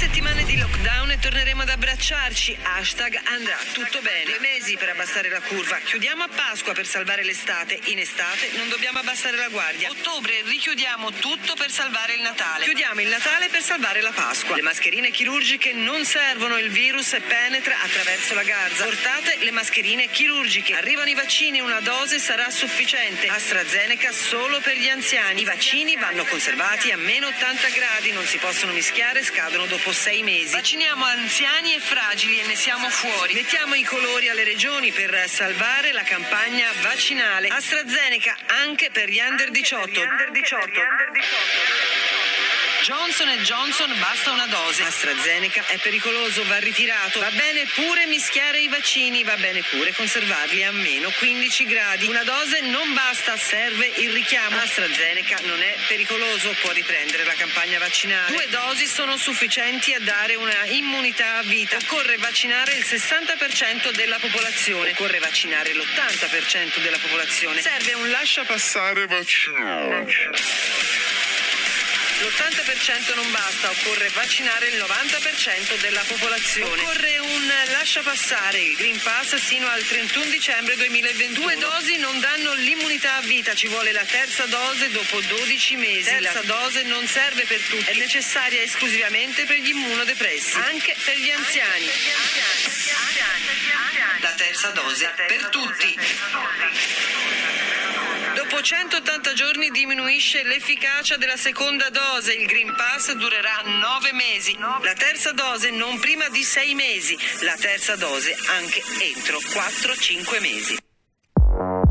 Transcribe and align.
settimane 0.00 0.44
di 0.44 0.56
lockdown 0.56 1.10
e 1.10 1.18
torneremo 1.18 1.60
ad 1.60 1.68
abbracciarci. 1.68 2.56
Hashtag 2.62 3.20
andrà 3.24 3.58
tutto 3.74 4.00
bene. 4.00 4.24
Due 4.24 4.40
mesi 4.40 4.78
per 4.78 4.88
abbassare 4.88 5.28
la 5.28 5.42
curva. 5.42 5.76
Chiudiamo 5.76 6.22
a 6.22 6.28
Pasqua 6.34 6.72
per 6.72 6.86
salvare 6.86 7.22
l'estate. 7.22 7.78
In 7.92 7.98
estate 7.98 8.48
non 8.56 8.70
dobbiamo 8.70 9.00
abbassare 9.00 9.36
la 9.36 9.48
guardia. 9.48 9.90
Ottobre 9.90 10.40
richiudiamo 10.46 11.12
tutto 11.12 11.52
per 11.52 11.70
salvare 11.70 12.14
il 12.14 12.22
Natale. 12.22 12.64
Chiudiamo 12.64 13.02
il 13.02 13.08
Natale 13.08 13.50
per 13.50 13.62
salvare 13.62 14.00
la 14.00 14.12
Pasqua. 14.12 14.56
Le 14.56 14.62
mascherine 14.62 15.10
chirurgiche 15.10 15.74
non 15.74 16.02
servono, 16.06 16.56
il 16.56 16.70
virus 16.70 17.14
penetra 17.28 17.78
attraverso 17.82 18.32
la 18.32 18.42
garza. 18.42 18.84
Portate 18.84 19.36
le 19.40 19.50
mascherine 19.50 20.08
chirurgiche. 20.08 20.76
Arrivano 20.76 21.10
i 21.10 21.14
vaccini, 21.14 21.60
una 21.60 21.80
dose 21.80 22.18
sarà 22.18 22.48
sufficiente. 22.48 23.28
AstraZeneca 23.28 24.12
solo 24.12 24.60
per 24.60 24.78
gli 24.78 24.88
anziani. 24.88 25.42
I 25.42 25.44
vaccini 25.44 25.94
vanno 25.96 26.24
conservati 26.24 26.90
a 26.90 26.96
meno 26.96 27.26
80 27.26 27.68
gradi, 27.68 28.12
non 28.12 28.24
si 28.24 28.38
possono 28.38 28.72
mischiare, 28.72 29.22
scadono 29.22 29.66
dopo 29.66 29.88
dopo 29.90 29.92
sei 29.92 30.22
mesi. 30.22 30.52
Vacciniamo 30.52 31.04
anziani 31.04 31.74
e 31.74 31.80
fragili 31.80 32.40
e 32.40 32.46
ne 32.46 32.54
siamo 32.54 32.88
fuori. 32.88 33.34
Mettiamo 33.34 33.74
i 33.74 33.82
colori 33.82 34.28
alle 34.28 34.44
regioni 34.44 34.92
per 34.92 35.28
salvare 35.28 35.92
la 35.92 36.02
campagna 36.02 36.68
vaccinale. 36.82 37.48
AstraZeneca 37.48 38.36
anche 38.62 38.90
per 38.90 39.08
gli 39.08 39.20
under 39.20 39.50
18. 39.50 40.00
Under 40.00 40.30
18. 40.30 40.64
Under 40.64 41.10
18. 41.12 42.09
Johnson 42.82 43.28
Johnson 43.42 43.94
basta 43.98 44.30
una 44.30 44.46
dose. 44.46 44.82
AstraZeneca 44.82 45.66
è 45.66 45.78
pericoloso, 45.78 46.42
va 46.44 46.58
ritirato. 46.58 47.20
Va 47.20 47.30
bene 47.30 47.66
pure 47.74 48.06
mischiare 48.06 48.60
i 48.60 48.68
vaccini, 48.68 49.22
va 49.22 49.36
bene 49.36 49.62
pure 49.62 49.92
conservarli 49.92 50.64
a 50.64 50.72
meno 50.72 51.10
15 51.18 51.64
gradi. 51.66 52.06
Una 52.06 52.24
dose 52.24 52.60
non 52.60 52.94
basta, 52.94 53.36
serve 53.36 53.86
il 53.96 54.12
richiamo. 54.12 54.58
AstraZeneca 54.58 55.40
non 55.42 55.60
è 55.62 55.76
pericoloso, 55.88 56.54
può 56.62 56.72
riprendere 56.72 57.24
la 57.24 57.34
campagna 57.34 57.78
vaccinale. 57.78 58.32
Due 58.32 58.48
dosi 58.48 58.86
sono 58.86 59.18
sufficienti 59.18 59.92
a 59.92 60.00
dare 60.00 60.36
una 60.36 60.64
immunità 60.64 61.36
a 61.36 61.42
vita. 61.42 61.76
Occorre 61.76 62.16
vaccinare 62.16 62.72
il 62.72 62.84
60% 62.86 63.90
della 63.92 64.18
popolazione. 64.18 64.90
Occorre 64.92 65.18
vaccinare 65.18 65.74
l'80% 65.74 66.80
della 66.80 66.98
popolazione. 66.98 67.60
Serve 67.60 67.92
un 67.92 68.10
lascia 68.10 68.44
passare 68.44 69.06
vaccino. 69.06 70.06
L'80% 72.20 73.14
non 73.14 73.30
basta, 73.30 73.70
occorre 73.70 74.10
vaccinare 74.12 74.68
il 74.68 74.76
90% 74.76 75.80
della 75.80 76.02
popolazione. 76.06 76.82
Occorre 76.82 77.18
un 77.18 77.52
lascia 77.70 78.02
passare 78.02 78.60
il 78.60 78.76
Green 78.76 79.00
Pass 79.00 79.36
sino 79.36 79.66
al 79.66 79.82
31 79.82 80.26
dicembre 80.26 80.76
2021. 80.76 81.32
Due 81.32 81.56
dosi 81.56 81.96
non 81.96 82.20
danno 82.20 82.52
l'immunità 82.52 83.14
a 83.14 83.20
vita, 83.22 83.54
ci 83.54 83.68
vuole 83.68 83.92
la 83.92 84.04
terza 84.04 84.44
dose 84.44 84.90
dopo 84.90 85.18
12 85.18 85.76
mesi. 85.76 86.10
La 86.20 86.32
terza 86.32 86.42
dose 86.42 86.82
non 86.82 87.06
serve 87.06 87.44
per 87.44 87.60
tutti, 87.60 87.90
è 87.90 87.94
necessaria 87.94 88.60
esclusivamente 88.60 89.46
per 89.46 89.56
gli 89.56 89.68
immunodepressi, 89.68 90.58
anche 90.58 90.94
per 91.02 91.16
gli 91.16 91.30
anziani. 91.30 91.86
La 94.20 94.32
terza 94.32 94.68
dose 94.72 95.10
per 95.26 95.48
tutti. 95.48 95.96
Dopo 98.60 98.74
180 98.74 99.32
giorni 99.32 99.70
diminuisce 99.70 100.42
l'efficacia 100.42 101.16
della 101.16 101.38
seconda 101.38 101.88
dose, 101.88 102.34
il 102.34 102.44
Green 102.44 102.74
Pass 102.76 103.10
durerà 103.12 103.62
9 103.64 104.12
mesi, 104.12 104.54
la 104.58 104.92
terza 104.92 105.32
dose 105.32 105.70
non 105.70 105.98
prima 105.98 106.28
di 106.28 106.42
6 106.42 106.74
mesi, 106.74 107.16
la 107.40 107.56
terza 107.56 107.96
dose 107.96 108.36
anche 108.58 108.82
entro 108.98 109.38
4-5 109.38 110.40
mesi. 110.42 110.89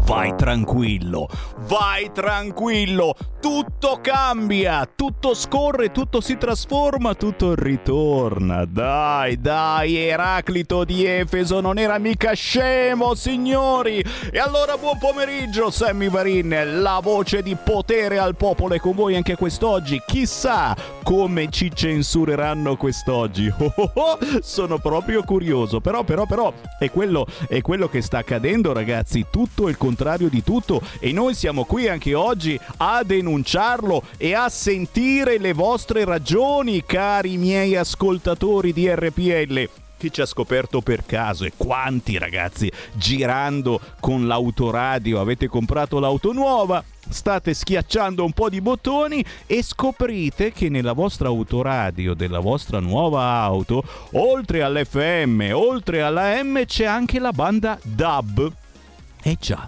Vai 0.09 0.33
tranquillo, 0.35 1.27
vai 1.67 2.11
tranquillo, 2.11 3.13
tutto 3.39 3.99
cambia, 4.01 4.89
tutto 4.95 5.35
scorre, 5.35 5.91
tutto 5.91 6.19
si 6.19 6.35
trasforma, 6.35 7.13
tutto 7.13 7.53
ritorna. 7.53 8.65
Dai, 8.65 9.39
dai, 9.39 9.97
Eraclito 9.97 10.83
di 10.83 11.05
Efeso 11.05 11.61
non 11.61 11.77
era 11.77 11.99
mica 11.99 12.33
scemo, 12.33 13.13
signori. 13.13 14.03
E 14.31 14.39
allora 14.39 14.77
buon 14.77 14.97
pomeriggio, 14.97 15.69
Sammy 15.69 16.09
Varin, 16.09 16.81
la 16.81 16.99
voce 17.03 17.43
di 17.43 17.55
potere 17.55 18.17
al 18.17 18.35
popolo 18.35 18.73
è 18.73 18.79
con 18.79 18.95
voi 18.95 19.15
anche 19.15 19.35
quest'oggi. 19.35 20.01
Chissà 20.07 20.75
come 21.03 21.49
ci 21.51 21.69
censureranno 21.71 22.77
quest'oggi. 22.77 23.53
Oh, 23.59 23.73
oh, 23.75 23.91
oh, 23.93 24.17
sono 24.41 24.79
proprio 24.79 25.23
curioso, 25.23 25.79
però, 25.79 26.03
però, 26.03 26.25
però, 26.25 26.51
è 26.79 26.89
quello, 26.89 27.27
è 27.47 27.61
quello 27.61 27.87
che 27.87 28.01
sta 28.01 28.19
accadendo, 28.19 28.73
ragazzi, 28.73 29.25
tutto 29.29 29.67
il 29.67 29.77
contrario 29.77 29.98
contrario 29.99 30.29
di 30.29 30.43
tutto. 30.43 30.81
E 30.99 31.11
noi 31.11 31.33
siamo 31.33 31.65
qui 31.65 31.89
anche 31.89 32.13
oggi 32.13 32.57
a 32.77 33.03
denunciarlo 33.03 34.03
e 34.15 34.33
a 34.33 34.47
sentire 34.47 35.37
le 35.37 35.51
vostre 35.51 36.05
ragioni, 36.05 36.85
cari 36.85 37.35
miei 37.35 37.75
ascoltatori 37.75 38.71
di 38.71 38.89
RPL 38.89 39.69
chi 39.99 40.13
ci 40.13 40.21
ha 40.21 40.25
scoperto 40.25 40.79
per 40.79 41.05
caso 41.05 41.43
e 41.43 41.51
quanti 41.57 42.17
ragazzi 42.17 42.71
girando 42.93 43.81
con 43.99 44.27
l'autoradio? 44.27 45.19
Avete 45.19 45.49
comprato 45.49 45.99
l'auto 45.99 46.31
nuova? 46.31 46.81
State 47.09 47.53
schiacciando 47.53 48.23
un 48.23 48.31
po' 48.31 48.47
di 48.47 48.61
bottoni 48.61 49.21
e 49.45 49.61
scoprite 49.61 50.53
che 50.53 50.69
nella 50.69 50.93
vostra 50.93 51.27
autoradio 51.27 52.13
della 52.13 52.39
vostra 52.39 52.79
nuova 52.79 53.23
auto 53.41 53.83
oltre 54.13 54.61
all'FM 54.61 55.49
oltre 55.51 56.01
alla 56.01 56.41
M 56.41 56.63
c'è 56.63 56.85
anche 56.85 57.19
la 57.19 57.33
banda 57.33 57.77
DAB 57.83 58.53
eh 59.23 59.37
già 59.37 59.67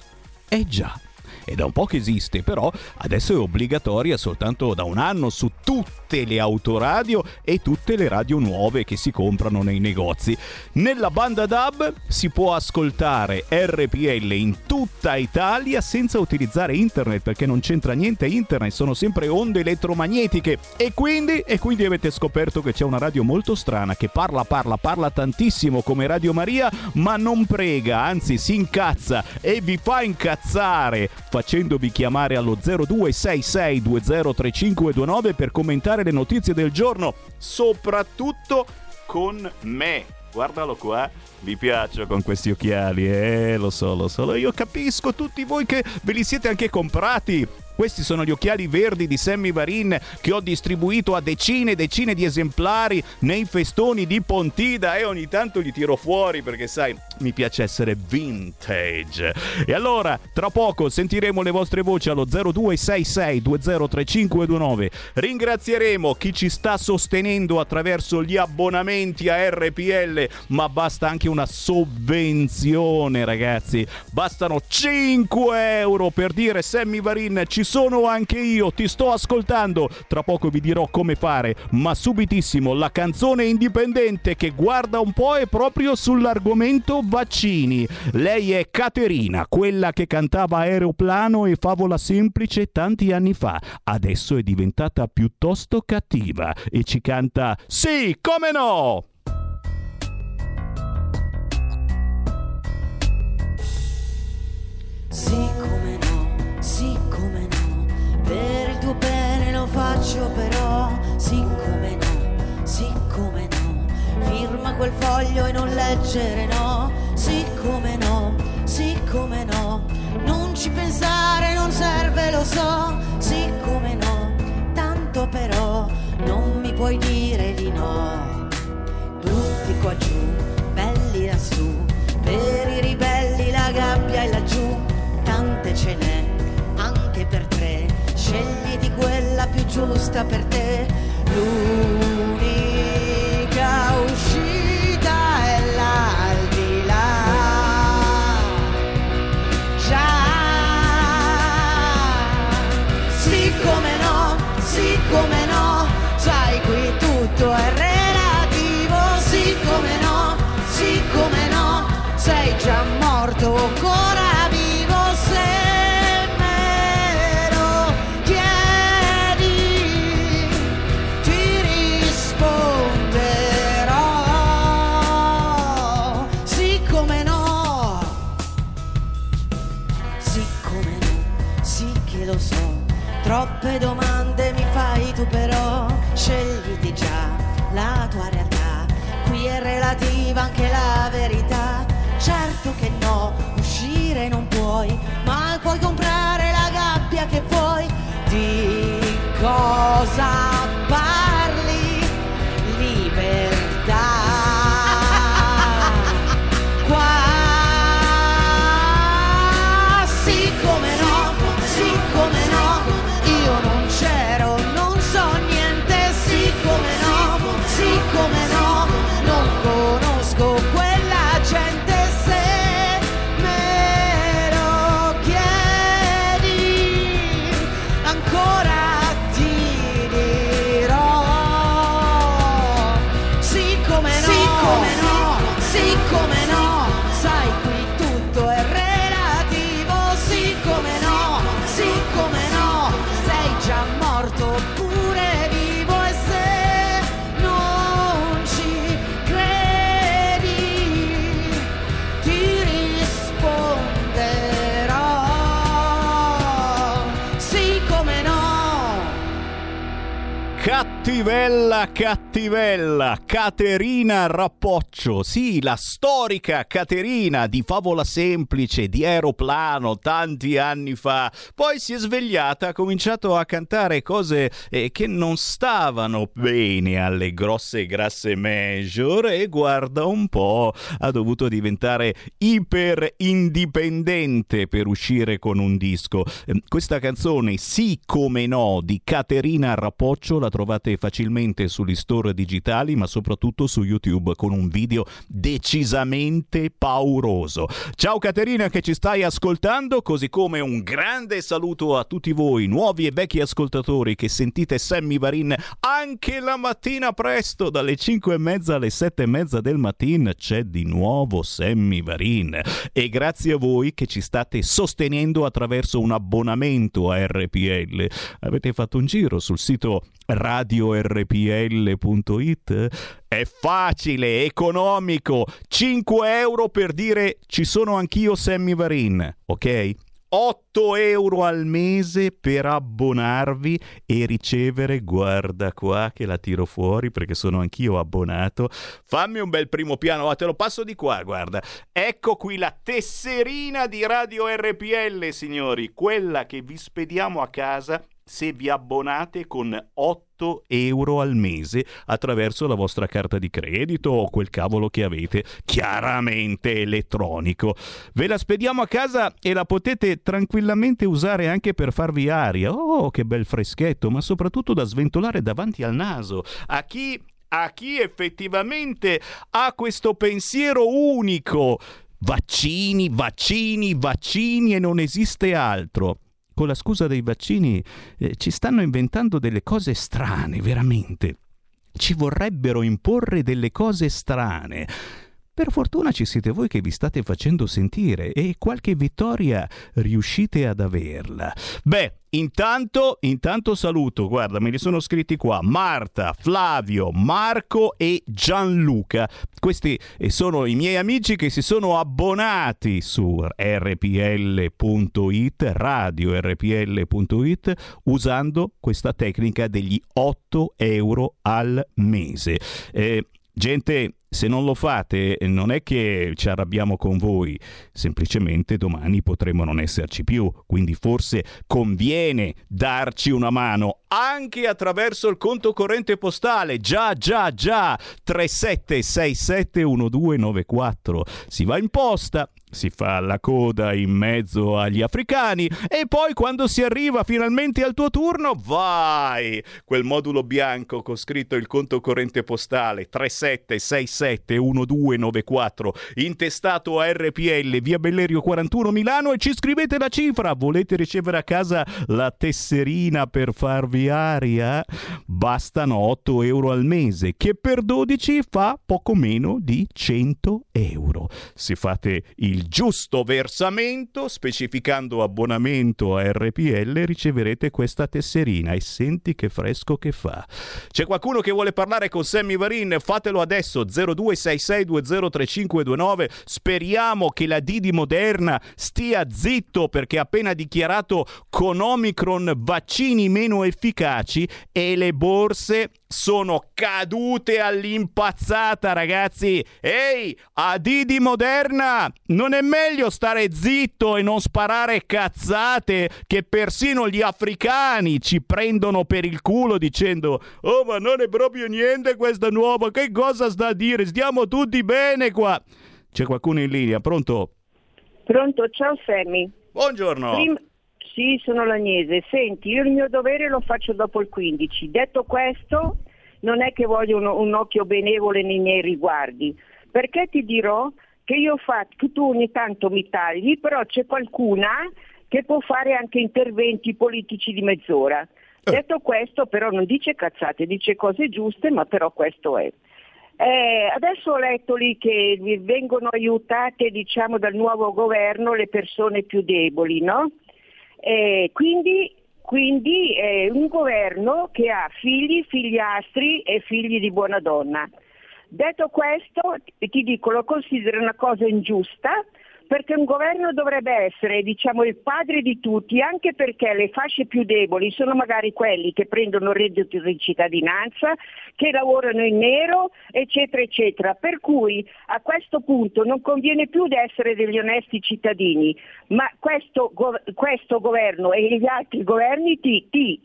eh 0.54 0.68
già, 0.68 1.00
è 1.46 1.56
da 1.56 1.66
un 1.66 1.72
po' 1.72 1.86
che 1.86 1.98
esiste, 1.98 2.44
però 2.44 2.72
adesso 2.98 3.34
è 3.34 3.38
obbligatoria 3.38 4.18
soltanto 4.18 4.74
da 4.74 4.84
un 4.84 4.98
anno 4.98 5.30
su 5.30 5.52
tutte 5.64 6.26
le 6.26 6.40
autoradio 6.40 7.24
e 7.44 7.62
tutte 7.62 7.96
le 7.96 8.08
radio 8.08 8.40
nuove 8.40 8.84
che 8.84 8.98
si 8.98 9.12
comprano 9.12 9.62
nei 9.64 9.80
negozi. 9.80 10.38
Nella 10.74 11.10
banda 11.10 11.46
DAB 11.46 11.94
si 12.08 12.30
può 12.30 12.54
ascoltare 12.54 13.46
RPL 13.50 14.32
in 14.34 14.58
tutta 14.66 15.16
Italia 15.16 15.82
senza 15.82 16.20
utilizzare 16.20 16.76
internet 16.76 17.22
perché 17.22 17.46
non 17.46 17.60
c'entra 17.60 17.94
niente 17.94 18.26
internet, 18.28 18.72
sono 18.72 18.94
sempre 18.94 19.28
onde 19.28 19.62
elettromagnetiche 19.62 20.58
e 20.78 20.94
quindi, 20.94 21.40
e 21.40 21.60
quindi 21.60 21.86
avete 21.86 22.12
scoperto 22.12 22.62
che 22.62 22.74
c'è 22.74 22.84
una 22.84 22.98
radio 22.98 23.24
molto 23.24 23.56
strana 23.56 23.96
che 23.96 24.10
parla, 24.10 24.44
parla, 24.44 24.78
parla 24.78 25.10
tantissimo 25.10 25.82
come 25.82 26.08
Radio 26.08 26.34
Maria 26.34 26.72
ma 26.94 27.18
non 27.18 27.46
prega, 27.46 28.04
anzi 28.04 28.38
si 28.38 28.56
incazza 28.56 29.24
e 29.42 29.62
vi 29.62 29.78
fa 29.82 30.02
incazzare 30.02 31.10
facendovi 31.32 31.92
chiamare 31.92 32.36
allo 32.36 32.58
0266203529 32.62 35.34
per 35.34 35.54
commentare 35.54 36.04
le 36.04 36.12
notizie 36.12 36.54
del 36.54 36.72
giorno, 36.72 37.14
soprattutto 37.38 38.66
con 39.06 39.50
me. 39.62 40.04
Guardalo 40.34 40.76
qua, 40.76 41.10
vi 41.40 41.56
piaccio 41.56 42.06
con 42.06 42.22
questi 42.22 42.52
occhiali, 42.52 43.08
eh, 43.08 43.56
lo 43.56 43.70
so, 43.70 43.96
lo 43.96 44.10
so, 44.10 44.36
io 44.36 44.52
capisco 44.52 45.14
tutti 45.14 45.46
voi 45.46 45.66
che 45.66 45.86
ve 46.02 46.12
li 46.12 46.26
siete 46.26 46.50
anche 46.50 46.70
comprati 46.70 47.48
questi 47.76 48.04
sono 48.04 48.24
gli 48.24 48.32
occhiali 48.32 48.68
verdi 48.68 49.08
di 49.08 49.18
Sammy 49.18 49.52
Varin 49.52 50.00
che 50.22 50.32
ho 50.32 50.40
distribuito 50.40 51.16
a 51.16 51.22
decine 51.22 51.72
e 51.72 51.76
decine 51.76 52.14
di 52.14 52.26
esemplari 52.26 53.04
nei 53.20 53.46
festoni 53.46 54.06
di 54.06 54.22
Pontida 54.22 54.98
e 54.98 55.04
ogni 55.04 55.28
tanto 55.28 55.60
li 55.60 55.72
tiro 55.72 55.96
fuori 55.96 56.42
perché 56.42 56.68
sai, 56.68 56.96
mi 57.20 57.34
piace 57.34 57.64
essere 57.64 57.96
vintage. 57.96 59.34
E 59.66 59.74
allora, 59.74 60.20
tra 60.34 60.50
poco 60.50 60.90
sentiremo 60.90 61.42
le 61.42 61.52
vostre 61.52 61.82
voci 61.82 62.10
allo 62.10 62.26
0266203529. 62.26 64.88
Ringrazieremo 65.14 66.14
chi 66.16 66.34
ci 66.34 66.50
sta 66.50 66.78
sostenendo 66.78 67.60
attraverso 67.60 68.24
gli 68.24 68.38
abbonamenti 68.38 69.30
a 69.30 69.50
RPL, 69.50 70.28
ma 70.48 70.68
basta 70.70 71.08
anche 71.08 71.30
una 71.30 71.46
sovvenzione, 71.46 73.26
ragazzi. 73.26 73.86
Bastano 74.12 74.62
5 74.66 75.80
euro 75.80 76.10
per 76.10 76.34
dire 76.34 76.62
Sammy 76.62 77.02
Varin 77.02 77.44
ci 77.48 77.61
sono 77.64 78.06
anche 78.08 78.40
io, 78.40 78.72
ti 78.72 78.88
sto 78.88 79.12
ascoltando. 79.12 79.90
Tra 80.08 80.24
poco 80.24 80.50
vi 80.50 80.60
dirò 80.60 80.88
come 80.90 81.16
fare, 81.16 81.56
ma 81.72 81.94
subitissimo 81.94 82.74
la 82.74 82.92
canzone 82.92 83.46
indipendente 83.46 84.36
che 84.36 84.52
guarda 84.52 85.00
un 85.00 85.14
po' 85.14 85.36
è 85.36 85.48
proprio 85.48 85.96
sull'argomento 85.96 87.02
vaccini. 87.04 87.88
Lei 88.14 88.52
è 88.52 88.70
Caterina, 88.70 89.46
quella 89.48 89.92
che 89.92 90.08
cantava 90.08 90.60
Aeroplano 90.60 91.46
e 91.46 91.56
Favola 91.60 91.98
Semplice 91.98 92.72
tanti 92.72 93.12
anni 93.12 93.34
fa. 93.34 93.60
Adesso 93.84 94.38
è 94.38 94.42
diventata 94.42 95.08
piuttosto 95.08 95.82
cattiva 95.86 96.54
e 96.70 96.84
ci 96.84 97.02
canta 97.02 97.58
Sì, 97.68 98.18
come 98.22 98.52
no! 98.52 99.06
Sì, 105.12 105.36
come 105.60 105.98
no, 105.98 106.62
sì, 106.62 106.91
per 108.32 108.70
il 108.70 108.78
tuo 108.78 108.94
bene 108.94 109.52
lo 109.52 109.68
faccio 109.68 110.30
però, 110.30 110.90
siccome 111.18 111.98
no, 111.98 112.64
siccome 112.64 113.50
no, 113.50 113.86
firma 114.26 114.74
quel 114.76 114.94
foglio 115.00 115.48
e 115.48 115.52
non 115.52 115.68
leggere 115.68 116.46
no, 116.46 116.90
siccome 117.14 117.98
no, 117.98 118.34
siccome 118.64 119.44
no, 119.44 119.84
non 120.24 120.56
ci 120.56 120.70
pensare 120.70 121.56
non 121.56 121.72
serve 121.72 122.32
lo 122.32 122.46
so, 122.46 122.96
siccome 123.18 123.96
no, 123.96 124.34
tanto 124.74 125.28
però 125.28 125.86
non 126.24 126.62
mi 126.62 126.72
puoi 126.72 126.98
dire 127.00 127.54
di 127.54 127.70
no, 127.70 128.48
tutti 129.20 129.78
qua 129.82 129.98
giù, 129.98 130.20
belli 130.74 131.26
lassù, 131.26 131.84
per 132.24 132.70
i 132.70 132.80
ribelli 132.80 133.52
la 133.52 133.72
gabbia 133.72 134.22
è 134.22 134.30
laggiù. 134.30 134.61
Quella 139.42 139.48
più 139.48 139.66
giusta 139.66 140.24
per 140.24 140.44
te, 140.46 140.86
l'unica 141.34 142.60
uscita 144.06 145.46
è 145.46 145.62
l'aldilà. 145.76 147.06
Già, 149.88 150.10
sì 153.18 153.52
come 153.64 153.98
no, 153.98 154.38
sì 154.60 155.00
come 155.10 155.36
no, 155.36 155.41
troppe 183.32 183.78
domande 183.80 184.52
mi 184.52 184.66
fai 184.74 185.14
tu 185.14 185.26
però, 185.26 185.88
scegliti 186.14 186.94
già 186.94 187.30
la 187.72 188.06
tua 188.10 188.28
realtà, 188.28 188.86
qui 189.24 189.46
è 189.46 189.62
relativa 189.62 190.42
anche 190.42 190.68
la 190.68 191.08
verità, 191.10 191.86
certo 192.20 192.74
che 192.78 192.92
no, 193.00 193.32
uscire 193.58 194.28
non 194.28 194.50
puoi, 194.50 195.00
ma 195.24 195.58
puoi 195.62 195.80
comprare 195.80 196.52
la 196.52 196.70
gabbia 196.74 197.26
che 197.28 197.42
vuoi, 197.48 197.88
di 198.28 199.00
cosa 199.40 200.81
Cattivella, 261.12 261.90
cattivella, 261.92 263.20
Caterina 263.26 264.28
Rappoccio, 264.28 265.24
sì, 265.24 265.62
la 265.62 265.76
storica 265.76 266.66
Caterina 266.66 267.48
di 267.48 267.64
Favola 267.66 268.06
Semplice, 268.06 268.88
di 268.88 269.06
Aeroplano, 269.06 270.00
tanti 270.00 270.58
anni 270.58 270.96
fa. 270.96 271.30
Poi 271.54 271.80
si 271.80 271.92
è 271.92 271.98
svegliata, 271.98 272.70
ha 272.70 272.74
cominciato 272.74 273.36
a 273.36 273.44
cantare 273.44 274.02
cose 274.02 274.50
eh, 274.70 274.90
che 274.94 275.06
non 275.06 275.36
stavano 275.36 276.30
bene 276.34 276.98
alle 276.98 277.34
grosse 277.34 277.86
grasse 277.88 278.38
major 278.38 279.26
e 279.26 279.48
guarda 279.48 280.06
un 280.06 280.30
po', 280.30 280.74
ha 281.00 281.12
dovuto 281.12 281.50
diventare 281.50 282.16
iper 282.38 283.16
indipendente 283.18 284.68
per 284.68 284.88
uscire 284.88 285.40
con 285.40 285.60
un 285.60 285.76
disco. 285.76 286.24
Eh, 286.46 286.64
Questa 286.66 287.00
canzone, 287.00 287.58
sì 287.58 288.00
come 288.06 288.48
no, 288.48 288.80
di 288.82 289.02
Caterina 289.04 289.74
Rappoccio 289.74 290.40
la 290.40 290.50
trovate 290.50 291.00
facilmente 291.02 291.68
sugli 291.68 291.96
store 291.96 292.36
digitali, 292.36 292.96
ma 292.96 293.08
soprattutto 293.08 293.66
su 293.66 293.82
YouTube 293.82 294.36
con 294.36 294.52
un 294.52 294.68
video 294.68 295.04
decisamente 295.28 296.70
pauroso. 296.70 297.66
Ciao 297.96 298.20
Caterina 298.20 298.70
che 298.70 298.82
ci 298.82 298.94
stai 298.94 299.24
ascoltando, 299.24 300.04
così 300.04 300.30
come 300.30 300.60
un 300.60 300.84
grande 300.84 301.42
saluto 301.42 301.98
a 301.98 302.04
tutti 302.04 302.34
voi, 302.34 302.68
nuovi 302.68 303.08
e 303.08 303.12
vecchi 303.12 303.40
ascoltatori 303.40 304.14
che 304.14 304.30
sentite 304.30 304.78
Sammy 304.78 305.18
Varin 305.18 305.56
anche 305.80 306.40
la 306.40 306.56
mattina 306.56 307.14
presto, 307.14 307.72
dalle 307.72 307.96
5 307.96 308.36
e 308.36 308.38
mezza 308.38 308.76
alle 308.76 308.92
7 308.92 309.24
e 309.24 309.26
mezza 309.26 309.60
del 309.60 309.78
mattino 309.78 310.32
c'è 310.34 310.66
di 310.66 310.84
nuovo 310.84 311.42
Sammy 311.42 312.04
Varin. 312.04 312.62
E 312.94 313.10
grazie 313.10 313.54
a 313.54 313.58
voi 313.58 313.96
che 313.96 314.06
ci 314.06 314.22
state 314.22 314.62
sostenendo 314.62 315.46
attraverso 315.46 316.00
un 316.00 316.12
abbonamento 316.12 317.10
a 317.10 317.26
RPL. 317.26 318.06
Avete 318.42 318.72
fatto 318.72 319.00
un 319.00 319.08
giro 319.08 319.40
sul 319.40 319.58
sito 319.58 320.04
radiorpl.it? 320.34 321.28
È 323.28 323.44
facile, 323.46 324.44
economico, 324.44 325.46
5 325.68 326.40
euro 326.40 326.70
per 326.70 326.94
dire 326.94 327.38
ci 327.46 327.64
sono 327.64 327.96
anch'io 327.96 328.36
Sammy 328.36 328.76
Varin, 328.76 329.38
ok? 329.46 329.96
8 330.34 330.96
euro 330.96 331.44
al 331.44 331.66
mese 331.66 332.32
per 332.32 332.66
abbonarvi 332.66 333.78
e 334.06 334.26
ricevere, 334.26 335.02
guarda 335.02 335.74
qua 335.74 336.12
che 336.14 336.26
la 336.26 336.38
tiro 336.38 336.66
fuori 336.66 337.12
perché 337.12 337.34
sono 337.34 337.60
anch'io 337.60 338.00
abbonato. 338.00 338.70
Fammi 338.72 339.40
un 339.40 339.50
bel 339.50 339.68
primo 339.68 339.98
piano, 339.98 340.30
ah, 340.30 340.36
te 340.36 340.46
lo 340.46 340.54
passo 340.54 340.86
di 340.86 340.96
qua, 340.96 341.22
guarda. 341.24 341.62
Ecco 341.92 342.38
qui 342.38 342.58
la 342.58 342.74
tesserina 342.82 343.88
di 343.88 344.06
Radio 344.06 344.48
RPL, 344.48 345.32
signori, 345.32 345.92
quella 345.94 346.46
che 346.46 346.62
vi 346.62 346.78
spediamo 346.78 347.42
a 347.42 347.50
casa 347.50 348.02
se 348.32 348.54
vi 348.54 348.70
abbonate 348.70 349.46
con 349.46 349.78
8 349.94 350.64
euro 350.68 351.20
al 351.20 351.36
mese 351.36 351.86
attraverso 352.06 352.66
la 352.66 352.76
vostra 352.76 353.06
carta 353.06 353.38
di 353.38 353.50
credito 353.50 354.12
o 354.12 354.30
quel 354.30 354.50
cavolo 354.50 354.90
che 354.90 355.04
avete, 355.04 355.44
chiaramente 355.66 356.80
elettronico. 356.80 357.76
Ve 358.14 358.28
la 358.28 358.38
spediamo 358.38 358.82
a 358.82 358.88
casa 358.88 359.34
e 359.42 359.52
la 359.52 359.66
potete 359.66 360.22
tranquillamente 360.22 361.04
usare 361.04 361.50
anche 361.50 361.74
per 361.74 361.92
farvi 361.92 362.30
aria. 362.30 362.72
Oh, 362.72 363.12
che 363.12 363.26
bel 363.26 363.46
freschetto, 363.46 364.10
ma 364.10 364.22
soprattutto 364.22 364.74
da 364.74 364.86
sventolare 364.86 365.42
davanti 365.42 365.84
al 365.84 365.94
naso. 365.94 366.44
A 366.68 366.84
chi 366.84 367.22
a 367.50 367.70
chi 367.72 368.00
effettivamente 368.00 369.20
ha 369.50 369.74
questo 369.74 370.14
pensiero 370.14 370.88
unico. 370.88 371.80
Vaccini, 372.20 373.10
vaccini, 373.12 373.94
vaccini 373.94 374.74
e 374.74 374.80
non 374.80 375.00
esiste 375.00 375.54
altro 375.54 376.18
con 376.54 376.68
la 376.68 376.74
scusa 376.74 377.08
dei 377.08 377.22
vaccini 377.22 377.84
eh, 378.18 378.36
ci 378.36 378.52
stanno 378.52 378.82
inventando 378.82 379.40
delle 379.40 379.64
cose 379.64 379.94
strane, 379.94 380.62
veramente. 380.62 381.38
Ci 381.94 382.14
vorrebbero 382.14 382.82
imporre 382.82 383.44
delle 383.44 383.72
cose 383.72 384.10
strane. 384.10 384.88
Per 385.54 385.70
fortuna 385.70 386.14
ci 386.14 386.24
siete 386.24 386.52
voi 386.52 386.70
che 386.70 386.80
vi 386.80 386.92
state 386.92 387.24
facendo 387.24 387.68
sentire 387.68 388.32
e 388.32 388.56
qualche 388.58 388.96
vittoria 388.96 389.68
riuscite 389.96 390.66
ad 390.66 390.80
averla. 390.80 391.54
Beh, 391.84 392.20
intanto, 392.30 393.18
intanto 393.20 393.76
saluto, 393.76 394.30
guarda, 394.30 394.62
me 394.62 394.70
li 394.70 394.78
sono 394.78 395.02
scritti 395.02 395.36
qua, 395.36 395.60
Marta, 395.62 396.34
Flavio, 396.40 397.12
Marco 397.12 397.98
e 397.98 398.24
Gianluca. 398.26 399.30
Questi 399.60 400.00
eh, 400.18 400.30
sono 400.30 400.66
i 400.66 400.76
miei 400.76 400.96
amici 400.96 401.36
che 401.36 401.50
si 401.50 401.62
sono 401.62 402.00
abbonati 402.00 403.02
su 403.02 403.46
rpl.it, 403.54 404.72
radio 405.74 406.40
rpl.it, 406.40 407.74
usando 408.06 408.72
questa 408.80 409.12
tecnica 409.12 409.68
degli 409.68 410.02
8 410.14 410.76
euro 410.78 411.36
al 411.42 411.86
mese. 411.96 412.58
Eh, 412.94 413.28
gente 413.52 414.14
se 414.34 414.48
non 414.48 414.64
lo 414.64 414.76
fate 414.76 415.38
non 415.42 415.72
è 415.72 415.84
che 415.84 416.32
ci 416.36 416.48
arrabbiamo 416.48 416.96
con 416.96 417.18
voi, 417.18 417.60
semplicemente 417.92 418.78
domani 418.78 419.22
potremo 419.22 419.66
non 419.66 419.82
esserci 419.82 420.24
più, 420.24 420.50
quindi 420.66 420.94
forse 420.94 421.44
conviene 421.68 422.56
darci 422.66 423.32
una 423.32 423.50
mano 423.50 424.04
anche 424.08 424.68
attraverso 424.68 425.28
il 425.28 425.36
conto 425.36 425.74
corrente 425.74 426.16
postale. 426.18 426.78
Già, 426.78 427.12
già, 427.14 427.54
già, 427.54 428.00
37671294. 428.26 431.22
Si 431.48 431.66
va 431.66 431.78
in 431.78 431.90
posta, 431.90 432.50
si 432.72 432.90
fa 432.90 433.20
la 433.20 433.40
coda 433.40 433.94
in 433.94 434.10
mezzo 434.10 434.80
agli 434.80 435.02
africani 435.02 435.70
e 435.88 436.06
poi 436.08 436.34
quando 436.34 436.68
si 436.68 436.82
arriva 436.82 437.24
finalmente 437.24 437.84
al 437.84 437.94
tuo 437.94 438.10
turno, 438.10 438.54
vai! 438.58 439.64
Quel 439.84 440.04
modulo 440.04 440.44
bianco 440.44 441.02
con 441.02 441.18
scritto 441.18 441.56
il 441.56 441.66
conto 441.68 442.00
corrente 442.02 442.44
postale 442.44 443.10
37671294 443.12 445.90
intestato 446.16 447.00
a 447.00 447.12
RPL 447.12 447.80
via 447.82 448.00
Bellerio 448.00 448.42
41 448.42 448.92
Milano 448.92 449.34
e 449.34 449.38
ci 449.38 449.54
scrivete 449.54 449.98
la 449.98 450.08
cifra. 450.08 450.54
Volete 450.54 450.96
ricevere 450.96 451.38
a 451.38 451.44
casa 451.44 451.86
la 452.08 452.32
tesserina 452.32 453.28
per 453.28 453.54
farvi 453.54 454.08
aria? 454.10 454.84
Bastano 455.26 455.98
8 455.98 456.44
euro 456.44 456.72
al 456.72 456.86
mese 456.86 457.34
che 457.36 457.56
per 457.56 457.82
12 457.82 458.42
fa 458.50 458.80
poco 458.84 459.14
meno 459.14 459.58
di 459.60 459.86
100 459.92 460.68
euro. 460.72 461.28
Se 461.54 461.76
fate 461.76 462.24
il 462.38 462.61
il 462.62 462.68
giusto 462.68 463.24
versamento, 463.24 464.28
specificando 464.28 465.24
abbonamento 465.24 466.16
a 466.16 466.32
RPL, 466.32 467.06
riceverete 467.06 467.72
questa 467.72 468.06
tesserina 468.06 468.74
e 468.74 468.82
senti 468.82 469.34
che 469.34 469.50
fresco 469.50 469.98
che 469.98 470.12
fa. 470.12 470.48
C'è 470.92 471.08
qualcuno 471.08 471.42
che 471.42 471.50
vuole 471.50 471.74
parlare 471.74 472.08
con 472.08 472.24
Sammy 472.24 472.58
Varin? 472.58 472.98
Fatelo 473.00 473.42
adesso 473.42 473.84
0266203529. 473.84 476.30
Speriamo 476.46 477.30
che 477.30 477.48
la 477.48 477.60
Didi 477.60 477.92
Moderna 477.92 478.62
stia 478.76 479.26
zitto 479.28 479.88
perché 479.88 480.20
ha 480.20 480.22
appena 480.22 480.54
dichiarato 480.54 481.26
con 481.50 481.82
Omicron 481.82 482.54
vaccini 482.58 483.28
meno 483.28 483.64
efficaci 483.64 484.48
e 484.72 484.96
le 484.96 485.14
borse 485.14 485.90
sono 486.12 486.62
cadute 486.74 487.60
all'impazzata, 487.60 488.94
ragazzi. 488.94 489.64
Ehi, 489.80 490.38
a 490.54 490.78
Didi 490.78 491.20
Moderna, 491.20 492.12
non 492.28 492.54
è 492.54 492.62
meglio 492.62 493.10
stare 493.10 493.52
zitto 493.52 494.18
e 494.18 494.22
non 494.22 494.40
sparare 494.40 495.06
cazzate 495.06 496.10
che 496.28 496.44
persino 496.44 497.08
gli 497.08 497.22
africani 497.22 498.20
ci 498.20 498.42
prendono 498.42 499.06
per 499.06 499.26
il 499.26 499.42
culo 499.42 499.78
dicendo 499.78 500.42
"Oh, 500.62 500.84
ma 500.84 500.98
non 500.98 501.22
è 501.22 501.30
proprio 501.30 501.68
niente 501.68 502.16
questa 502.16 502.50
nuova, 502.50 502.92
che 502.92 503.12
cosa 503.12 503.50
sta 503.50 503.68
a 503.68 503.74
dire? 503.74 504.06
Stiamo 504.06 504.48
tutti 504.48 504.84
bene 504.84 505.32
qua". 505.32 505.62
C'è 506.12 506.26
qualcuno 506.26 506.60
in 506.60 506.70
linea, 506.70 507.00
pronto? 507.00 507.54
Pronto, 508.26 508.68
ciao 508.70 508.96
Sammy. 509.06 509.50
Buongiorno. 509.72 510.34
Prima... 510.34 510.60
Sì, 511.14 511.40
sono 511.44 511.66
l'Agnese. 511.66 512.24
Senti, 512.30 512.70
io 512.70 512.84
il 512.84 512.92
mio 512.92 513.10
dovere 513.10 513.50
lo 513.50 513.60
faccio 513.60 513.94
dopo 513.94 514.22
il 514.22 514.30
15. 514.30 514.90
Detto 514.90 515.24
questo, 515.24 515.98
non 516.42 516.62
è 516.62 516.72
che 516.72 516.86
voglio 516.86 517.18
un, 517.18 517.26
un 517.26 517.54
occhio 517.54 517.86
benevole 517.86 518.42
nei 518.44 518.60
miei 518.60 518.82
riguardi, 518.82 519.56
perché 519.90 520.28
ti 520.30 520.44
dirò 520.44 520.90
che 521.24 521.36
io 521.36 521.58
faccio, 521.58 521.96
che 521.98 522.12
tu 522.12 522.30
ogni 522.30 522.52
tanto 522.52 522.90
mi 522.90 523.08
tagli, 523.10 523.60
però 523.60 523.84
c'è 523.86 524.06
qualcuna 524.06 524.90
che 525.28 525.44
può 525.44 525.60
fare 525.60 525.94
anche 525.94 526.20
interventi 526.20 526.94
politici 526.94 527.52
di 527.52 527.62
mezz'ora. 527.62 528.22
Eh. 528.64 528.72
Detto 528.72 529.00
questo, 529.00 529.46
però 529.48 529.70
non 529.70 529.86
dice 529.86 530.14
cazzate, 530.14 530.66
dice 530.66 530.96
cose 530.96 531.30
giuste, 531.30 531.72
ma 531.72 531.86
però 531.86 532.12
questo 532.12 532.58
è. 532.58 532.72
Eh, 533.38 533.92
adesso 533.96 534.34
ho 534.34 534.38
letto 534.38 534.76
lì 534.76 534.98
che 534.98 535.40
vengono 535.62 536.10
aiutate 536.12 536.92
diciamo, 536.92 537.40
dal 537.40 537.56
nuovo 537.56 537.92
governo 537.92 538.54
le 538.54 538.68
persone 538.68 539.24
più 539.24 539.42
deboli, 539.42 540.02
no? 540.02 540.30
Eh, 541.04 541.50
quindi, 541.52 542.16
quindi 542.42 543.16
è 543.16 543.50
un 543.50 543.68
governo 543.68 544.50
che 544.52 544.70
ha 544.70 544.88
figli, 545.00 545.44
figliastri 545.48 546.42
e 546.42 546.60
figli 546.62 547.00
di 547.00 547.12
buona 547.12 547.40
donna. 547.40 547.90
Detto 548.48 548.90
questo, 548.90 549.56
ti 549.80 550.04
dico, 550.04 550.30
lo 550.30 550.44
considero 550.44 551.00
una 551.00 551.16
cosa 551.16 551.48
ingiusta 551.48 552.24
perché 552.72 552.96
un 552.96 553.04
governo 553.04 553.52
dovrebbe 553.52 553.92
essere 553.92 554.42
diciamo, 554.44 554.86
il 554.86 554.96
padre 554.96 555.42
di 555.42 555.60
tutti, 555.60 556.00
anche 556.00 556.34
perché 556.34 556.74
le 556.74 556.88
fasce 556.88 557.26
più 557.26 557.44
deboli 557.44 557.92
sono 557.92 558.16
magari 558.16 558.54
quelli 558.54 558.94
che 558.94 559.08
prendono 559.08 559.52
reddito 559.52 560.00
di 560.00 560.18
cittadinanza, 560.18 561.14
che 561.58 561.72
lavorano 561.72 562.24
in 562.24 562.38
nero, 562.38 562.92
eccetera, 563.10 563.62
eccetera. 563.62 564.14
Per 564.14 564.40
cui 564.40 564.88
a 565.08 565.20
questo 565.20 565.60
punto 565.60 566.06
non 566.06 566.22
conviene 566.22 566.70
più 566.70 566.88
di 566.88 566.96
essere 566.96 567.36
degli 567.36 567.60
onesti 567.60 568.02
cittadini, 568.02 568.74
ma 569.08 569.30
questo, 569.38 569.92
questo 570.34 570.80
governo 570.80 571.34
e 571.34 571.58
gli 571.58 571.68
altri 571.68 572.06
governi 572.06 572.58
ti, 572.62 572.88
ti 572.90 573.22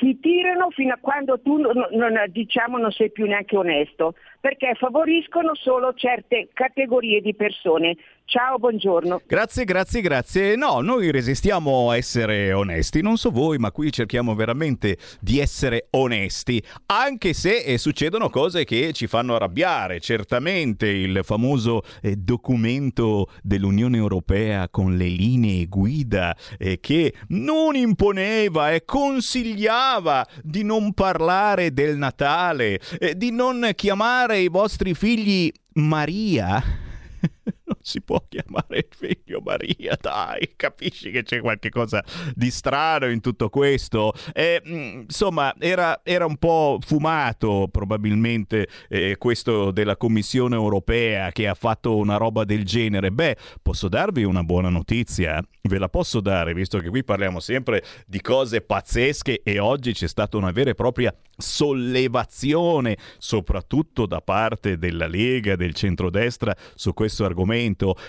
ti 0.00 0.18
tirano 0.18 0.70
fino 0.70 0.94
a 0.94 0.98
quando 0.98 1.38
tu 1.40 1.58
non, 1.58 1.86
non, 1.90 2.24
diciamo, 2.28 2.78
non 2.78 2.90
sei 2.90 3.10
più 3.10 3.26
neanche 3.26 3.54
onesto, 3.54 4.14
perché 4.40 4.74
favoriscono 4.74 5.54
solo 5.54 5.92
certe 5.92 6.48
categorie 6.54 7.20
di 7.20 7.34
persone. 7.34 7.98
Ciao, 8.30 8.58
buongiorno. 8.58 9.22
Grazie, 9.26 9.64
grazie, 9.64 10.00
grazie. 10.00 10.54
No, 10.54 10.78
noi 10.82 11.10
resistiamo 11.10 11.90
a 11.90 11.96
essere 11.96 12.52
onesti, 12.52 13.02
non 13.02 13.16
so 13.16 13.32
voi, 13.32 13.58
ma 13.58 13.72
qui 13.72 13.90
cerchiamo 13.90 14.36
veramente 14.36 14.98
di 15.18 15.40
essere 15.40 15.88
onesti, 15.90 16.62
anche 16.86 17.32
se 17.32 17.56
eh, 17.56 17.76
succedono 17.76 18.30
cose 18.30 18.62
che 18.62 18.92
ci 18.92 19.08
fanno 19.08 19.34
arrabbiare. 19.34 19.98
Certamente 19.98 20.86
il 20.86 21.22
famoso 21.24 21.82
eh, 22.00 22.14
documento 22.14 23.26
dell'Unione 23.42 23.96
Europea 23.96 24.68
con 24.68 24.96
le 24.96 25.08
linee 25.08 25.66
guida 25.66 26.36
eh, 26.56 26.78
che 26.78 27.12
non 27.30 27.74
imponeva 27.74 28.70
e 28.70 28.84
consigliava 28.84 30.24
di 30.44 30.62
non 30.62 30.94
parlare 30.94 31.72
del 31.72 31.96
Natale, 31.96 32.78
eh, 33.00 33.16
di 33.16 33.32
non 33.32 33.72
chiamare 33.74 34.38
i 34.38 34.46
vostri 34.46 34.94
figli 34.94 35.50
Maria 35.72 36.62
non 37.70 37.78
si 37.80 38.02
può 38.02 38.22
chiamare 38.28 38.78
il 38.78 38.88
figlio 38.90 39.40
Maria, 39.40 39.96
dai, 40.00 40.52
capisci 40.56 41.10
che 41.10 41.22
c'è 41.22 41.40
qualche 41.40 41.70
cosa 41.70 42.04
di 42.34 42.50
strano 42.50 43.08
in 43.08 43.20
tutto 43.20 43.48
questo. 43.48 44.12
E, 44.32 44.60
mm, 44.66 45.00
insomma, 45.02 45.54
era, 45.58 46.00
era, 46.02 46.26
un 46.26 46.36
po' 46.36 46.78
fumato 46.84 47.68
probabilmente 47.70 48.68
eh, 48.88 49.16
questo 49.18 49.70
della 49.70 49.96
Commissione 49.96 50.56
europea 50.56 51.30
che 51.30 51.46
ha 51.46 51.54
fatto 51.54 51.96
una 51.96 52.16
roba 52.16 52.44
del 52.44 52.64
genere. 52.64 53.12
Beh, 53.12 53.36
posso 53.62 53.88
darvi 53.88 54.24
una 54.24 54.42
buona 54.42 54.68
notizia? 54.68 55.40
Ve 55.62 55.78
la 55.78 55.88
posso 55.88 56.20
dare, 56.20 56.54
visto 56.54 56.78
che 56.78 56.88
qui 56.88 57.04
parliamo 57.04 57.38
sempre 57.38 57.84
di 58.06 58.20
cose 58.20 58.62
pazzesche 58.62 59.42
e 59.44 59.58
oggi 59.58 59.92
c'è 59.92 60.08
stata 60.08 60.36
una 60.36 60.50
vera 60.50 60.70
e 60.70 60.74
propria 60.74 61.14
sollevazione, 61.36 62.96
soprattutto 63.18 64.06
da 64.06 64.20
parte 64.20 64.78
della 64.78 65.06
Lega, 65.06 65.56
del 65.56 65.74
centrodestra, 65.74 66.56
su 66.74 66.92
questo 66.92 67.24
argomento. 67.24 67.59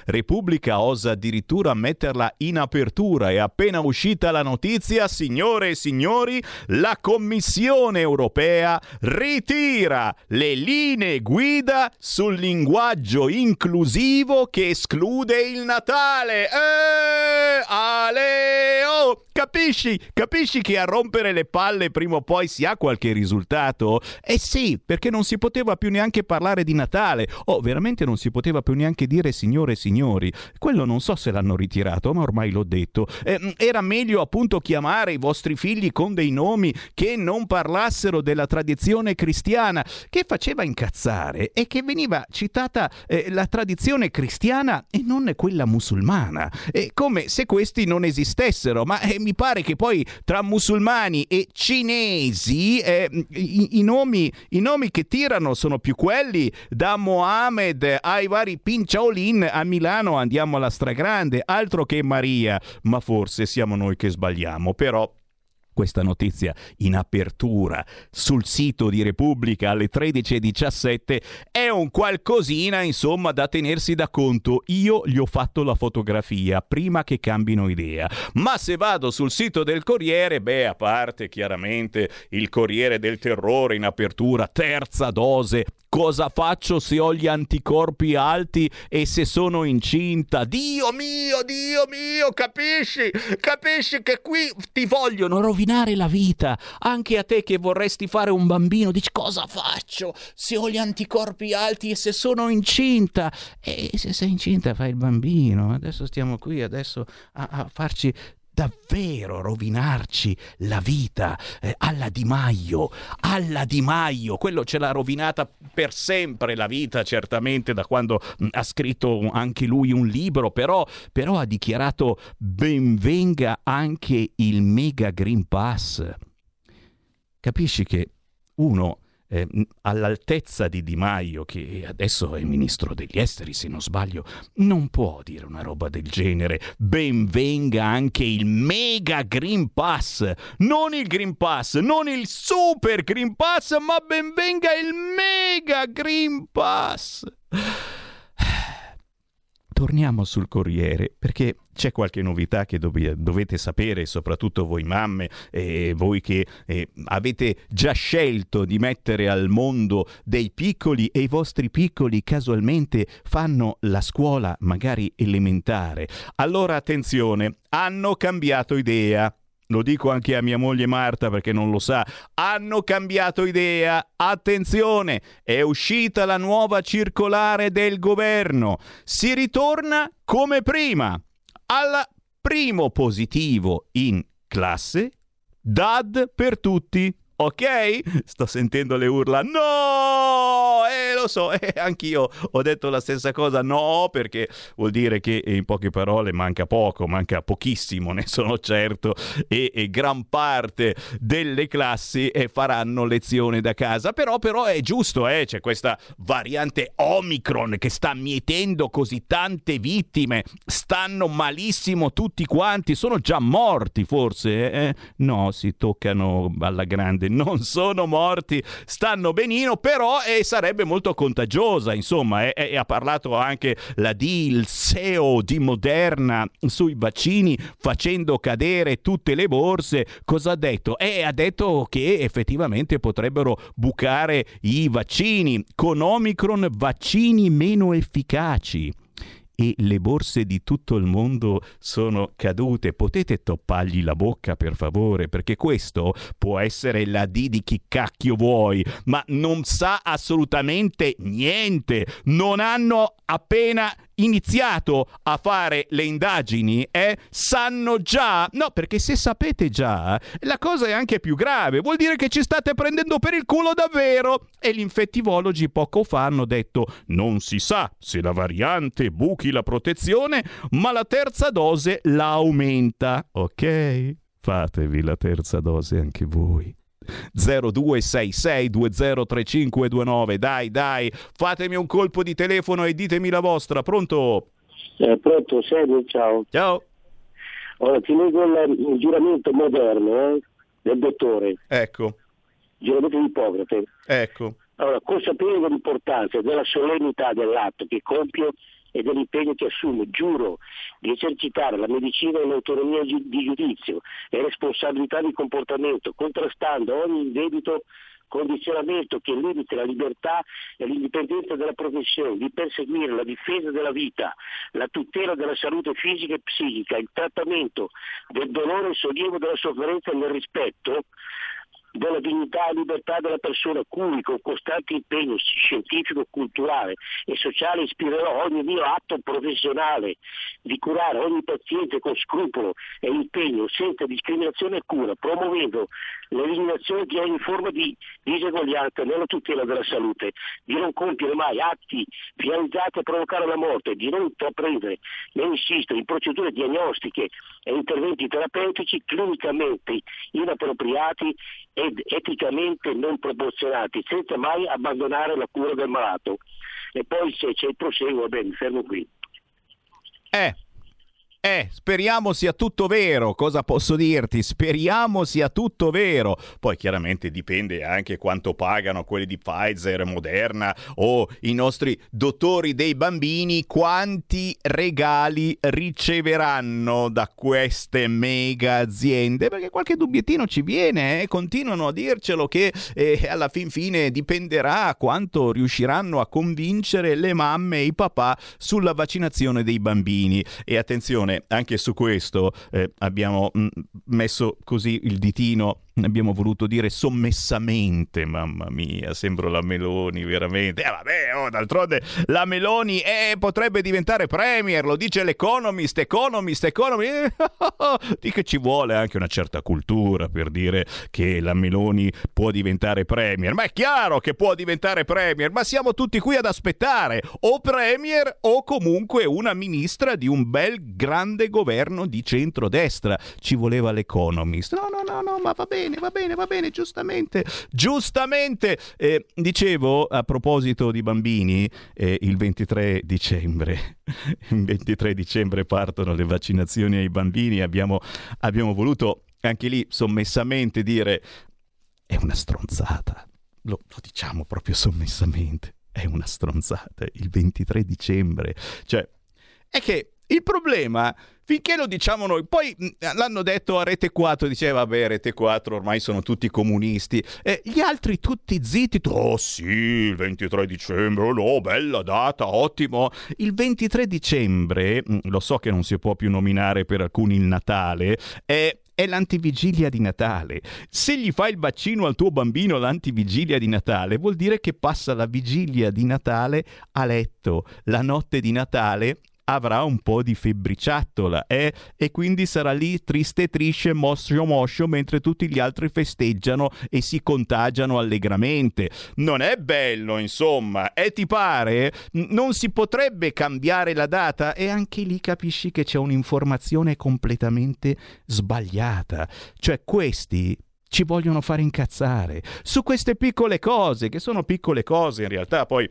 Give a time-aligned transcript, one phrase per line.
[0.06, 6.98] Repubblica osa addirittura metterla in apertura e appena uscita la notizia, signore e signori, la
[7.00, 16.46] Commissione europea ritira le linee guida sul linguaggio inclusivo che esclude il Natale.
[16.46, 20.00] Eh, ale, oh, capisci?
[20.14, 24.02] Capisci che a rompere le palle prima o poi si ha qualche risultato?
[24.22, 27.28] Eh sì, perché non si poteva più neanche parlare di Natale.
[27.46, 30.32] Oh, veramente non si poteva più neanche dire signore e signori.
[30.60, 33.08] Quello non so se l'hanno ritirato, ma ormai l'ho detto.
[33.24, 38.46] Eh, era meglio appunto chiamare i vostri figli con dei nomi che non parlassero della
[38.46, 45.32] tradizione cristiana, che faceva incazzare e che veniva citata eh, la tradizione cristiana e non
[45.36, 46.52] quella musulmana.
[46.72, 51.48] Eh, come se questi non esistessero, ma eh, mi pare che poi tra musulmani e
[51.52, 58.28] cinesi eh, i, i, nomi, i, nomi, che tirano sono più quelli da Mohamed ai
[58.28, 58.60] vari
[59.32, 64.74] Pinciaolin a Milano andiamo alla stragrande, altro che Maria, ma forse siamo noi che sbagliamo,
[64.74, 65.10] però
[65.74, 73.48] questa notizia in apertura sul sito di Repubblica alle 13.17 è un qualcosina insomma da
[73.48, 74.64] tenersi da conto.
[74.68, 79.64] Io gli ho fatto la fotografia prima che cambino idea, ma se vado sul sito
[79.64, 86.30] del Corriere, beh, a parte chiaramente il Corriere del Terrore in apertura, terza dose, Cosa
[86.30, 90.46] faccio se ho gli anticorpi alti e se sono incinta?
[90.46, 93.12] Dio mio, Dio mio, capisci?
[93.38, 96.58] Capisci che qui ti vogliono rovinare la vita.
[96.80, 101.54] Anche a te che vorresti fare un bambino, dici cosa faccio se ho gli anticorpi
[101.54, 103.30] alti e se sono incinta?
[103.60, 105.74] E se sei incinta fai il bambino.
[105.74, 108.14] Adesso stiamo qui adesso a, a farci
[108.54, 112.90] davvero rovinarci la vita eh, alla Di Maio,
[113.22, 118.46] alla Di Maio, quello ce l'ha rovinata per sempre la vita, certamente da quando mh,
[118.46, 125.10] mm, ha scritto anche lui un libro, però, però ha dichiarato benvenga anche il Mega
[125.12, 126.08] Green Pass.
[127.40, 128.10] Capisci che
[128.56, 129.01] uno
[129.32, 129.48] eh,
[129.84, 135.22] all'altezza di Di Maio, che adesso è ministro degli esteri se non sbaglio, non può
[135.24, 136.60] dire una roba del genere.
[136.78, 143.36] Ben venga anche il mega Green Pass, non il Green Pass, non il super Green
[143.36, 147.24] Pass, ma ben venga il mega Green Pass
[149.74, 155.94] torniamo sul Corriere perché c'è qualche novità che dov- dovete sapere, soprattutto voi mamme e
[155.96, 161.70] voi che eh, avete già scelto di mettere al mondo dei piccoli e i vostri
[161.70, 166.08] piccoli casualmente fanno la scuola magari elementare.
[166.36, 169.34] Allora attenzione, hanno cambiato idea
[169.72, 174.06] lo dico anche a mia moglie Marta perché non lo sa, hanno cambiato idea.
[174.16, 178.78] Attenzione, è uscita la nuova circolare del governo.
[179.04, 181.20] Si ritorna come prima,
[181.68, 182.06] al
[182.40, 185.12] primo positivo in classe,
[185.60, 188.24] DAD per tutti ok?
[188.24, 190.84] Sto sentendo le urla, no!
[190.90, 195.42] Eh, lo so, eh, anch'io ho detto la stessa cosa, no, perché vuol dire che
[195.46, 199.16] in poche parole manca poco, manca pochissimo, ne sono certo,
[199.48, 205.28] e, e gran parte delle classi eh, faranno lezione da casa, però, però è giusto,
[205.28, 212.94] eh, c'è questa variante Omicron che sta mietendo così tante vittime, stanno malissimo tutti quanti,
[212.94, 214.96] sono già morti forse, eh?
[215.18, 221.94] No, si toccano alla grande non sono morti, stanno benino, però eh, sarebbe molto contagiosa,
[221.94, 228.38] insomma, eh, eh, ha parlato anche la D, il CEO di Moderna sui vaccini facendo
[228.38, 230.98] cadere tutte le borse, cosa ha detto?
[230.98, 238.94] Eh, ha detto che effettivamente potrebbero bucare i vaccini, con Omicron vaccini meno efficaci
[239.62, 242.94] e le borse di tutto il mondo sono cadute.
[242.94, 248.36] Potete toppargli la bocca per favore, perché questo può essere la D di chi cacchio
[248.36, 252.08] vuoi, ma non sa assolutamente niente.
[252.24, 259.70] Non hanno appena iniziato a fare le indagini, eh, sanno già, no, perché se sapete
[259.70, 263.46] già, la cosa è anche più grave, vuol dire che ci state prendendo per il
[263.46, 264.48] culo davvero.
[264.60, 269.64] E gli infettivologi poco fa hanno detto, non si sa se la variante buchi la
[269.64, 274.16] protezione, ma la terza dose la aumenta, ok?
[274.40, 276.76] Fatevi la terza dose anche voi.
[277.36, 283.82] 0266203529 dai dai fatemi un colpo di telefono e ditemi la vostra.
[283.82, 284.50] Pronto?
[284.98, 286.46] Eh, pronto Sergio ciao.
[286.50, 286.84] Ciao.
[287.78, 290.42] Ora ti leggo il, il giuramento moderno eh,
[290.84, 291.56] del dottore.
[291.68, 292.18] Ecco.
[292.78, 293.84] Giuramento di Ippocrate.
[294.06, 294.54] Ecco.
[294.76, 298.52] Allora consapevole dell'importanza della solennità dell'atto che compio
[298.92, 300.60] e dell'impegno che assume, giuro
[301.00, 307.84] di esercitare la medicina in autonomia di giudizio e responsabilità di comportamento, contrastando ogni indebito
[308.32, 310.42] condizionamento che limiti la libertà
[310.78, 314.34] e l'indipendenza della professione, di perseguire la difesa della vita,
[314.72, 317.90] la tutela della salute fisica e psichica, il trattamento
[318.30, 321.04] del dolore e il sollievo della sofferenza nel rispetto
[321.92, 326.94] della dignità e libertà della persona cui con costante impegno scientifico, culturale
[327.26, 330.16] e sociale ispirerò ogni mio atto professionale
[330.62, 335.88] di curare ogni paziente con scrupolo e impegno senza discriminazione e cura, promuovendo
[336.30, 340.32] l'eliminazione di ogni forma di diseguaglianza nella tutela della salute,
[340.64, 345.00] di non compiere mai atti finalizzati a provocare la morte, di non intraprendere
[345.34, 347.28] né insistere in procedure diagnostiche
[347.64, 350.00] e interventi terapeutici clinicamente
[350.32, 351.36] inappropriati
[351.82, 356.38] ed eticamente non proporzionati, senza mai abbandonare la cura del malato.
[356.94, 359.08] E poi se c'è il proseguo, bene, fermo qui.
[360.30, 360.56] Eh,
[361.44, 363.34] Eh, speriamo sia tutto vero.
[363.34, 364.44] Cosa posso dirti?
[364.44, 366.38] Speriamo sia tutto vero.
[366.60, 372.94] Poi chiaramente dipende anche quanto pagano quelli di Pfizer, Moderna o i nostri dottori dei
[372.94, 379.48] bambini, quanti regali riceveranno da queste mega aziende.
[379.48, 381.28] Perché qualche dubbiettino ci viene, eh?
[381.28, 387.78] continuano a dircelo che eh, alla fin fine dipenderà quanto riusciranno a convincere le mamme
[387.78, 390.46] e i papà sulla vaccinazione dei bambini.
[390.64, 393.68] E attenzione anche su questo eh, abbiamo mm,
[394.06, 400.84] messo così il ditino abbiamo voluto dire sommessamente, mamma mia, sembro la Meloni veramente.
[400.84, 407.36] Eh vabbè, oh, d'altronde la Meloni eh, potrebbe diventare premier, lo dice l'Economist, Economist, Economist.
[408.20, 413.06] di che ci vuole anche una certa cultura per dire che la Meloni può diventare
[413.06, 413.54] premier.
[413.54, 418.38] Ma è chiaro che può diventare premier, ma siamo tutti qui ad aspettare o premier
[418.42, 423.18] o comunque una ministra di un bel grande governo di centrodestra.
[423.40, 424.74] Ci voleva l'Economist.
[424.74, 428.78] No, no, no, no, ma va bene bene, va bene, va bene, giustamente, giustamente.
[428.98, 433.98] Eh, dicevo, a proposito di bambini, eh, il 23 dicembre,
[434.50, 438.00] il 23 dicembre partono le vaccinazioni ai bambini, abbiamo,
[438.40, 441.24] abbiamo voluto anche lì sommessamente dire
[442.06, 443.28] è una stronzata.
[443.64, 445.76] Lo, lo, diciamo proprio sommessamente.
[445.92, 447.06] È una stronzata.
[447.14, 448.56] Il 23 dicembre.
[448.86, 449.08] Cioè,
[449.70, 451.14] è che il problema,
[451.44, 452.74] finché lo diciamo noi, poi
[453.16, 457.82] l'hanno detto a Rete 4, diceva vabbè Rete 4 ormai sono tutti comunisti, e gli
[457.82, 463.10] altri tutti zitti, oh sì, il 23 dicembre, oh no, bella data, ottimo.
[463.38, 468.18] Il 23 dicembre, lo so che non si può più nominare per alcuni il Natale,
[468.46, 470.62] è è l'antivigilia di Natale.
[470.90, 475.16] Se gli fai il vaccino al tuo bambino l'antivigilia di Natale, vuol dire che passa
[475.16, 481.48] la vigilia di Natale a letto, la notte di Natale avrà un po' di febbriciattola
[481.48, 481.74] eh?
[481.96, 487.22] e quindi sarà lì triste trisce moscio moscio mentre tutti gli altri festeggiano e si
[487.22, 488.90] contagiano allegramente.
[489.16, 491.92] Non è bello, insomma, e ti pare?
[492.12, 499.28] Non si potrebbe cambiare la data e anche lì capisci che c'è un'informazione completamente sbagliata.
[499.58, 505.30] Cioè questi ci vogliono fare incazzare su queste piccole cose, che sono piccole cose in
[505.30, 505.90] realtà, poi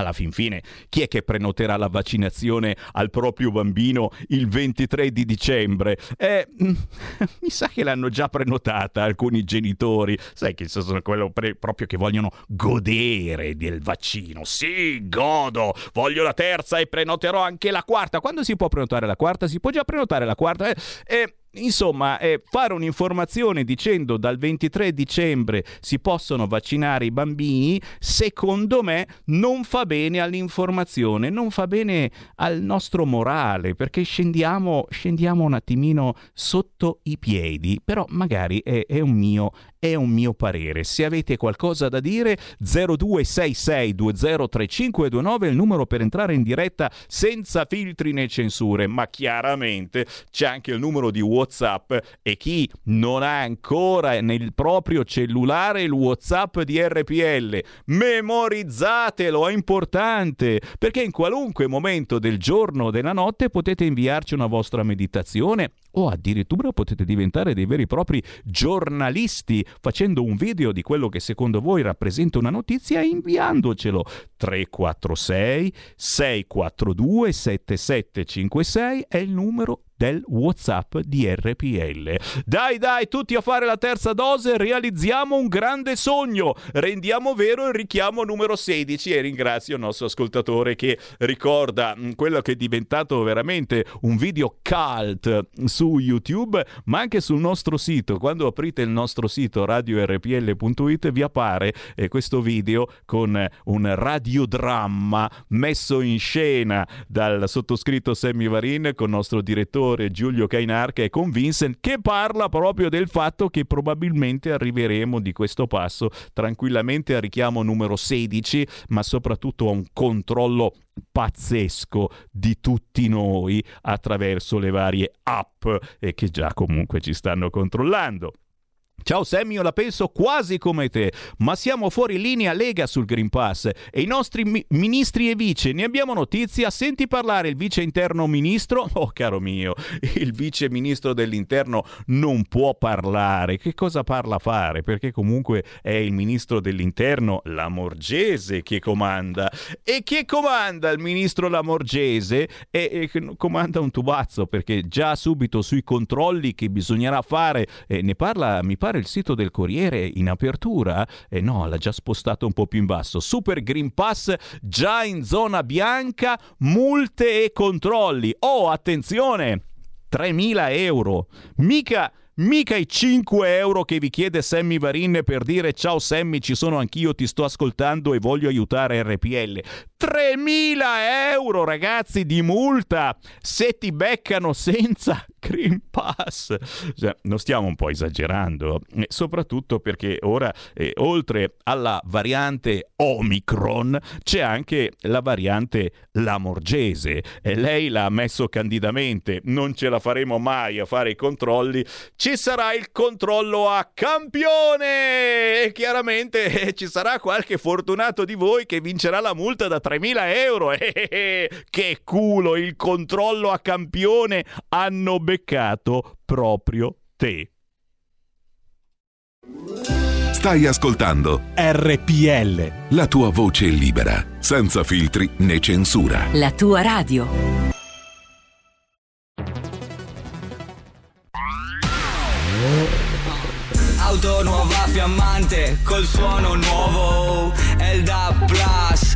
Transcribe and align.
alla 0.00 0.12
fin 0.12 0.32
fine, 0.32 0.62
chi 0.88 1.02
è 1.02 1.08
che 1.08 1.22
prenoterà 1.22 1.76
la 1.76 1.88
vaccinazione 1.88 2.76
al 2.92 3.10
proprio 3.10 3.50
bambino 3.50 4.10
il 4.28 4.48
23 4.48 5.10
di 5.10 5.24
dicembre? 5.24 5.98
Eh, 6.16 6.46
mi 6.56 7.48
sa 7.48 7.68
che 7.68 7.84
l'hanno 7.84 8.08
già 8.08 8.28
prenotata 8.28 9.02
alcuni 9.02 9.44
genitori. 9.44 10.18
Sai 10.34 10.54
che 10.54 10.68
sono 10.68 11.00
quello 11.02 11.30
pre- 11.30 11.54
proprio 11.54 11.86
che 11.86 11.96
vogliono 11.96 12.30
godere 12.46 13.56
del 13.56 13.80
vaccino. 13.80 14.44
Sì, 14.44 15.08
godo, 15.08 15.74
voglio 15.92 16.22
la 16.22 16.34
terza 16.34 16.78
e 16.78 16.86
prenoterò 16.86 17.40
anche 17.40 17.70
la 17.70 17.82
quarta. 17.82 18.20
Quando 18.20 18.42
si 18.42 18.56
può 18.56 18.68
prenotare 18.68 19.06
la 19.06 19.16
quarta? 19.16 19.46
Si 19.46 19.60
può 19.60 19.70
già 19.70 19.84
prenotare 19.84 20.24
la 20.24 20.34
quarta? 20.34 20.68
Eh, 20.68 20.76
eh 21.06 21.34
Insomma, 21.56 22.18
eh, 22.18 22.42
fare 22.44 22.74
un'informazione 22.74 23.64
dicendo 23.64 24.16
dal 24.18 24.36
23 24.36 24.92
dicembre 24.92 25.64
si 25.80 25.98
possono 25.98 26.46
vaccinare 26.46 27.06
i 27.06 27.10
bambini, 27.10 27.80
secondo 27.98 28.82
me 28.82 29.06
non 29.26 29.64
fa 29.64 29.86
bene 29.86 30.20
all'informazione, 30.20 31.30
non 31.30 31.50
fa 31.50 31.66
bene 31.66 32.10
al 32.36 32.60
nostro 32.60 33.06
morale, 33.06 33.74
perché 33.74 34.02
scendiamo, 34.02 34.86
scendiamo 34.90 35.44
un 35.44 35.54
attimino 35.54 36.14
sotto 36.34 37.00
i 37.04 37.18
piedi, 37.18 37.80
però 37.82 38.04
magari 38.08 38.60
è, 38.62 38.84
è 38.86 39.00
un 39.00 39.12
mio 39.12 39.52
è 39.86 39.94
un 39.94 40.10
mio 40.10 40.34
parere. 40.34 40.84
Se 40.84 41.04
avete 41.04 41.36
qualcosa 41.36 41.88
da 41.88 41.98
dire 42.00 42.36
0266203529 42.62 45.38
è 45.40 45.46
il 45.46 45.56
numero 45.56 45.86
per 45.86 46.00
entrare 46.00 46.34
in 46.34 46.42
diretta 46.42 46.90
senza 47.06 47.66
filtri 47.68 48.12
né 48.12 48.28
censure, 48.28 48.86
ma 48.86 49.08
chiaramente 49.08 50.06
c'è 50.30 50.46
anche 50.46 50.72
il 50.72 50.78
numero 50.78 51.10
di 51.10 51.20
WhatsApp 51.20 51.92
e 52.22 52.36
chi 52.36 52.70
non 52.84 53.22
ha 53.22 53.40
ancora 53.40 54.20
nel 54.20 54.54
proprio 54.54 55.04
cellulare 55.04 55.82
il 55.82 55.92
WhatsApp 55.92 56.60
di 56.60 56.80
RPL, 56.80 57.58
memorizzatelo, 57.86 59.48
è 59.48 59.52
importante, 59.52 60.60
perché 60.78 61.02
in 61.02 61.10
qualunque 61.10 61.66
momento 61.66 62.18
del 62.18 62.38
giorno 62.38 62.86
o 62.86 62.90
della 62.90 63.12
notte 63.12 63.50
potete 63.50 63.84
inviarci 63.84 64.32
una 64.34 64.46
vostra 64.46 64.82
meditazione 64.82 65.72
o 65.98 66.08
addirittura 66.08 66.72
potete 66.72 67.04
diventare 67.04 67.54
dei 67.54 67.66
veri 67.66 67.82
e 67.82 67.86
propri 67.86 68.22
giornalisti 68.44 69.64
facendo 69.80 70.22
un 70.22 70.36
video 70.36 70.72
di 70.72 70.82
quello 70.82 71.08
che 71.08 71.20
secondo 71.20 71.60
voi 71.60 71.82
rappresenta 71.82 72.38
una 72.38 72.50
notizia 72.50 73.00
e 73.00 73.06
inviandocelo. 73.06 74.04
346 74.36 75.72
642 75.96 77.32
7756 77.32 79.04
è 79.08 79.16
il 79.18 79.30
numero 79.30 79.80
del 79.96 80.22
WhatsApp 80.26 80.98
di 80.98 81.26
RPL. 81.26 82.16
Dai, 82.44 82.78
dai, 82.78 83.08
tutti 83.08 83.34
a 83.34 83.40
fare 83.40 83.64
la 83.64 83.78
terza 83.78 84.12
dose, 84.12 84.58
realizziamo 84.58 85.36
un 85.36 85.48
grande 85.48 85.96
sogno, 85.96 86.54
rendiamo 86.72 87.34
vero 87.34 87.68
il 87.68 87.74
richiamo 87.74 88.22
numero 88.22 88.56
16 88.56 89.12
e 89.12 89.20
ringrazio 89.22 89.76
il 89.76 89.80
nostro 89.80 90.06
ascoltatore 90.06 90.76
che 90.76 90.98
ricorda 91.18 91.94
mm, 91.96 92.12
quello 92.12 92.40
che 92.42 92.52
è 92.52 92.56
diventato 92.56 93.22
veramente 93.22 93.86
un 94.02 94.16
video 94.16 94.58
cult 94.62 95.48
su 95.64 95.98
YouTube, 95.98 96.64
ma 96.84 97.00
anche 97.00 97.20
sul 97.20 97.40
nostro 97.40 97.76
sito. 97.76 98.18
Quando 98.18 98.46
aprite 98.46 98.82
il 98.82 98.90
nostro 98.90 99.28
sito 99.28 99.64
radiorpl.it 99.64 101.10
vi 101.10 101.22
appare 101.22 101.72
eh, 101.94 102.08
questo 102.08 102.40
video 102.42 102.88
con 103.06 103.46
un 103.64 103.94
radiodramma 103.94 105.30
messo 105.48 106.00
in 106.00 106.18
scena 106.18 106.86
dal 107.06 107.48
sottoscritto 107.48 108.12
Sammy 108.12 108.48
Varin 108.48 108.92
con 108.94 109.08
il 109.08 109.14
nostro 109.14 109.40
direttore 109.40 109.85
l'attore 109.86 110.10
Giulio 110.10 110.46
Cainarca 110.46 111.02
e 111.02 111.10
con 111.10 111.30
Vincent 111.30 111.78
che 111.80 112.00
parla 112.00 112.48
proprio 112.48 112.88
del 112.88 113.08
fatto 113.08 113.48
che 113.48 113.64
probabilmente 113.64 114.50
arriveremo 114.50 115.20
di 115.20 115.32
questo 115.32 115.66
passo 115.66 116.10
tranquillamente 116.32 117.14
a 117.14 117.20
richiamo 117.20 117.62
numero 117.62 117.94
16, 117.94 118.66
ma 118.88 119.02
soprattutto 119.02 119.68
a 119.68 119.72
un 119.72 119.84
controllo 119.92 120.72
pazzesco 121.12 122.10
di 122.30 122.58
tutti 122.60 123.06
noi 123.08 123.62
attraverso 123.82 124.58
le 124.58 124.70
varie 124.70 125.12
app 125.22 125.66
e 126.00 126.14
che 126.14 126.28
già 126.28 126.52
comunque 126.52 127.00
ci 127.00 127.14
stanno 127.14 127.50
controllando. 127.50 128.32
Ciao 129.02 129.22
Sammy, 129.22 129.54
io 129.54 129.62
la 129.62 129.72
penso 129.72 130.08
quasi 130.08 130.58
come 130.58 130.88
te, 130.88 131.12
ma 131.38 131.54
siamo 131.54 131.90
fuori 131.90 132.18
linea 132.20 132.52
Lega 132.52 132.88
sul 132.88 133.04
Green 133.04 133.28
Pass 133.28 133.66
e 133.92 134.00
i 134.00 134.06
nostri 134.06 134.42
mi- 134.42 134.64
ministri 134.70 135.30
e 135.30 135.36
vice, 135.36 135.70
ne 135.72 135.84
abbiamo 135.84 136.12
notizia? 136.12 136.70
Senti 136.70 137.06
parlare 137.06 137.46
il 137.48 137.54
vice 137.56 137.82
interno 137.82 138.26
ministro? 138.26 138.88
Oh 138.98 139.10
caro 139.12 139.38
mio, 139.38 139.74
il 140.16 140.32
vice 140.32 140.68
ministro 140.70 141.12
dell'interno 141.12 141.84
non 142.06 142.46
può 142.46 142.74
parlare, 142.74 143.58
che 143.58 143.74
cosa 143.74 144.02
parla 144.02 144.38
fare? 144.38 144.82
Perché 144.82 145.12
comunque 145.12 145.62
è 145.82 145.92
il 145.92 146.12
ministro 146.12 146.60
dell'interno 146.60 147.42
Lamorgese 147.44 148.62
che 148.62 148.80
comanda 148.80 149.48
e 149.84 150.00
che 150.02 150.24
comanda 150.24 150.90
il 150.90 150.98
ministro 150.98 151.48
Lamorgese? 151.48 152.48
E, 152.70 153.10
e 153.12 153.36
comanda 153.36 153.78
un 153.78 153.90
tubazzo 153.92 154.46
perché 154.46 154.88
già 154.88 155.14
subito 155.14 155.62
sui 155.62 155.84
controlli 155.84 156.54
che 156.54 156.70
bisognerà 156.70 157.22
fare, 157.22 157.68
eh, 157.86 158.02
ne 158.02 158.16
parla 158.16 158.62
mi 158.64 158.76
pare 158.86 158.98
il 158.98 159.06
sito 159.06 159.34
del 159.34 159.50
Corriere 159.50 160.08
in 160.14 160.28
apertura? 160.28 161.04
Eh 161.28 161.40
no, 161.40 161.66
l'ha 161.66 161.76
già 161.76 161.90
spostato 161.90 162.46
un 162.46 162.52
po' 162.52 162.68
più 162.68 162.78
in 162.78 162.86
basso. 162.86 163.18
Super 163.18 163.60
Green 163.64 163.92
Pass 163.92 164.32
già 164.60 165.02
in 165.02 165.24
zona 165.24 165.64
bianca, 165.64 166.38
multe 166.58 167.42
e 167.42 167.52
controlli. 167.52 168.32
Oh, 168.40 168.70
attenzione! 168.70 169.62
3.000 170.08 170.66
euro. 170.70 171.26
Mica 171.56 172.12
Mica 172.38 172.76
i 172.76 172.86
5 172.86 173.56
euro 173.56 173.84
che 173.84 173.98
vi 173.98 174.10
chiede 174.10 174.42
Sammy 174.42 174.78
Varin 174.78 175.22
per 175.24 175.42
dire 175.42 175.72
ciao 175.72 175.98
Sammy, 175.98 176.38
ci 176.40 176.54
sono 176.54 176.76
anch'io, 176.78 177.14
ti 177.14 177.26
sto 177.26 177.44
ascoltando 177.44 178.12
e 178.12 178.18
voglio 178.18 178.48
aiutare 178.48 179.02
RPL. 179.02 179.62
3.000 179.98 181.32
euro 181.32 181.64
ragazzi 181.64 182.26
di 182.26 182.42
multa 182.42 183.16
se 183.40 183.78
ti 183.78 183.90
beccano 183.90 184.52
senza 184.52 185.24
Green 185.46 185.80
Pass. 185.90 186.54
Cioè, 186.94 187.14
non 187.22 187.38
stiamo 187.38 187.66
un 187.66 187.76
po' 187.76 187.90
esagerando, 187.90 188.80
e 188.94 189.06
soprattutto 189.08 189.80
perché 189.80 190.18
ora, 190.22 190.52
eh, 190.74 190.92
oltre 190.96 191.56
alla 191.64 192.00
variante 192.04 192.90
Omicron, 192.96 193.98
c'è 194.22 194.40
anche 194.40 194.92
la 195.02 195.20
variante 195.20 195.92
Lamorgese. 196.12 197.22
E 197.42 197.54
lei 197.54 197.88
l'ha 197.88 198.08
messo 198.10 198.48
candidamente, 198.48 199.40
non 199.44 199.74
ce 199.74 199.88
la 199.88 199.98
faremo 199.98 200.38
mai 200.38 200.78
a 200.78 200.84
fare 200.84 201.10
i 201.10 201.16
controlli 201.16 201.84
ci 202.16 202.36
sarà 202.36 202.72
il 202.74 202.92
controllo 202.92 203.68
a 203.68 203.90
campione 203.92 205.64
e 205.64 205.72
chiaramente 205.72 206.44
eh, 206.44 206.72
ci 206.72 206.86
sarà 206.86 207.18
qualche 207.20 207.58
fortunato 207.58 208.24
di 208.24 208.34
voi 208.34 208.66
che 208.66 208.80
vincerà 208.80 209.20
la 209.20 209.34
multa 209.34 209.68
da 209.68 209.80
3.000 209.82 210.14
euro. 210.34 210.72
Eh, 211.16 211.48
che 211.70 212.00
culo, 212.04 212.56
il 212.56 212.74
controllo 212.74 213.50
a 213.50 213.58
campione 213.58 214.44
hanno 214.70 215.18
beccato 215.18 215.35
proprio 216.24 216.96
te. 217.16 217.50
Stai 220.32 220.66
ascoltando 220.66 221.42
RPL. 221.54 222.72
La 222.90 223.06
tua 223.06 223.30
voce 223.30 223.66
libera, 223.66 224.24
senza 224.38 224.84
filtri 224.84 225.28
né 225.38 225.58
censura. 225.58 226.26
La 226.32 226.50
tua 226.52 226.82
radio. 226.82 227.26
Auto 233.98 234.42
nuova 234.44 234.86
fiammante 234.86 235.78
col 235.82 236.04
suono 236.04 236.54
nuovo 236.54 237.52
DAB 238.02 238.46
Plus 238.46 239.15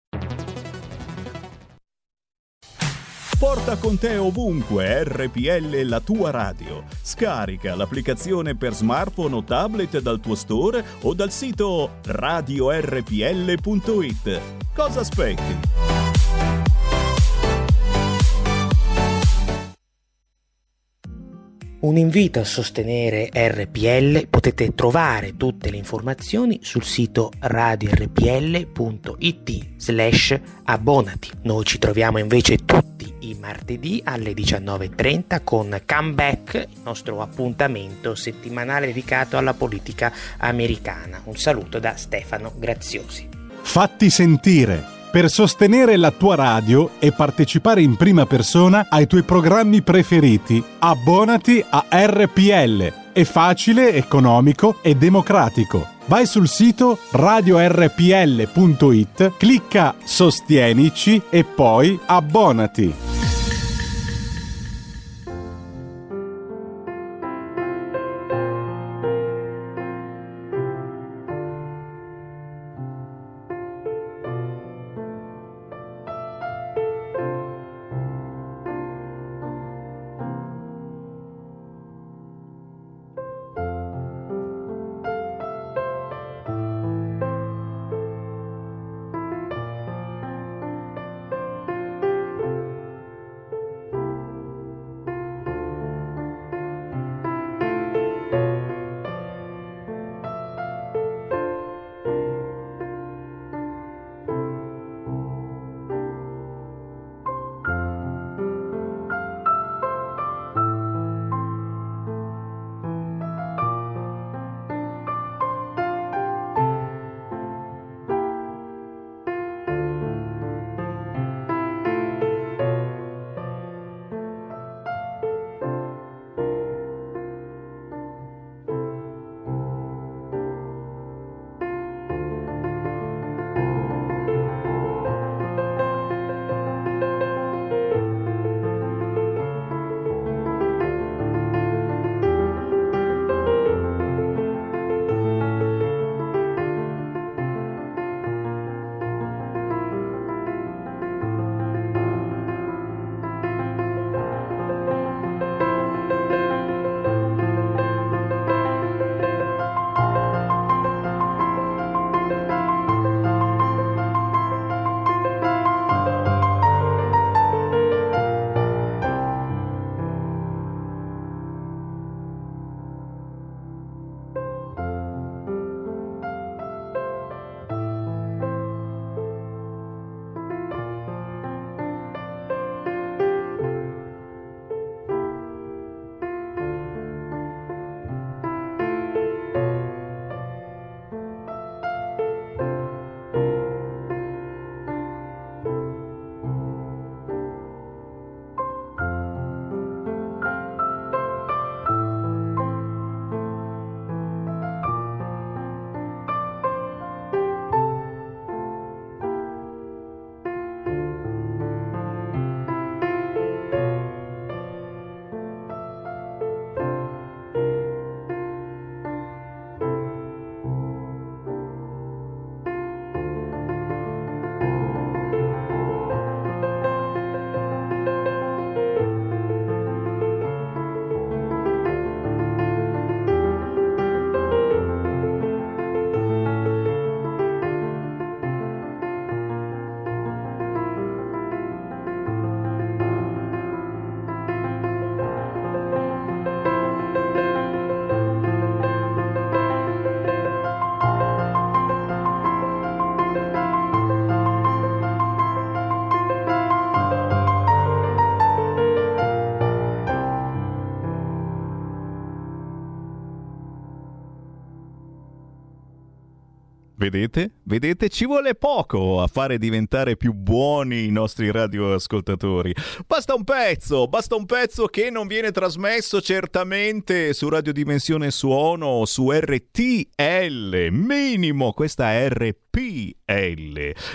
Porta 3.41 3.75
con 3.77 3.97
te 3.97 4.17
ovunque 4.17 5.03
RPL 5.03 5.81
la 5.87 5.99
tua 5.99 6.29
radio. 6.29 6.83
Scarica 7.01 7.73
l'applicazione 7.73 8.55
per 8.55 8.75
smartphone 8.75 9.33
o 9.33 9.43
tablet 9.43 9.99
dal 9.99 10.19
tuo 10.19 10.35
store 10.35 10.85
o 11.01 11.15
dal 11.15 11.31
sito 11.31 11.93
radiorpl.it. 12.05 13.61
Cosa 14.75 14.99
aspetti? 14.99 15.57
Un 21.79 21.97
invito 21.97 22.39
a 22.39 22.43
sostenere 22.43 23.31
RPL, 23.33 24.27
potete 24.27 24.75
trovare 24.75 25.35
tutte 25.35 25.71
le 25.71 25.77
informazioni 25.77 26.59
sul 26.61 26.83
sito 26.83 27.31
radiorpl.it 27.39 28.69
slash 29.77 30.39
abbonati. 30.65 31.29
Noi 31.41 31.65
ci 31.65 31.79
troviamo 31.79 32.19
invece 32.19 32.57
tutti 32.57 33.10
martedì 33.39 34.01
alle 34.03 34.31
19.30 34.33 35.41
con 35.43 35.81
Comeback, 35.85 36.53
il 36.53 36.81
nostro 36.83 37.21
appuntamento 37.21 38.15
settimanale 38.15 38.87
dedicato 38.87 39.37
alla 39.37 39.53
politica 39.53 40.11
americana. 40.37 41.21
Un 41.25 41.35
saluto 41.35 41.79
da 41.79 41.95
Stefano 41.95 42.53
Graziosi. 42.55 43.27
Fatti 43.61 44.09
sentire 44.09 44.99
per 45.11 45.29
sostenere 45.29 45.97
la 45.97 46.11
tua 46.11 46.35
radio 46.35 46.91
e 46.97 47.11
partecipare 47.11 47.81
in 47.81 47.97
prima 47.97 48.25
persona 48.25 48.87
ai 48.89 49.07
tuoi 49.07 49.23
programmi 49.23 49.81
preferiti. 49.81 50.63
Abbonati 50.79 51.63
a 51.69 51.85
RPL. 51.91 52.93
È 53.11 53.23
facile, 53.25 53.93
economico 53.93 54.77
e 54.81 54.95
democratico. 54.95 55.85
Vai 56.05 56.25
sul 56.25 56.47
sito 56.47 56.97
radiorpl.it, 57.11 57.73
clicca 59.37 59.95
Sostienici 60.03 61.21
e 61.29 61.43
poi 61.43 61.99
abbonati. 62.05 63.20
Vedete? 267.01 267.49
Vedete? 267.63 268.09
Ci 268.09 268.25
vuole 268.25 268.55
poco 268.55 269.21
a 269.21 269.27
fare 269.27 269.59
diventare 269.59 270.17
più 270.17 270.33
buoni 270.33 271.05
i 271.05 271.11
nostri 271.11 271.51
radioascoltatori. 271.51 272.73
Basta 273.05 273.35
un 273.35 273.43
pezzo, 273.43 274.07
basta 274.07 274.35
un 274.35 274.45
pezzo 274.45 274.87
che 274.87 275.11
non 275.11 275.27
viene 275.27 275.51
trasmesso 275.51 276.21
certamente 276.21 277.33
su 277.33 277.49
Radiodimensione 277.49 278.31
Suono, 278.31 279.05
su 279.05 279.29
RTL, 279.31 280.87
minimo 280.91 281.71
questa 281.73 282.27
RPL. 282.27 282.59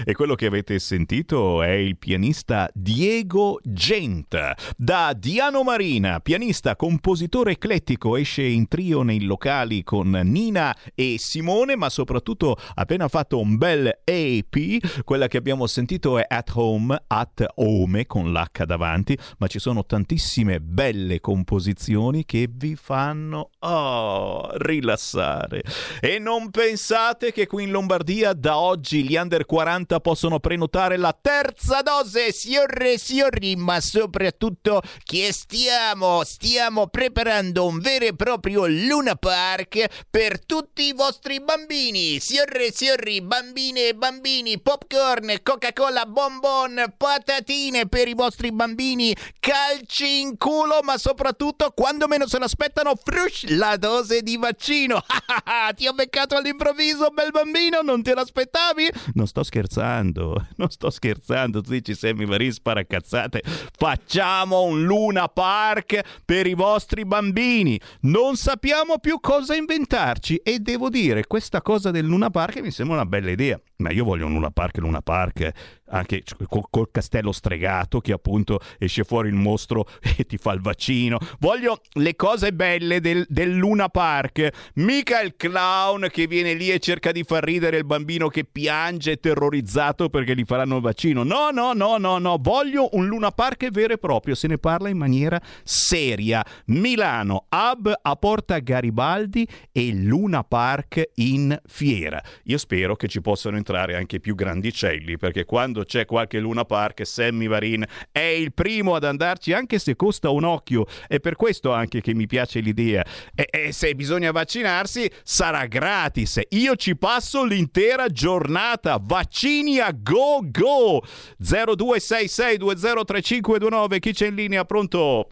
E 0.05 0.13
quello 0.15 0.35
che 0.35 0.47
avete 0.47 0.79
sentito 0.79 1.63
è 1.63 1.71
il 1.71 1.97
pianista 1.97 2.69
Diego 2.75 3.61
Genta. 3.63 4.57
Da 4.77 5.15
Diano 5.17 5.63
Marina, 5.63 6.21
pianista, 6.21 6.75
compositore 6.75 7.53
eclettico, 7.53 8.17
esce 8.17 8.43
in 8.43 8.67
trio 8.67 9.03
nei 9.03 9.23
locali 9.23 9.85
con 9.85 10.11
Nina 10.11 10.77
e 10.95 11.17
Simone, 11.19 11.77
ma 11.77 11.89
soprattutto 11.89 12.57
appena 12.75 13.09
fatto 13.09 13.39
un 13.39 13.46
bel 13.55 14.01
AP. 14.05 15.05
Quella 15.05 15.29
che 15.29 15.37
abbiamo 15.37 15.69
sentito 15.69 16.19
è 16.19 16.25
At 16.27 16.51
Home, 16.55 17.05
At 17.07 17.45
Home 17.57 18.07
con 18.07 18.33
l'H 18.33 18.65
davanti, 18.65 19.17
ma 19.39 19.47
ci 19.47 19.61
sono 19.61 19.85
tantissime 19.85 20.61
belle 20.61 21.21
composizioni 21.21 22.25
che 22.25 22.49
vi 22.51 22.75
fanno 22.75 23.51
oh, 23.61 24.49
rilassare. 24.57 25.63
E 26.01 26.19
non 26.19 26.51
pensate 26.51 27.33
che 27.33 27.47
qui 27.47 27.65
in 27.65 27.71
Lombardia 27.71 28.33
da 28.33 28.59
oggi 28.59 29.05
gli 29.05 29.17
under 29.17 29.47
40 29.47 30.01
possono 30.01 30.41
prenotare 30.41 30.97
la 30.97 31.17
terza 31.19 31.83
dose, 31.83 32.33
signore 32.33 32.95
e 32.95 32.99
signori, 32.99 33.57
ma 33.57 33.81
soprattutto 33.81 34.83
che 35.05 35.33
stiamo, 35.33 36.23
stiamo 36.25 36.89
preparando 36.89 37.67
un 37.67 37.79
vero 37.79 38.07
e 38.07 38.15
proprio 38.15 38.67
Luna 38.67 39.15
Park 39.17 40.05
per 40.11 40.45
tutti 40.45 40.85
i 40.85 40.93
vostri 40.93 41.41
bambini. 41.41 42.19
Signore 42.21 42.67
e 42.67 42.73
signori, 42.73 43.21
bambine 43.27 43.89
e 43.89 43.95
bambini, 43.95 44.61
popcorn, 44.61 45.41
Coca-Cola, 45.43 46.07
bonbon, 46.07 46.95
patatine 46.97 47.89
per 47.89 48.07
i 48.07 48.15
vostri 48.15 48.53
bambini, 48.53 49.15
calci 49.41 50.21
in 50.21 50.39
culo, 50.39 50.81
ma 50.83 50.97
soprattutto 50.97 51.73
quando 51.75 52.07
meno 52.07 52.29
se 52.29 52.39
l'aspettano, 52.39 52.95
frush, 52.95 53.49
la 53.49 53.77
dose 53.77 54.23
di 54.23 54.37
vaccino. 54.37 55.03
Ti 55.75 55.87
ho 55.89 55.93
beccato 55.93 56.37
all'improvviso, 56.37 57.11
bel 57.11 57.33
bambino, 57.33 57.81
non 57.83 58.03
te 58.03 58.15
l'aspettavi? 58.15 58.89
Non 59.15 59.27
sto 59.27 59.43
scherzando, 59.43 60.47
non 60.57 60.71
sto 60.71 60.91
scherzando, 60.91 61.61
tu 61.61 61.71
dici 61.71 61.95
Sammy 61.95 62.27
Varin 62.27 62.53
sparacazzate. 62.53 63.43
Facciamo 63.77 64.63
un 64.63 64.85
Luna 64.85 65.29
Park 65.29 66.01
per 66.25 66.47
i 66.47 66.55
vostri 66.55 67.05
bambini. 67.05 67.79
Non 68.03 68.37
sappiamo 68.37 68.99
più 68.99 69.19
cosa 69.21 69.57
inventarci 69.57 70.37
e 70.37 70.61
devo 70.61 70.89
dire, 70.89 71.27
questa 71.27 71.61
cosa 71.61 71.91
del 71.91 72.05
Luna 72.05 72.31
Park 72.31 72.61
mi 72.61 72.71
sembra 72.71 72.97
una 72.97 73.05
bella 73.05 73.16
idea 73.25 73.61
ma 73.79 73.91
io 73.91 74.05
voglio 74.05 74.27
un 74.27 74.33
Luna 74.33 74.51
Park, 74.51 74.79
Luna 74.79 75.03
Park, 75.03 75.53
anche 75.89 76.23
col, 76.49 76.89
castello 76.91 77.33
stregato 77.33 78.01
che 78.01 78.13
appunto 78.13 78.61
esce 78.79 79.05
fuori 79.05 79.29
il 79.29 79.35
mostro 79.35 79.87
e 80.17 80.25
ti 80.25 80.37
fa 80.37 80.53
il 80.53 80.61
vaccino. 80.61 81.19
Voglio 81.39 81.81
le 81.95 82.17
cose 82.17 82.53
belle 82.53 83.01
del, 83.01 83.25
del, 83.29 83.55
Luna 83.55 83.89
Park, 83.89 84.71
mica 84.75 85.21
il 85.21 85.35
clown 85.37 86.09
che 86.11 86.27
viene 86.27 86.55
lì 86.55 86.71
e 86.71 86.79
cerca 86.79 87.13
di 87.13 87.23
far 87.23 87.45
ridere 87.45 87.79
il 87.79 87.85
bambino 87.85 88.29
che 88.29 88.45
piange 88.45 89.17
terrorizzato 89.17 90.09
perché 90.09 90.35
gli 90.35 90.45
faranno 90.45 90.77
il 90.77 90.83
vaccino. 90.83 91.23
No, 91.23 91.51
no, 91.51 91.73
no, 91.73 91.97
no, 91.97 92.19
no, 92.19 92.39
voglio 92.41 92.89
un 92.93 93.07
Luna 93.07 93.31
Park 93.31 93.71
vero 93.71 93.95
e 93.95 93.99
proprio, 93.99 94.35
se 94.35 94.49
ne 94.49 94.59
parla 94.59 94.89
in 94.89 94.99
maniera 94.99 95.41
seria. 95.63 96.45
Milano, 96.67 97.47
hub 97.51 97.93
a 98.01 98.17
Porta 98.17 98.59
Garibaldi 98.59 99.47
e 99.73 99.93
Luna 99.93 100.45
Park 100.45 101.11
in 101.17 101.59
fiera. 101.65 102.23
Io 102.45 102.59
spero 102.59 102.97
che 102.97 103.09
ci 103.09 103.21
possano 103.21 103.57
entrare 103.57 103.97
anche 103.97 104.21
più 104.21 104.35
grandicelli, 104.35 105.17
perché 105.17 105.45
quando 105.45 105.76
c'è 105.85 106.05
qualche 106.05 106.39
Luna 106.39 106.65
Park, 106.65 107.07
Sammy 107.07 107.49
Varin 107.49 107.85
è 108.11 108.19
il 108.21 108.53
primo 108.53 108.95
ad 108.95 109.05
andarci, 109.05 109.53
anche 109.53 109.79
se 109.79 109.95
costa 109.97 110.31
un 110.31 110.45
occhio. 110.45 110.87
È 111.07 111.21
per 111.21 111.37
questo 111.37 111.73
anche 111.73 112.01
che 112.01 112.15
mi 112.15 112.27
piace 112.27 112.61
l'idea. 112.61 113.05
E, 113.35 113.47
e 113.51 113.73
se 113.73 113.95
bisogna 113.95 114.31
vaccinarsi, 114.31 115.11
sarà 115.23 115.67
gratis. 115.67 116.41
Io 116.51 116.77
ci 116.77 116.97
passo 116.97 117.45
l'intera 117.45 118.07
giornata. 118.09 118.99
Vaccini 119.01 119.79
a 119.79 119.91
go 119.93 120.41
go! 120.43 121.03
0266203529, 121.43 123.99
chi 123.99 124.13
c'è 124.13 124.29
in 124.29 124.35
linea? 124.35 124.65
Pronto? 124.65 125.31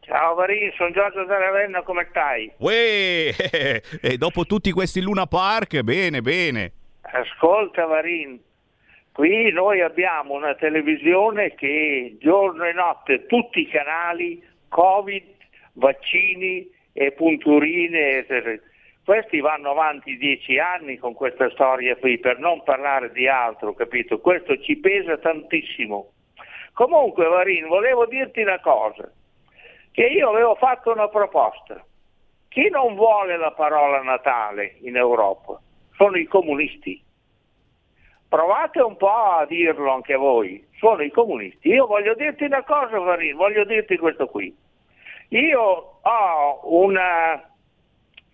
Ciao 0.00 0.34
Varin, 0.34 0.72
sono 0.74 0.90
Giorgio 0.90 1.24
da 1.24 1.36
Ravenna, 1.36 1.82
come 1.82 2.06
stai? 2.08 2.50
Uè, 2.56 3.34
e 4.00 4.16
dopo 4.16 4.46
tutti 4.46 4.72
questi 4.72 5.02
Luna 5.02 5.26
Park, 5.26 5.82
bene, 5.82 6.22
bene. 6.22 6.72
Ascolta 7.02 7.84
Varin, 7.84 8.40
qui 9.18 9.50
noi 9.50 9.80
abbiamo 9.80 10.34
una 10.34 10.54
televisione 10.54 11.56
che 11.56 12.16
giorno 12.20 12.62
e 12.62 12.72
notte 12.72 13.26
tutti 13.26 13.62
i 13.62 13.66
canali, 13.66 14.40
Covid, 14.68 15.24
vaccini 15.72 16.70
e 16.92 17.10
punturine, 17.10 18.24
questi 19.04 19.40
vanno 19.40 19.72
avanti 19.72 20.16
dieci 20.16 20.60
anni 20.60 20.98
con 20.98 21.14
questa 21.14 21.50
storia 21.50 21.96
qui, 21.96 22.18
per 22.18 22.38
non 22.38 22.62
parlare 22.62 23.10
di 23.10 23.26
altro, 23.26 23.74
capito? 23.74 24.20
Questo 24.20 24.56
ci 24.60 24.76
pesa 24.76 25.18
tantissimo. 25.18 26.12
Comunque 26.72 27.26
Varin, 27.26 27.66
volevo 27.66 28.06
dirti 28.06 28.42
una 28.42 28.60
cosa, 28.60 29.10
che 29.90 30.06
io 30.06 30.30
avevo 30.30 30.54
fatto 30.54 30.92
una 30.92 31.08
proposta. 31.08 31.84
Chi 32.46 32.70
non 32.70 32.94
vuole 32.94 33.36
la 33.36 33.50
parola 33.50 34.00
Natale 34.00 34.76
in 34.82 34.96
Europa? 34.96 35.60
sono 35.98 36.16
i 36.16 36.26
comunisti. 36.26 37.02
Provate 38.28 38.80
un 38.80 38.96
po' 38.96 39.08
a 39.10 39.46
dirlo 39.46 39.90
anche 39.90 40.14
voi, 40.14 40.62
sono 40.78 41.02
i 41.02 41.10
comunisti. 41.10 41.68
Io 41.68 41.86
voglio 41.86 42.14
dirti 42.14 42.44
una 42.44 42.62
cosa, 42.62 42.98
Varin, 42.98 43.36
voglio 43.36 43.64
dirti 43.64 43.96
questo 43.96 44.26
qui. 44.26 44.54
Io 45.28 45.60
ho 46.02 46.60
una 46.64 47.42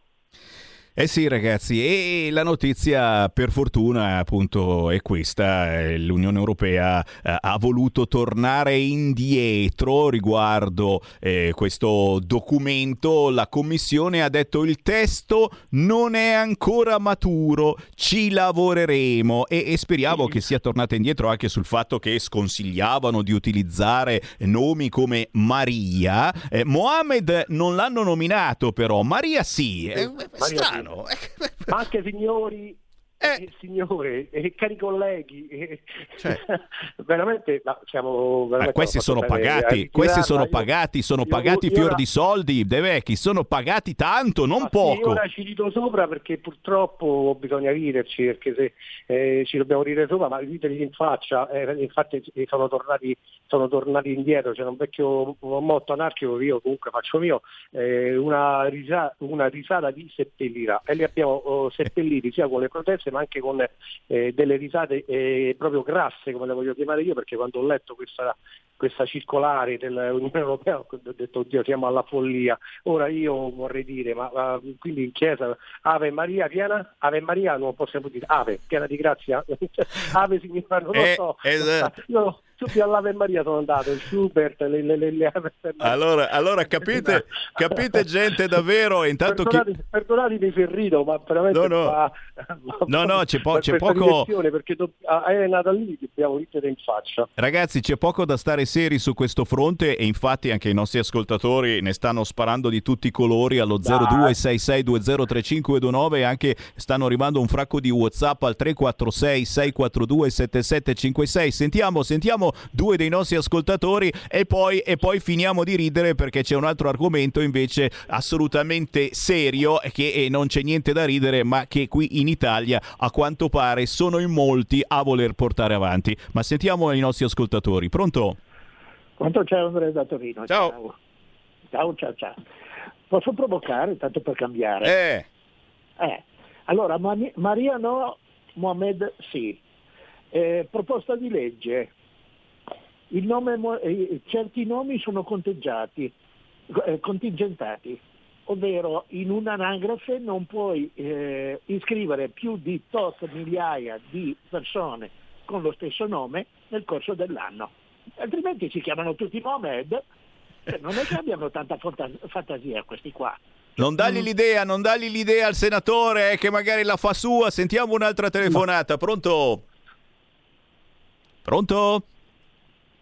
Eh 0.98 1.08
sì 1.08 1.28
ragazzi, 1.28 1.86
e 1.86 2.30
la 2.32 2.44
notizia 2.44 3.28
per 3.28 3.52
fortuna 3.52 4.18
appunto 4.18 4.92
è 4.92 5.02
questa, 5.02 5.82
eh, 5.82 5.98
l'Unione 5.98 6.40
Europea 6.40 7.04
eh, 7.04 7.36
ha 7.38 7.58
voluto 7.60 8.08
tornare 8.08 8.78
indietro 8.78 10.08
riguardo 10.08 11.02
eh, 11.20 11.52
questo 11.54 12.22
documento, 12.24 13.30
la 13.30 13.50
Commissione 13.50 14.24
ha 14.24 14.30
detto 14.30 14.64
il 14.64 14.82
testo 14.82 15.52
non 15.72 16.16
è 16.16 16.32
ancora 16.32 16.98
maturo, 16.98 17.76
ci 17.94 18.30
lavoreremo 18.30 19.48
e, 19.48 19.74
e 19.74 19.78
speriamo 19.78 20.28
che 20.28 20.40
sia 20.40 20.60
tornata 20.60 20.96
indietro 20.96 21.28
anche 21.28 21.50
sul 21.50 21.66
fatto 21.66 22.00
che 22.00 22.18
sconsigliavano 22.20 23.22
di 23.22 23.34
utilizzare 23.34 24.22
nomi 24.38 24.88
come 24.88 25.28
Maria, 25.34 26.34
Eh, 26.50 26.64
Mohammed 26.64 27.48
non 27.50 27.76
l'hanno 27.76 28.02
nominato 28.02 28.72
però, 28.72 29.02
Maria 29.02 29.44
sì, 29.44 29.90
è, 29.90 30.06
è 30.06 30.10
Maria 30.40 30.64
strano. 30.64 30.84
Ma 31.68 31.78
anche 31.78 32.02
signori 32.04 32.78
e 33.34 33.50
signore 33.60 34.30
e 34.30 34.54
cari 34.56 34.78
colleghi, 34.78 35.48
e- 35.48 35.80
veramente 37.06 37.62
ma 37.64 37.80
siamo 37.86 38.44
Ma 38.44 38.50
veramente 38.50 38.74
questi 38.74 39.00
sono 39.00 39.22
a 39.22 39.26
pagati, 39.26 39.90
questi 39.90 40.22
sono 40.22 40.48
pagati, 40.48 41.02
sono 41.02 41.22
io- 41.24 41.28
pagati 41.28 41.66
io 41.68 41.72
fior 41.74 41.86
ora- 41.88 41.96
di 41.96 42.06
soldi, 42.06 42.66
De 42.66 42.80
Vecchi, 42.80 43.16
sono 43.16 43.44
pagati 43.44 43.96
tanto, 43.96 44.46
non 44.46 44.60
Ma 44.62 44.66
sì, 44.66 44.70
poco. 44.72 45.10
ora 45.10 45.28
ci 45.28 45.44
rido 45.44 45.70
sopra 45.72 46.08
perché 46.08 46.38
purtroppo 46.38 47.36
bisogna 47.40 47.72
riderci, 47.72 48.24
perché 48.26 48.54
se 48.56 48.74
eh, 49.08 49.44
ci 49.46 49.58
dobbiamo 49.58 49.84
ridere 49.84 50.08
sopra, 50.08 50.28
ma 50.28 50.38
ridergli 50.40 50.82
in 50.82 50.92
faccia, 50.92 51.50
eh, 51.50 51.82
infatti 51.82 52.24
eh, 52.34 52.46
sono 52.48 52.68
tornati, 52.68 53.16
sono 53.48 53.68
tornati 53.68 54.14
indietro, 54.14 54.52
c'è 54.54 54.64
un 54.64 54.76
vecchio 54.76 55.36
un 55.40 55.66
motto 55.66 55.94
anarchico 55.94 56.38
che 56.38 56.44
io 56.46 56.60
comunque 56.62 56.92
faccio 56.92 57.20
mio, 57.20 57.42
eh, 57.72 58.16
una, 58.16 58.68
risa- 58.68 59.14
una 59.20 59.48
risata 59.48 59.92
di 59.92 60.12
seppellirà 60.16 60.82
e 60.86 60.96
li 60.96 61.04
abbiamo 61.04 61.32
oh, 61.32 61.70
seppelliti 61.70 62.32
sia 62.32 62.48
con 62.48 62.62
le 62.62 62.68
proteste 62.70 63.12
ma 63.16 63.22
anche 63.22 63.40
con 63.40 63.66
eh, 64.08 64.34
delle 64.34 64.58
risate 64.58 65.06
eh, 65.06 65.56
proprio 65.58 65.82
grasse 65.82 66.32
come 66.34 66.46
le 66.48 66.54
voglio 66.54 66.74
chiamare 66.76 67.02
io 67.02 67.14
perché 67.14 67.36
quando 67.36 67.60
ho 67.60 67.66
letto 67.66 67.96
questa, 67.96 68.36
questa 68.76 69.06
circolare 69.06 69.78
dell'Unione 69.78 70.32
Europea 70.34 70.80
ho 70.80 70.86
detto 71.16 71.40
oddio 71.40 71.64
siamo 71.64 71.88
alla 71.88 72.04
follia 72.04 72.58
ora 72.84 73.08
io 73.08 73.50
vorrei 73.52 73.84
dire 73.86 74.14
ma, 74.14 74.30
ma 74.34 74.62
quindi 74.80 75.06
in 75.06 75.12
chiesa 75.12 75.56
Ave 75.84 76.12
Maria 76.12 76.48
piena? 76.48 76.96
Ave 77.00 77.22
Maria 77.22 77.58
non 77.58 77.74
possiamo 77.74 78.08
dire 78.10 78.26
Ave 78.28 78.60
piena 78.68 78.86
di 78.88 78.96
grazia 78.98 79.44
Ave 80.14 80.40
signora 80.40 80.80
non 80.80 80.92
lo 80.92 81.02
Eh, 81.04 81.14
so. 81.16 81.38
eh, 81.44 81.92
io 82.08 82.42
subito 82.56 82.84
all'Ave 82.84 83.14
Maria 83.14 83.44
sono 83.44 83.58
andato, 83.58 83.92
il 83.92 84.00
Schubert, 84.02 84.60
le, 84.62 84.82
le, 84.82 84.96
le, 84.98 85.12
le. 85.12 85.32
Allora, 85.78 86.30
allora 86.30 86.66
capite, 86.66 87.26
capite 87.54 88.04
gente 88.06 88.48
davvero, 88.48 89.04
intanto 89.06 89.44
chi... 89.44 89.58
Perdonate, 89.58 89.86
perdonatemi 89.90 90.52
Ferrino, 90.52 91.04
ma 91.04 91.20
veramente 91.26 91.60
No, 91.60 91.68
no. 91.68 91.84
va- 91.86 92.12
No, 92.88 93.04
no, 93.06 93.22
c'è 93.26 93.40
po- 93.42 93.60
c'è 93.60 93.76
poco- 93.78 94.26
perché 94.26 94.76
do- 94.76 94.92
a- 95.06 95.24
è 95.26 95.48
nata 95.48 95.72
lì 95.72 95.98
che 95.98 96.10
dobbiamo 96.14 96.38
ridere 96.38 96.68
in 96.70 96.76
faccia. 96.84 97.28
Ragazzi, 97.34 97.80
c'è 97.82 97.96
poco 97.98 98.26
da 98.26 98.38
stare 98.38 98.66
seri 98.66 99.00
su 99.00 99.14
questo 99.14 99.46
fronte 99.46 99.96
e 99.98 100.06
infatti 100.06 100.52
anche 100.52 100.70
i 100.70 100.74
nostri 100.74 101.00
ascoltatori 101.00 101.82
ne 101.82 101.94
stanno 101.94 102.24
sparando 102.24 102.70
di 102.70 102.82
tutti 102.82 103.08
i 103.08 103.12
colori 103.12 103.60
allo 103.60 103.80
0266203529 103.80 106.16
e 106.16 106.24
anche 106.24 106.56
stanno 106.76 107.06
arrivando 107.06 107.40
un 107.40 107.48
fracco 107.48 107.80
di 107.80 107.90
WhatsApp 107.90 108.44
al 108.44 108.56
346 108.56 109.46
642 109.46 110.30
7756. 110.30 111.52
Sentiamo, 111.52 112.04
sentiamo 112.04 112.45
due 112.72 112.98
dei 112.98 113.10
nostri 113.10 113.36
ascoltatori 113.36 114.12
e 114.30 114.46
poi, 114.46 114.80
e 114.80 114.98
poi 114.98 115.20
finiamo 115.20 115.64
di 115.64 115.76
ridere 115.76 116.16
perché 116.16 116.44
c'è 116.44 116.56
un 116.56 116.66
altro 116.66 116.90
argomento 116.90 117.42
invece 117.42 117.92
assolutamente 118.08 119.14
serio 119.14 119.78
che 119.92 120.28
non 120.30 120.48
c'è 120.48 120.62
niente 120.62 120.94
da 120.94 121.06
ridere 121.06 121.44
ma 121.44 121.66
che 121.68 121.88
qui 121.88 122.20
in 122.20 122.28
Italia 122.28 122.82
a 122.98 123.12
quanto 123.12 123.50
pare 123.50 123.86
sono 123.86 124.20
in 124.20 124.32
molti 124.32 124.84
a 124.86 125.04
voler 125.04 125.34
portare 125.34 125.74
avanti. 125.74 126.16
Ma 126.34 126.44
sentiamo 126.44 126.92
i 126.92 127.00
nostri 127.00 127.26
ascoltatori. 127.26 127.90
Pronto? 127.90 128.38
Quanto 129.16 129.44
c'è 129.44 129.58
Andrea 129.58 129.92
da 129.92 130.06
Torino? 130.06 130.46
Ciao. 130.46 130.96
Ciao, 131.70 131.96
ciao, 131.96 132.14
ciao. 132.16 132.36
Posso 133.08 133.32
provocare, 133.34 133.98
tanto 133.98 134.20
per 134.20 134.36
cambiare? 134.36 134.86
Eh. 134.86 136.06
Eh, 136.06 136.24
Allora, 136.66 136.98
Mani- 136.98 137.32
Maria 137.36 137.78
no, 137.78 138.18
Mohamed 138.54 139.14
sì. 139.32 139.58
Eh, 140.30 140.68
proposta 140.70 141.16
di 141.16 141.30
legge. 141.30 141.92
Il 143.16 143.26
nome 143.26 143.56
mo- 143.56 143.80
eh, 143.80 144.20
certi 144.26 144.66
nomi 144.66 145.00
sono 145.00 145.24
conteggiati, 145.24 146.12
eh, 146.86 147.00
contingentati, 147.00 147.98
ovvero 148.46 149.06
in 149.10 149.30
un'anagrafe 149.32 150.20
non 150.20 150.46
puoi 150.46 150.92
eh, 150.96 151.62
iscrivere 151.68 152.28
più 152.28 152.58
di 152.58 152.82
tot 152.90 153.26
migliaia 153.32 153.98
di 154.10 154.36
persone 154.50 155.10
con 155.46 155.62
lo 155.62 155.72
stesso 155.72 156.06
nome 156.08 156.46
nel 156.68 156.84
corso 156.84 157.14
dell'anno. 157.14 157.70
Altrimenti 158.18 158.70
si 158.70 158.82
chiamano 158.82 159.16
tutti 159.16 159.40
Mohamed. 159.40 160.04
Eh, 160.66 160.80
Non 160.82 160.92
è 160.98 161.04
che 161.04 161.16
abbiano 161.16 161.50
tanta 161.52 161.78
fanta- 161.78 162.10
fantasia 162.28 162.84
questi 162.84 163.12
qua. 163.14 163.38
Non 163.76 163.96
dagli 163.96 164.20
l'idea, 164.20 164.64
non 164.66 164.82
dagli 164.82 165.08
l'idea 165.10 165.48
al 165.48 165.54
senatore 165.56 166.34
eh, 166.34 166.38
che 166.38 166.50
magari 166.50 166.84
la 166.84 166.98
fa 166.98 167.14
sua. 167.14 167.50
Sentiamo 167.50 167.94
un'altra 167.94 168.30
telefonata. 168.30 168.98
Pronto? 168.98 169.64
Pronto? 171.42 172.04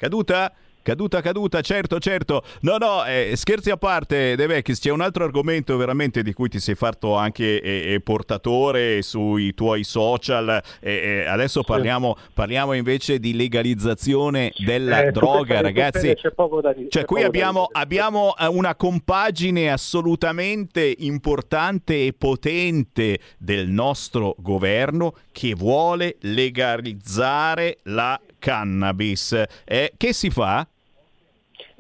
Caduta? 0.04 0.52
Caduta, 0.82 1.22
caduta, 1.22 1.62
certo, 1.62 1.98
certo. 1.98 2.44
No, 2.64 2.76
no, 2.76 3.06
eh, 3.06 3.36
scherzi 3.38 3.70
a 3.70 3.78
parte, 3.78 4.36
De 4.36 4.48
Vecchis, 4.48 4.80
c'è 4.80 4.90
un 4.90 5.00
altro 5.00 5.24
argomento 5.24 5.78
veramente 5.78 6.24
di 6.24 6.34
cui 6.34 6.50
ti 6.50 6.60
sei 6.60 6.76
fatto 6.76 7.16
anche 7.16 7.62
eh, 7.62 7.94
eh, 7.94 8.02
portatore 8.02 9.02
sui 9.02 9.54
tuoi 9.54 9.86
social. 9.86 10.62
Eh, 10.82 10.92
eh, 10.92 11.26
adesso 11.26 11.64
parliamo, 11.64 12.18
parliamo 12.34 12.74
invece 12.74 13.20
di 13.20 13.34
legalizzazione 13.34 14.52
della 14.58 15.04
Eh, 15.04 15.12
droga, 15.12 15.62
ragazzi. 15.62 16.16
C'è 16.16 16.32
poco 16.32 16.60
da 16.60 16.74
dire. 16.74 16.90
Cioè, 16.90 17.06
qui 17.06 17.22
da 17.22 17.28
abbiamo, 17.28 17.70
abbiamo 17.72 18.36
eh, 18.36 18.48
una 18.48 18.76
compagine 18.76 19.72
assolutamente 19.72 20.94
importante 20.98 22.08
e 22.08 22.12
potente 22.12 23.20
del 23.38 23.70
nostro 23.70 24.36
governo 24.38 25.14
che 25.32 25.54
vuole 25.56 26.18
legalizzare 26.20 27.78
la 27.84 28.20
cannabis. 28.44 29.42
Eh, 29.64 29.94
che 29.96 30.12
si 30.12 30.30
fa? 30.30 30.68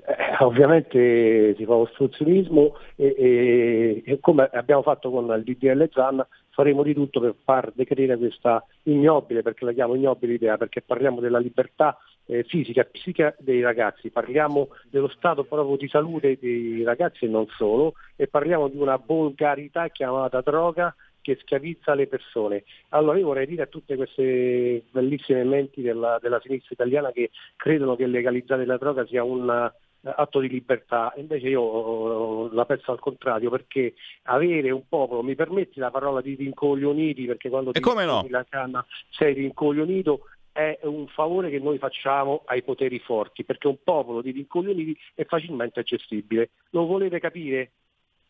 Eh, 0.05 0.43
ovviamente 0.43 1.53
si 1.57 1.66
fa 1.66 1.74
ostruzionismo 1.74 2.78
e, 2.95 3.16
e- 3.18 4.03
e 4.05 4.20
come 4.22 4.49
abbiamo 4.53 4.82
fatto 4.82 5.11
con 5.11 5.26
il 5.36 5.43
DDL 5.43 5.89
ZAN 5.91 6.26
faremo 6.51 6.84
di 6.84 6.93
tutto 6.93 7.20
per 7.20 7.36
far 7.43 7.72
decadere 7.74 8.16
questa 8.16 8.64
ignobile, 8.84 9.41
perché 9.41 9.66
la 9.66 9.74
chiamo 9.74 9.95
ignobile 9.95 10.34
idea, 10.34 10.55
perché 10.55 10.82
parliamo 10.82 11.20
della 11.20 11.39
libertà 11.39 11.97
eh, 12.28 12.43
fisica 12.43 12.82
e 12.82 12.86
psichica 12.86 13.36
dei 13.39 13.61
ragazzi, 13.61 14.09
parliamo 14.09 14.70
dello 14.89 15.09
stato 15.09 15.43
proprio 15.43 15.76
di 15.76 15.89
salute 15.89 16.38
dei 16.39 16.84
ragazzi 16.84 17.26
e 17.26 17.28
non 17.28 17.47
solo, 17.57 17.95
e 18.16 18.28
parliamo 18.28 18.70
di 18.70 18.78
una 18.78 19.01
volgarità 19.03 19.89
chiamata 19.89 20.39
droga 20.41 20.95
che 21.24 21.39
schiavizza 21.41 21.95
le 21.95 22.05
persone. 22.05 22.65
Allora 22.89 23.17
io 23.17 23.26
vorrei 23.26 23.47
dire 23.47 23.63
a 23.63 23.67
tutte 23.67 23.95
queste 23.95 24.84
bellissime 24.91 25.43
menti 25.43 25.82
della, 25.82 26.19
della 26.21 26.39
sinistra 26.41 26.74
italiana 26.74 27.11
che 27.11 27.32
credono 27.55 27.95
che 27.95 28.05
legalizzare 28.05 28.65
la 28.65 28.78
droga 28.78 29.05
sia 29.07 29.24
un 29.24 29.49
eh, 29.49 30.13
atto 30.15 30.39
di 30.39 30.49
libertà, 30.49 31.13
invece 31.15 31.47
io 31.47 32.51
eh, 32.51 32.53
la 32.53 32.65
penso 32.65 32.91
al 32.91 32.99
contrario, 32.99 33.49
perché 33.49 33.93
avere 34.24 34.69
un 34.69 34.84
popolo, 34.88 35.24
mi 35.24 35.34
permetti 35.34 35.80
la 35.80 35.91
parola 35.91 36.21
di 36.21 36.36
rincoglioniti, 36.36 37.26
perché 37.26 37.49
quando 37.49 37.71
ti 37.71 37.80
come 37.80 38.05
no? 38.05 38.26
la 38.30 38.45
canna 38.47 38.86
sei 39.09 39.34
rincoglionito, 39.34 40.28
è 40.51 40.80
un 40.84 41.07
favore 41.07 41.49
che 41.49 41.59
noi 41.59 41.78
facciamo 41.80 42.43
ai 42.45 42.61
poteri 42.63 42.99
forti, 42.99 43.45
perché 43.45 43.67
un 43.67 43.78
popolo 43.82 44.21
di 44.21 44.32
rincoglioniti 44.32 44.95
è 45.15 45.24
facilmente 45.24 45.82
gestibile. 45.84 46.51
Lo 46.71 46.86
volete 46.86 47.19
capire? 47.19 47.71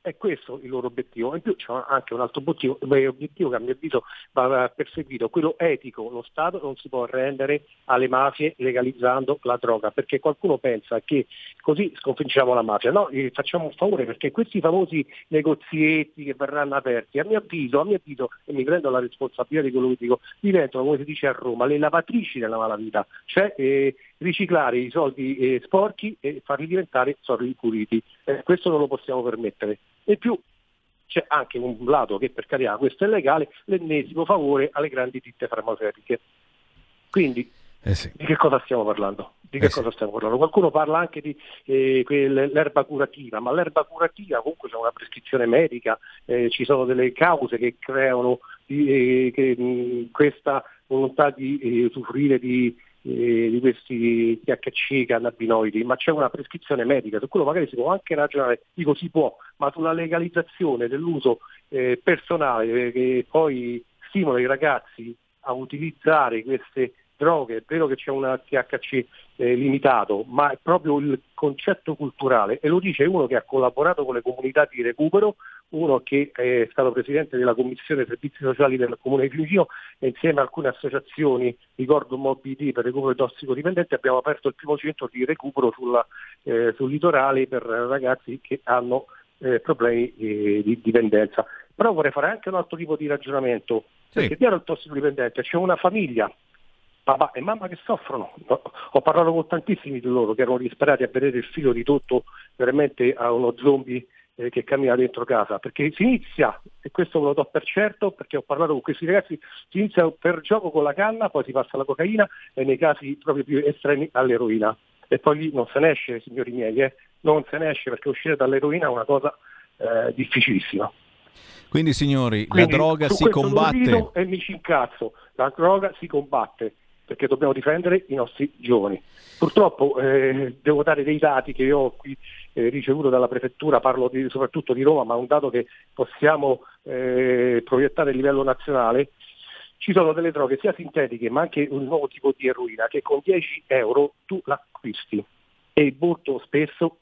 È 0.06 0.18
questo 0.18 0.60
il 0.62 0.68
loro 0.68 0.88
obiettivo. 0.88 1.34
In 1.34 1.42
più 1.42 1.56
c'è 1.56 1.72
anche 1.88 2.14
un 2.14 2.20
altro 2.20 2.42
obiettivo, 2.42 2.78
obiettivo 2.82 3.50
che 3.50 3.56
a 3.56 3.60
mio 3.60 3.72
avviso 3.72 4.04
va 4.34 4.68
perseguito, 4.68 5.30
quello 5.30 5.56
etico. 5.58 6.10
Lo 6.10 6.24
Stato 6.24 6.60
non 6.62 6.76
si 6.76 6.90
può 6.90 7.06
rendere 7.06 7.68
alle 7.86 8.10
mafie 8.10 8.54
legalizzando 8.58 9.40
la 9.44 9.56
droga, 9.56 9.92
perché 9.92 10.20
qualcuno 10.20 10.58
pensa 10.58 11.00
che 11.00 11.26
così 11.62 11.94
sconfiggiamo 11.96 12.54
la 12.54 12.64
mafia. 12.64 12.92
No, 12.92 13.08
gli 13.10 13.30
facciamo 13.32 13.64
un 13.64 13.72
favore 13.72 14.04
perché 14.04 14.32
questi 14.32 14.60
famosi 14.60 15.06
negozietti 15.30 16.26
che 16.26 16.34
verranno 16.34 16.76
aperti, 16.76 17.20
a 17.20 17.24
mio 17.24 17.38
avviso, 17.38 17.80
a 17.80 17.86
mio 17.86 17.96
avviso, 17.96 18.28
e 18.44 18.52
mi 18.52 18.66
prendo 18.66 18.90
la 18.90 19.00
responsabilità 19.00 19.66
di 19.66 19.72
quello 19.72 19.88
che 19.88 19.98
dico, 20.00 20.20
diventano, 20.42 20.84
come 20.84 20.98
si 20.98 21.06
dice 21.06 21.28
a 21.28 21.32
Roma, 21.32 21.66
le 21.66 21.78
lavatrici 21.78 22.40
della 22.40 22.58
malavita, 22.58 23.08
cioè 23.24 23.54
eh, 23.58 23.96
riciclare 24.18 24.80
i 24.80 24.90
soldi 24.90 25.38
eh, 25.38 25.62
sporchi 25.64 26.18
e 26.20 26.42
farli 26.44 26.68
diventare 26.68 27.16
soldi 27.22 27.56
puliti. 27.58 28.04
Eh, 28.26 28.44
questo 28.44 28.70
non 28.70 28.80
lo 28.80 28.88
possiamo 28.88 29.24
permettere. 29.24 29.80
E 30.06 30.18
più 30.18 30.40
c'è 31.08 31.24
anche 31.28 31.58
un 31.58 31.78
lato 31.86 32.18
che 32.18 32.30
per 32.30 32.46
carità 32.46 32.78
questo 32.78 33.06
è 33.06 33.08
legale, 33.08 33.50
l'ennesimo 33.66 34.26
favore 34.26 34.70
alle 34.74 34.90
grandi 34.90 35.20
ditte 35.24 35.48
farmaceutiche. 35.48 36.20
Quindi 37.10 37.52
di 37.84 38.26
che 38.26 38.38
cosa 38.38 38.62
stiamo 38.64 38.86
parlando? 38.86 39.34
Di 39.42 39.60
che 39.60 39.66
Eh 39.66 39.70
sì. 39.70 39.76
cosa 39.76 39.92
stiamo 39.92 40.14
parlando? 40.14 40.38
Qualcuno 40.38 40.72
parla 40.72 41.00
anche 41.00 41.20
di 41.20 41.38
eh, 41.66 42.06
l'erba 42.08 42.86
curativa, 42.86 43.42
ma 43.42 43.52
l'erba 43.52 43.84
curativa 43.84 44.40
comunque 44.40 44.70
c'è 44.70 44.78
una 44.78 44.92
prescrizione 44.92 45.46
medica, 45.46 46.00
eh, 46.26 46.50
ci 46.50 46.64
sono 46.64 46.86
delle 46.86 47.12
cause 47.12 47.58
che 47.58 47.76
creano 47.78 48.40
eh, 48.68 49.32
che, 49.34 49.56
mh, 49.58 50.12
questa 50.12 50.64
volontà 50.88 51.30
di 51.30 51.60
eh, 51.60 51.86
usufruire 51.86 52.40
di, 52.40 52.74
eh, 53.06 53.50
di 53.50 53.60
questi 53.60 54.40
THC 54.44 55.06
cannabinoidi, 55.06 55.84
ma 55.84 55.96
c'è 55.96 56.12
una 56.12 56.30
prescrizione 56.30 56.86
medica, 56.86 57.20
su 57.20 57.28
quello 57.28 57.46
magari 57.46 57.68
si 57.68 57.76
può 57.76 57.92
anche 57.92 58.16
ragionare, 58.16 58.64
dico 58.74 58.94
si 58.94 59.10
può, 59.10 59.36
ma 59.58 59.72
sulla 59.72 59.94
legalizzazione 59.94 60.88
dell'uso 60.88 61.40
eh, 61.70 62.00
personale 62.02 62.88
eh, 62.88 62.92
che 62.92 63.26
poi 63.30 63.84
stimola 64.08 64.40
i 64.40 64.46
ragazzi 64.46 65.16
a 65.46 65.54
utilizzare 65.54 66.44
queste 66.44 66.94
droghe, 67.24 67.58
è 67.58 67.64
vero 67.66 67.88
che 67.88 67.96
c'è 67.96 68.12
un 68.12 68.40
THC 68.48 69.06
eh, 69.36 69.56
limitato, 69.56 70.24
ma 70.28 70.52
è 70.52 70.60
proprio 70.62 71.00
il 71.00 71.20
concetto 71.34 71.96
culturale 71.96 72.60
e 72.60 72.68
lo 72.68 72.80
dice 72.80 73.06
uno 73.06 73.26
che 73.26 73.36
ha 73.36 73.42
collaborato 73.42 74.06
con 74.06 74.14
le 74.14 74.22
comunità 74.22 74.68
di 74.70 74.82
recupero, 74.82 75.36
uno 75.70 76.02
che 76.02 76.32
è 76.34 76.68
stato 76.72 76.92
presidente 76.92 77.38
della 77.38 77.56
commissione 77.56 78.06
servizi 78.06 78.38
sociali 78.40 78.78
del 78.78 78.98
comune 79.02 79.24
di 79.24 79.30
Fiumicino 79.30 79.68
e 79.98 80.10
insieme 80.10 80.40
a 80.40 80.44
alcune 80.44 80.68
associazioni, 80.68 81.56
ricordo 81.76 82.18
MobD 82.18 82.72
per 82.72 82.84
recupero 82.84 83.14
dei 83.14 83.26
tossicodipendenti, 83.26 83.94
abbiamo 83.94 84.18
aperto 84.18 84.50
il 84.50 84.56
primo 84.56 84.78
centro 84.78 85.10
di 85.12 85.26
recupero 85.26 85.72
sulla, 85.72 86.06
eh, 86.44 86.74
sul 86.76 86.92
litorale 86.92 87.48
per 87.48 87.64
ragazzi 87.64 88.40
che 88.42 88.62
hanno 88.66 89.06
eh, 89.40 89.60
problemi 89.60 90.14
eh, 90.18 90.62
di 90.64 90.80
dipendenza. 90.82 91.46
Però 91.76 91.92
vorrei 91.92 92.12
fare 92.12 92.30
anche 92.30 92.50
un 92.50 92.56
altro 92.56 92.78
tipo 92.78 92.96
di 92.96 93.08
ragionamento, 93.08 93.86
perché 94.14 94.36
dietro 94.36 94.58
al 94.58 94.64
tossicodipendente 94.64 95.42
c'è 95.42 95.58
una 95.58 95.76
famiglia 95.76 96.32
papà 97.04 97.32
e 97.32 97.42
mamma 97.42 97.68
che 97.68 97.78
soffrono. 97.84 98.34
No, 98.48 98.62
Ho 98.92 99.02
parlato 99.02 99.32
con 99.32 99.48
tantissimi 99.48 100.00
di 100.00 100.08
loro 100.08 100.34
che 100.34 100.42
erano 100.42 100.58
disperati 100.58 101.04
a 101.04 101.10
vedere 101.12 101.38
il 101.38 101.44
figlio 101.46 101.72
ridotto 101.72 102.24
veramente 102.56 103.14
a 103.14 103.32
uno 103.32 103.54
zombie 103.58 104.06
eh, 104.36 104.50
che 104.50 104.64
cammina 104.64 104.96
dentro 104.96 105.26
casa, 105.26 105.60
perché 105.60 105.92
si 105.92 106.04
inizia, 106.04 106.60
e 106.82 106.90
questo 106.92 107.20
ve 107.20 107.26
lo 107.28 107.34
do 107.34 107.46
per 107.46 107.64
certo, 107.64 108.12
perché 108.12 108.38
ho 108.38 108.42
parlato 108.42 108.72
con 108.72 108.82
questi 108.82 109.06
ragazzi, 109.06 109.40
si 109.70 109.80
inizia 109.80 110.10
per 110.10 110.42
gioco 110.42 110.72
con 110.72 110.84
la 110.84 110.94
canna, 110.94 111.30
poi 111.30 111.44
si 111.44 111.52
passa 111.52 111.72
alla 111.74 111.86
cocaina 111.86 112.28
e 112.54 112.64
nei 112.64 112.78
casi 112.78 113.18
proprio 113.22 113.44
più 113.44 113.62
estremi 113.64 114.10
all'eroina. 114.14 114.76
E 115.08 115.20
poi 115.20 115.38
lì 115.38 115.52
non 115.54 115.68
se 115.72 115.80
ne 115.80 115.92
esce, 115.92 116.22
signori 116.22 116.52
miei, 116.52 116.78
eh? 116.78 116.96
non 117.22 117.44
se 117.50 117.58
ne 117.58 117.70
esce 117.70 117.90
perché 117.90 118.10
uscire 118.10 118.36
dall'eroina 118.36 118.88
è 118.88 118.90
una 118.90 119.06
cosa 119.06 119.36
eh, 119.78 120.14
difficilissima. 120.16 120.92
Quindi, 121.70 121.94
signori, 121.94 122.48
Quindi, 122.48 122.72
la 122.72 122.78
droga 122.78 123.10
si 123.10 123.28
combatte. 123.30 124.10
E 124.14 124.26
mi 124.26 124.40
ci 124.40 124.52
incazzo, 124.52 125.14
la 125.36 125.52
droga 125.56 125.92
si 126.00 126.08
combatte 126.08 126.76
perché 127.06 127.28
dobbiamo 127.28 127.54
difendere 127.54 128.06
i 128.08 128.16
nostri 128.16 128.52
giovani. 128.58 129.02
Purtroppo 129.38 129.98
eh, 130.00 130.58
devo 130.62 130.84
dare 130.84 131.04
dei 131.04 131.18
dati 131.18 131.54
che 131.54 131.64
io 131.64 131.80
ho 131.80 131.92
qui 131.92 132.16
eh, 132.54 132.70
ricevuto 132.70 133.10
dalla 133.10 133.28
prefettura, 133.28 133.80
parlo 133.80 134.08
di, 134.08 134.28
soprattutto 134.30 134.74
di 134.74 134.84
Roma, 134.84 135.04
ma 135.04 135.16
un 135.16 135.28
dato 135.28 135.50
che 135.50 135.68
possiamo 135.94 136.62
eh, 136.84 137.62
proiettare 137.64 138.12
a 138.12 138.14
livello 138.14 138.44
nazionale. 138.44 139.12
Ci 139.78 139.92
sono 139.92 140.14
delle 140.14 140.32
droghe 140.32 140.58
sia 140.62 140.74
sintetiche 140.74 141.30
ma 141.30 141.42
anche 141.42 141.68
un 141.70 141.84
nuovo 141.84 142.08
tipo 142.08 142.34
di 142.36 142.48
eroina 142.48 142.88
che 142.88 143.02
con 143.02 143.20
10 143.22 143.64
euro 143.68 144.14
tu 144.26 144.42
l'acquisti 144.46 145.24
e 145.74 145.96
molto 146.00 146.40
spesso 146.40 146.98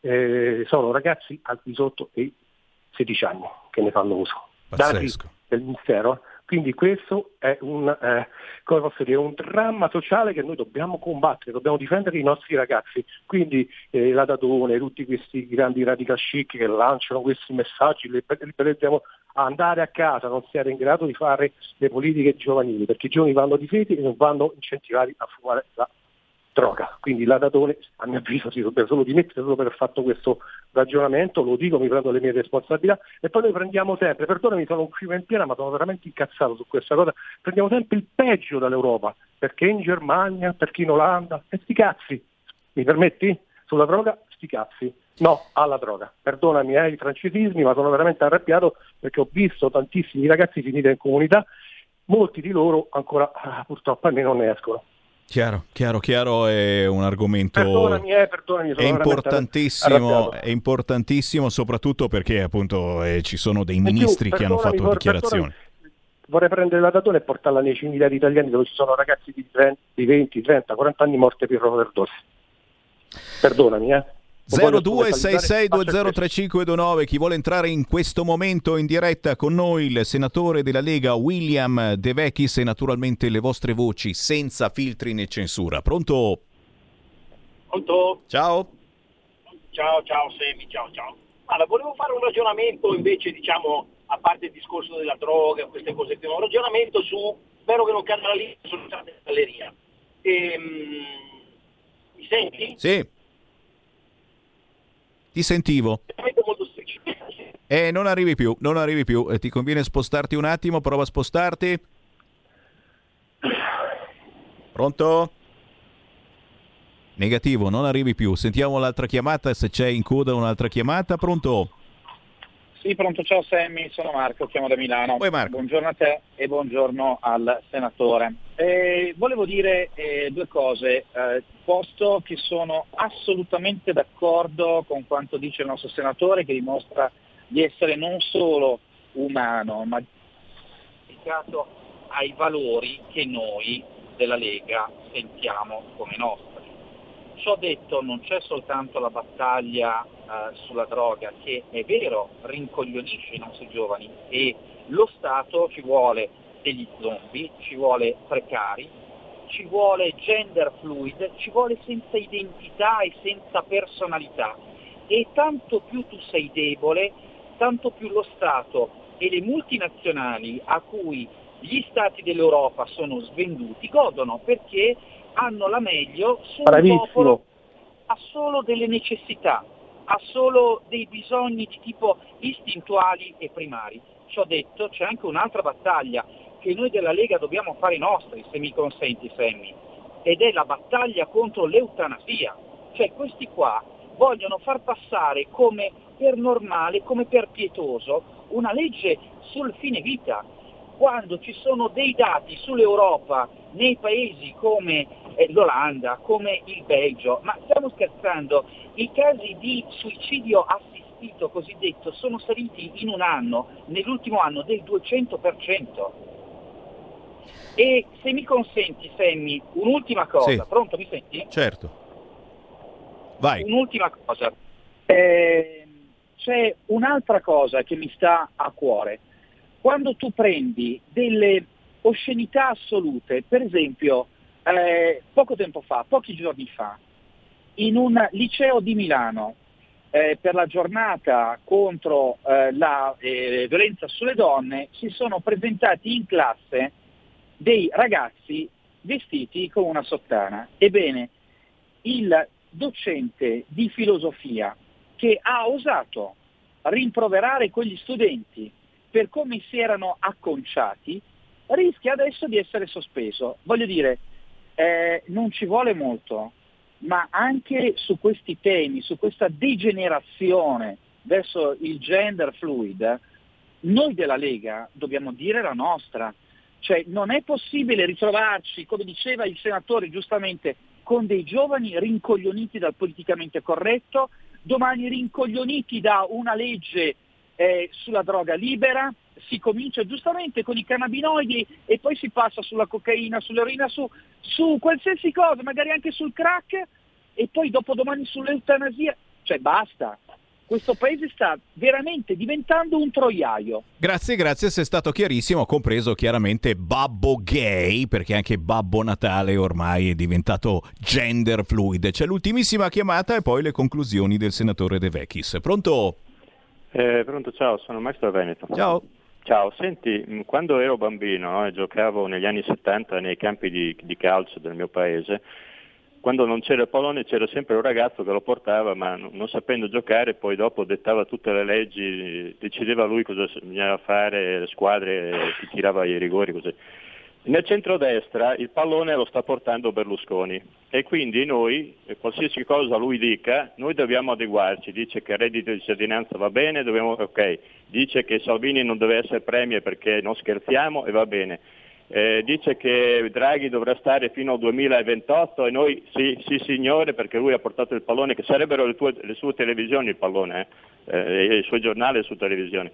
eh, 0.00 0.64
sono 0.66 0.92
ragazzi 0.92 1.38
al 1.42 1.60
di 1.62 1.74
sotto 1.74 2.08
dei 2.14 2.32
16 2.92 3.24
anni 3.24 3.44
che 3.70 3.82
ne 3.82 3.90
fanno 3.90 4.14
uso. 4.14 4.48
Pazzesco. 4.68 5.24
Dati 5.24 5.34
del 5.48 5.60
Ministero 5.60 6.22
quindi 6.52 6.74
questo 6.74 7.30
è 7.38 7.56
un, 7.62 7.88
eh, 7.88 8.28
dire, 9.04 9.16
un, 9.16 9.32
dramma 9.34 9.88
sociale 9.88 10.34
che 10.34 10.42
noi 10.42 10.54
dobbiamo 10.54 10.98
combattere, 10.98 11.50
dobbiamo 11.50 11.78
difendere 11.78 12.18
i 12.18 12.22
nostri 12.22 12.56
ragazzi. 12.56 13.02
Quindi 13.24 13.66
eh, 13.88 14.12
la 14.12 14.26
Datone, 14.26 14.76
tutti 14.76 15.06
questi 15.06 15.48
grandi 15.48 15.82
radical 15.82 16.18
chic 16.18 16.58
che 16.58 16.66
lanciano 16.66 17.22
questi 17.22 17.54
messaggi, 17.54 18.10
li, 18.10 18.22
dobbiamo 18.54 19.00
andare 19.32 19.80
a 19.80 19.86
casa, 19.86 20.28
non 20.28 20.44
siamo 20.50 20.68
in 20.68 20.76
grado 20.76 21.06
di 21.06 21.14
fare 21.14 21.52
le 21.78 21.88
politiche 21.88 22.36
giovanili, 22.36 22.84
perché 22.84 23.06
i 23.06 23.08
giovani 23.08 23.32
vanno 23.32 23.56
difesi 23.56 23.96
e 23.96 24.02
non 24.02 24.14
vanno 24.18 24.52
incentivati 24.54 25.14
a 25.16 25.26
fumare 25.34 25.64
la 25.72 25.88
droga. 26.52 26.96
Quindi 27.00 27.24
la 27.24 27.38
Datone, 27.38 27.78
a 27.96 28.06
mio 28.06 28.18
avviso, 28.18 28.50
si 28.50 28.60
dovrebbe 28.60 28.86
solo 28.86 29.02
dimettere 29.02 29.42
solo 29.42 29.56
per 29.56 29.66
aver 29.66 29.78
fatto 29.78 30.02
questo 30.02 30.38
ragionamento, 30.72 31.42
lo 31.42 31.56
dico, 31.56 31.78
mi 31.78 31.88
prendo 31.88 32.10
le 32.10 32.20
mie 32.20 32.32
responsabilità 32.32 32.98
e 33.20 33.30
poi 33.30 33.42
noi 33.42 33.52
prendiamo 33.52 33.96
sempre, 33.96 34.26
perdonami 34.26 34.66
sono 34.66 34.82
un 34.82 34.90
fiume 34.90 35.16
in 35.16 35.24
piena 35.24 35.46
ma 35.46 35.54
sono 35.54 35.70
veramente 35.70 36.08
incazzato 36.08 36.54
su 36.56 36.66
questa 36.66 36.94
cosa, 36.94 37.12
prendiamo 37.40 37.68
sempre 37.68 37.96
il 37.96 38.06
peggio 38.14 38.58
dall'Europa, 38.58 39.14
perché 39.38 39.66
in 39.66 39.80
Germania, 39.80 40.52
perché 40.52 40.82
in 40.82 40.90
Olanda, 40.90 41.42
e 41.48 41.58
sti 41.62 41.74
cazzi, 41.74 42.24
mi 42.74 42.84
permetti? 42.84 43.38
Sulla 43.66 43.86
droga, 43.86 44.18
sti 44.28 44.46
cazzi. 44.46 44.94
No, 45.18 45.40
alla 45.52 45.76
droga. 45.76 46.12
Perdonami 46.20 46.74
eh, 46.74 46.90
i 46.90 46.96
francesismi, 46.96 47.62
ma 47.62 47.74
sono 47.74 47.90
veramente 47.90 48.24
arrabbiato 48.24 48.76
perché 48.98 49.20
ho 49.20 49.28
visto 49.30 49.70
tantissimi 49.70 50.26
ragazzi 50.26 50.62
finire 50.62 50.90
in 50.90 50.96
comunità, 50.96 51.44
molti 52.06 52.40
di 52.40 52.50
loro 52.50 52.88
ancora 52.90 53.30
ah, 53.32 53.64
purtroppo 53.66 54.08
a 54.08 54.10
me 54.10 54.22
non 54.22 54.38
ne 54.38 54.50
escono. 54.50 54.82
Chiaro, 55.26 55.64
chiaro, 55.72 55.98
chiaro, 55.98 56.46
è 56.46 56.86
un 56.86 57.02
argomento 57.02 57.58
perdonami, 57.58 58.12
eh, 58.12 58.28
perdonami, 58.28 58.74
è 58.74 58.84
importantissimo, 58.84 60.30
è 60.30 60.48
importantissimo 60.50 61.48
soprattutto 61.48 62.06
perché 62.08 62.42
appunto 62.42 63.02
eh, 63.02 63.22
ci 63.22 63.38
sono 63.38 63.64
dei 63.64 63.80
ministri 63.80 64.28
più, 64.28 64.38
che 64.38 64.44
hanno 64.44 64.58
fatto 64.58 64.90
dichiarazioni. 64.90 65.50
Vorrei 66.26 66.50
prendere 66.50 66.82
la 66.82 66.90
datone 66.90 67.18
e 67.18 67.20
portarla 67.22 67.60
nei 67.60 67.74
cimiteri 67.74 68.16
italiani 68.16 68.50
dove 68.50 68.66
ci 68.66 68.74
sono 68.74 68.94
ragazzi 68.94 69.32
di, 69.34 69.48
30, 69.50 69.80
di 69.94 70.04
20, 70.04 70.40
30, 70.42 70.74
40 70.74 71.04
anni 71.04 71.16
morti 71.16 71.46
per 71.46 71.64
overdose. 71.64 72.12
Perdonami, 73.40 73.92
eh. 73.92 74.04
0266203529 74.52 77.04
chi 77.04 77.16
vuole 77.16 77.34
entrare 77.34 77.70
in 77.70 77.86
questo 77.86 78.22
momento 78.24 78.76
in 78.76 78.84
diretta 78.86 79.36
con 79.36 79.54
noi 79.54 79.86
il 79.86 80.04
senatore 80.04 80.62
della 80.62 80.80
Lega 80.80 81.14
William 81.14 81.94
De 81.94 82.12
Vecchis 82.12 82.58
e 82.58 82.64
naturalmente 82.64 83.30
le 83.30 83.38
vostre 83.38 83.72
voci 83.72 84.12
senza 84.12 84.68
filtri 84.68 85.14
né 85.14 85.26
censura. 85.26 85.80
Pronto? 85.80 86.40
Pronto? 87.68 88.20
Ciao. 88.26 88.68
Ciao 89.70 90.02
ciao 90.02 90.30
Semi 90.38 90.68
ciao 90.68 90.90
ciao. 90.92 91.16
Allora 91.46 91.66
volevo 91.66 91.94
fare 91.94 92.12
un 92.12 92.20
ragionamento 92.20 92.94
invece 92.94 93.32
diciamo 93.32 93.86
a 94.06 94.18
parte 94.18 94.46
il 94.46 94.52
discorso 94.52 94.96
della 94.96 95.16
droga 95.18 95.66
queste 95.66 95.94
cose 95.94 96.18
qui 96.18 96.28
un 96.28 96.40
ragionamento 96.40 97.02
su 97.02 97.36
spero 97.62 97.84
che 97.84 97.92
non 97.92 98.02
cada 98.02 98.28
la 98.28 98.34
linea 98.34 98.56
sulla 98.64 99.02
galleria. 99.24 99.72
Ehm, 100.20 101.06
mi 102.16 102.26
senti? 102.28 102.74
Sì 102.76 103.11
ti 105.32 105.42
sentivo. 105.42 106.02
Eh, 107.66 107.90
non 107.90 108.06
arrivi 108.06 108.34
più, 108.34 108.54
non 108.60 108.76
arrivi 108.76 109.04
più. 109.04 109.28
Eh, 109.30 109.38
ti 109.38 109.48
conviene 109.48 109.82
spostarti 109.82 110.34
un 110.34 110.44
attimo, 110.44 110.80
prova 110.80 111.02
a 111.02 111.06
spostarti. 111.06 111.80
Pronto? 114.72 115.32
Negativo, 117.14 117.70
non 117.70 117.84
arrivi 117.84 118.14
più. 118.14 118.34
Sentiamo 118.34 118.78
l'altra 118.78 119.06
chiamata, 119.06 119.52
se 119.54 119.70
c'è 119.70 119.86
in 119.86 120.02
coda 120.02 120.34
un'altra 120.34 120.68
chiamata. 120.68 121.16
Pronto? 121.16 121.70
Sì, 122.82 122.96
pronto, 122.96 123.22
ciao 123.22 123.42
Sammy, 123.42 123.88
sono 123.92 124.10
Marco, 124.10 124.48
chiamo 124.48 124.66
da 124.66 124.74
Milano. 124.76 125.16
Buongiorno 125.50 125.86
a 125.86 125.92
te 125.92 126.22
e 126.34 126.48
buongiorno 126.48 127.18
al 127.20 127.62
senatore. 127.70 128.34
Eh, 128.56 129.14
volevo 129.16 129.46
dire 129.46 129.90
eh, 129.94 130.30
due 130.32 130.48
cose, 130.48 131.04
eh, 131.12 131.44
posto 131.64 132.20
che 132.24 132.34
sono 132.36 132.86
assolutamente 132.96 133.92
d'accordo 133.92 134.84
con 134.84 135.06
quanto 135.06 135.36
dice 135.36 135.62
il 135.62 135.68
nostro 135.68 135.90
senatore 135.90 136.44
che 136.44 136.54
dimostra 136.54 137.08
di 137.46 137.62
essere 137.62 137.94
non 137.94 138.18
solo 138.18 138.80
umano, 139.12 139.84
ma 139.84 140.02
dedicato 141.06 141.68
ai 142.08 142.34
valori 142.36 143.00
che 143.12 143.24
noi 143.24 143.84
della 144.16 144.34
Lega 144.34 144.90
sentiamo 145.12 145.84
come 145.96 146.16
nostri. 146.16 146.51
Ciò 147.36 147.56
detto 147.56 148.00
non 148.02 148.20
c'è 148.20 148.40
soltanto 148.40 148.98
la 148.98 149.10
battaglia 149.10 150.04
eh, 150.04 150.54
sulla 150.66 150.84
droga 150.84 151.32
che 151.42 151.64
è 151.70 151.84
vero 151.84 152.28
rincoglionisce 152.42 153.34
i 153.34 153.38
nostri 153.38 153.68
giovani 153.68 154.08
e 154.28 154.54
lo 154.86 155.08
Stato 155.16 155.68
ci 155.70 155.80
vuole 155.80 156.28
degli 156.62 156.86
zombie, 157.00 157.50
ci 157.58 157.74
vuole 157.74 158.16
precari, 158.28 158.88
ci 159.46 159.64
vuole 159.64 160.14
gender 160.16 160.72
fluid, 160.80 161.32
ci 161.36 161.50
vuole 161.50 161.78
senza 161.84 162.16
identità 162.16 163.00
e 163.00 163.12
senza 163.22 163.62
personalità. 163.62 164.56
E 165.06 165.26
tanto 165.34 165.80
più 165.80 166.06
tu 166.06 166.18
sei 166.30 166.50
debole, 166.52 167.12
tanto 167.58 167.90
più 167.90 168.08
lo 168.08 168.24
Stato 168.34 168.90
e 169.18 169.28
le 169.28 169.42
multinazionali 169.42 170.60
a 170.64 170.80
cui 170.80 171.28
gli 171.60 171.84
stati 171.90 172.22
dell'Europa 172.22 172.86
sono 172.86 173.20
svenduti 173.20 173.88
godono 173.88 174.40
perché 174.44 174.96
hanno 175.34 175.68
la 175.68 175.80
meglio 175.80 176.40
su 176.42 176.62
un 176.62 176.96
popolo 176.98 177.42
ha 178.12 178.16
solo 178.30 178.62
delle 178.62 178.86
necessità, 178.86 179.64
ha 180.04 180.20
solo 180.24 180.82
dei 180.88 181.06
bisogni 181.06 181.66
di 181.66 181.78
tipo 181.80 182.18
istintuali 182.40 183.34
e 183.38 183.48
primari. 183.48 184.00
Ciò 184.26 184.44
detto 184.44 184.88
c'è 184.88 185.04
anche 185.04 185.24
un'altra 185.24 185.62
battaglia 185.62 186.24
che 186.58 186.74
noi 186.74 186.90
della 186.90 187.12
Lega 187.12 187.38
dobbiamo 187.38 187.74
fare 187.78 187.96
nostri, 187.96 188.44
se 188.50 188.58
mi 188.58 188.72
consenti 188.72 189.30
Sammy, 189.34 189.74
ed 190.22 190.42
è 190.42 190.52
la 190.52 190.64
battaglia 190.64 191.26
contro 191.26 191.64
l'eutanasia. 191.64 192.54
Cioè 192.92 193.12
questi 193.12 193.48
qua 193.48 193.82
vogliono 194.16 194.58
far 194.58 194.82
passare 194.82 195.46
come 195.50 195.90
per 196.18 196.36
normale, 196.36 197.02
come 197.02 197.24
per 197.24 197.48
pietoso, 197.48 198.46
una 198.48 198.72
legge 198.72 199.18
sul 199.52 199.72
fine 199.78 200.02
vita, 200.02 200.44
quando 200.96 201.38
ci 201.38 201.52
sono 201.52 201.88
dei 201.88 202.14
dati 202.14 202.56
sull'Europa 202.56 203.48
nei 203.72 203.96
paesi 203.96 204.54
come 204.56 205.06
eh, 205.34 205.50
l'Olanda, 205.50 206.18
come 206.20 206.62
il 206.64 206.82
Belgio, 206.84 207.40
ma 207.42 207.56
stiamo 207.64 207.90
scherzando, 207.90 208.64
i 208.94 209.10
casi 209.12 209.56
di 209.58 209.84
suicidio 209.88 210.60
assistito 210.60 211.48
cosiddetto 211.50 212.12
sono 212.12 212.38
saliti 212.38 212.90
in 212.94 213.08
un 213.08 213.20
anno, 213.20 213.68
nell'ultimo 213.86 214.40
anno 214.40 214.62
del 214.62 214.82
200%. 214.82 216.10
E 217.74 218.06
se 218.20 218.32
mi 218.32 218.44
consenti, 218.44 219.10
Sammy, 219.16 219.60
un'ultima 219.72 220.26
cosa, 220.26 220.50
sì. 220.50 220.62
pronto, 220.68 220.96
mi 220.98 221.06
senti? 221.08 221.46
Certo. 221.48 222.00
Vai. 223.38 223.62
Un'ultima 223.62 224.10
cosa. 224.10 224.52
Eh, 225.06 225.86
c'è 226.36 226.74
un'altra 226.86 227.40
cosa 227.40 227.82
che 227.82 227.96
mi 227.96 228.10
sta 228.14 228.50
a 228.54 228.70
cuore. 228.72 229.20
Quando 229.82 230.14
tu 230.14 230.32
prendi 230.32 231.00
delle 231.08 231.66
oscenità 232.02 232.68
assolute, 232.68 233.42
per 233.42 233.62
esempio, 233.62 234.28
eh, 234.62 235.22
poco 235.32 235.56
tempo 235.56 235.80
fa, 235.80 236.04
pochi 236.08 236.36
giorni 236.36 236.68
fa, 236.68 236.96
in 237.74 237.96
un 237.96 238.28
liceo 238.30 238.78
di 238.78 238.94
Milano, 238.94 239.56
eh, 240.10 240.38
per 240.40 240.54
la 240.54 240.66
giornata 240.66 241.58
contro 241.64 242.38
eh, 242.46 242.70
la 242.74 243.12
eh, 243.18 243.66
violenza 243.68 244.06
sulle 244.06 244.34
donne, 244.34 244.86
si 244.92 245.08
sono 245.08 245.40
presentati 245.40 246.14
in 246.14 246.26
classe 246.26 246.92
dei 247.56 247.90
ragazzi 247.92 248.68
vestiti 249.00 249.68
con 249.68 249.82
una 249.82 250.02
sottana. 250.04 250.68
Ebbene, 250.78 251.28
il 252.02 252.48
docente 252.70 253.64
di 253.66 253.88
filosofia 253.88 254.76
che 255.16 255.40
ha 255.42 255.66
osato 255.66 256.36
rimproverare 256.82 257.68
quegli 257.70 257.96
studenti 257.96 258.72
per 259.12 259.28
come 259.28 259.60
si 259.68 259.78
erano 259.78 260.16
acconciati, 260.18 261.20
rischia 261.66 262.14
adesso 262.14 262.48
di 262.48 262.56
essere 262.56 262.86
sospeso. 262.86 263.58
Voglio 263.64 263.84
dire, 263.84 264.18
eh, 264.74 265.22
non 265.26 265.50
ci 265.50 265.66
vuole 265.66 265.92
molto, 265.92 266.52
ma 267.00 267.28
anche 267.30 267.92
su 267.96 268.18
questi 268.18 268.58
temi, 268.58 269.02
su 269.02 269.18
questa 269.18 269.48
degenerazione 269.48 270.96
verso 271.22 271.76
il 271.80 271.98
gender 271.98 272.54
fluid, 272.54 273.20
noi 273.80 274.14
della 274.14 274.36
Lega 274.36 274.88
dobbiamo 274.92 275.30
dire 275.32 275.60
la 275.60 275.74
nostra. 275.74 276.32
Cioè 276.78 277.04
non 277.06 277.30
è 277.30 277.42
possibile 277.42 278.06
ritrovarci, 278.06 278.86
come 278.86 279.04
diceva 279.04 279.44
il 279.44 279.58
senatore 279.58 280.08
giustamente, 280.08 280.74
con 281.02 281.26
dei 281.26 281.44
giovani 281.44 281.98
rincoglioniti 281.98 282.78
dal 282.78 282.94
politicamente 282.94 283.60
corretto, 283.60 284.30
domani 284.62 285.08
rincoglioniti 285.08 286.00
da 286.00 286.24
una 286.28 286.54
legge 286.54 287.16
eh, 287.56 287.88
sulla 287.92 288.22
droga 288.22 288.54
libera, 288.54 289.12
si 289.48 289.58
comincia 289.58 290.04
giustamente 290.04 290.62
con 290.62 290.76
i 290.76 290.84
cannabinoidi 290.84 291.66
e 291.84 291.98
poi 291.98 292.16
si 292.16 292.30
passa 292.30 292.62
sulla 292.62 292.86
cocaina, 292.86 293.40
sull'eroina, 293.40 293.88
su, 293.88 294.08
su 294.40 294.78
qualsiasi 294.80 295.32
cosa, 295.32 295.62
magari 295.62 295.90
anche 295.90 296.10
sul 296.10 296.32
crack 296.32 296.86
e 297.34 297.48
poi 297.50 297.70
dopo 297.70 297.94
domani 297.94 298.24
sull'eutanasia, 298.24 299.16
cioè 299.42 299.58
basta, 299.58 300.18
questo 300.72 300.94
paese 300.94 301.28
sta 301.34 301.58
veramente 301.74 302.34
diventando 302.34 302.98
un 302.98 303.10
troiaio. 303.10 303.82
Grazie, 303.98 304.36
grazie, 304.36 304.70
sei 304.70 304.86
stato 304.86 305.10
chiarissimo, 305.10 305.66
compreso 305.66 306.14
chiaramente 306.14 306.74
Babbo 306.76 307.36
Gay, 307.42 308.06
perché 308.06 308.34
anche 308.34 308.56
Babbo 308.56 309.02
Natale 309.02 309.56
ormai 309.58 310.08
è 310.08 310.14
diventato 310.14 310.82
gender 310.98 311.64
fluid. 311.66 312.10
C'è 312.10 312.24
l'ultimissima 312.24 312.88
chiamata 312.88 313.36
e 313.36 313.42
poi 313.42 313.62
le 313.62 313.70
conclusioni 313.70 314.38
del 314.38 314.52
senatore 314.52 314.98
De 314.98 315.10
Vecchis. 315.10 315.58
Pronto? 315.60 316.16
Eh, 316.94 317.22
pronto, 317.24 317.52
ciao, 317.52 317.78
sono 317.78 318.00
Maestro 318.00 318.30
Veneto. 318.30 318.66
Ciao. 318.74 319.02
Ciao, 319.44 319.72
senti, 319.78 320.44
quando 320.46 320.78
ero 320.78 320.96
bambino 320.98 321.66
e 321.66 321.72
giocavo 321.72 322.26
negli 322.26 322.44
anni 322.44 322.62
70 322.62 323.18
nei 323.18 323.36
campi 323.36 323.70
di, 323.70 323.96
di 324.02 324.16
calcio 324.16 324.60
del 324.60 324.74
mio 324.74 324.88
paese, 324.88 325.40
quando 326.20 326.46
non 326.46 326.60
c'era 326.60 326.82
il 326.82 326.88
pallone 326.88 327.24
c'era 327.24 327.46
sempre 327.48 327.74
un 327.74 327.82
ragazzo 327.82 328.22
che 328.22 328.30
lo 328.30 328.40
portava, 328.42 328.94
ma 328.94 329.16
non 329.16 329.48
sapendo 329.48 329.88
giocare 329.88 330.34
poi 330.34 330.54
dopo 330.54 330.84
dettava 330.84 331.24
tutte 331.24 331.50
le 331.50 331.64
leggi, 331.64 332.54
decideva 332.60 333.04
lui 333.04 333.24
cosa 333.24 333.46
bisognava 333.46 333.96
fare, 333.98 334.60
le 334.60 334.66
squadre, 334.66 335.54
chi 335.58 335.68
tirava 335.72 336.04
i 336.04 336.18
rigori, 336.18 336.52
così. 336.52 336.72
Nel 337.44 337.64
centrodestra 337.64 338.54
il 338.54 338.70
pallone 338.70 339.16
lo 339.16 339.24
sta 339.24 339.42
portando 339.42 339.90
Berlusconi 339.90 340.62
e 340.88 341.02
quindi 341.02 341.44
noi, 341.44 341.96
qualsiasi 342.20 342.64
cosa 342.64 342.96
lui 342.96 343.18
dica, 343.18 343.72
noi 343.76 343.94
dobbiamo 343.94 344.32
adeguarci. 344.32 344.92
Dice 344.92 345.22
che 345.22 345.32
il 345.32 345.38
reddito 345.38 345.72
di 345.72 345.80
cittadinanza 345.80 346.38
va 346.38 346.50
bene, 346.50 346.84
dobbiamo, 346.84 347.12
ok. 347.12 347.58
Dice 347.86 348.24
che 348.24 348.38
Salvini 348.40 348.84
non 348.84 348.96
deve 348.96 349.16
essere 349.16 349.40
premio 349.40 349.80
perché 349.80 350.20
non 350.22 350.36
scherziamo 350.36 351.04
e 351.04 351.10
va 351.10 351.26
bene 351.26 351.60
eh, 352.14 352.42
dice 352.44 352.76
che 352.76 353.26
Draghi 353.32 353.70
dovrà 353.70 353.96
stare 353.96 354.28
fino 354.28 354.52
al 354.52 354.58
2028 354.58 355.66
e 355.66 355.70
noi 355.70 356.02
sì, 356.14 356.38
sì 356.46 356.58
signore 356.58 357.14
perché 357.14 357.38
lui 357.38 357.54
ha 357.54 357.58
portato 357.58 357.94
il 357.94 358.02
pallone, 358.02 358.34
che 358.34 358.42
sarebbero 358.42 358.84
le, 358.84 358.94
tue, 358.94 359.14
le 359.18 359.34
sue 359.34 359.54
televisioni 359.54 360.08
il 360.08 360.16
pallone, 360.16 360.68
eh? 361.06 361.16
Eh, 361.16 361.56
i 361.56 361.62
suoi 361.62 361.80
giornali 361.80 362.16
e 362.16 362.20
le 362.20 362.26
sue 362.26 362.36
televisioni. 362.36 362.90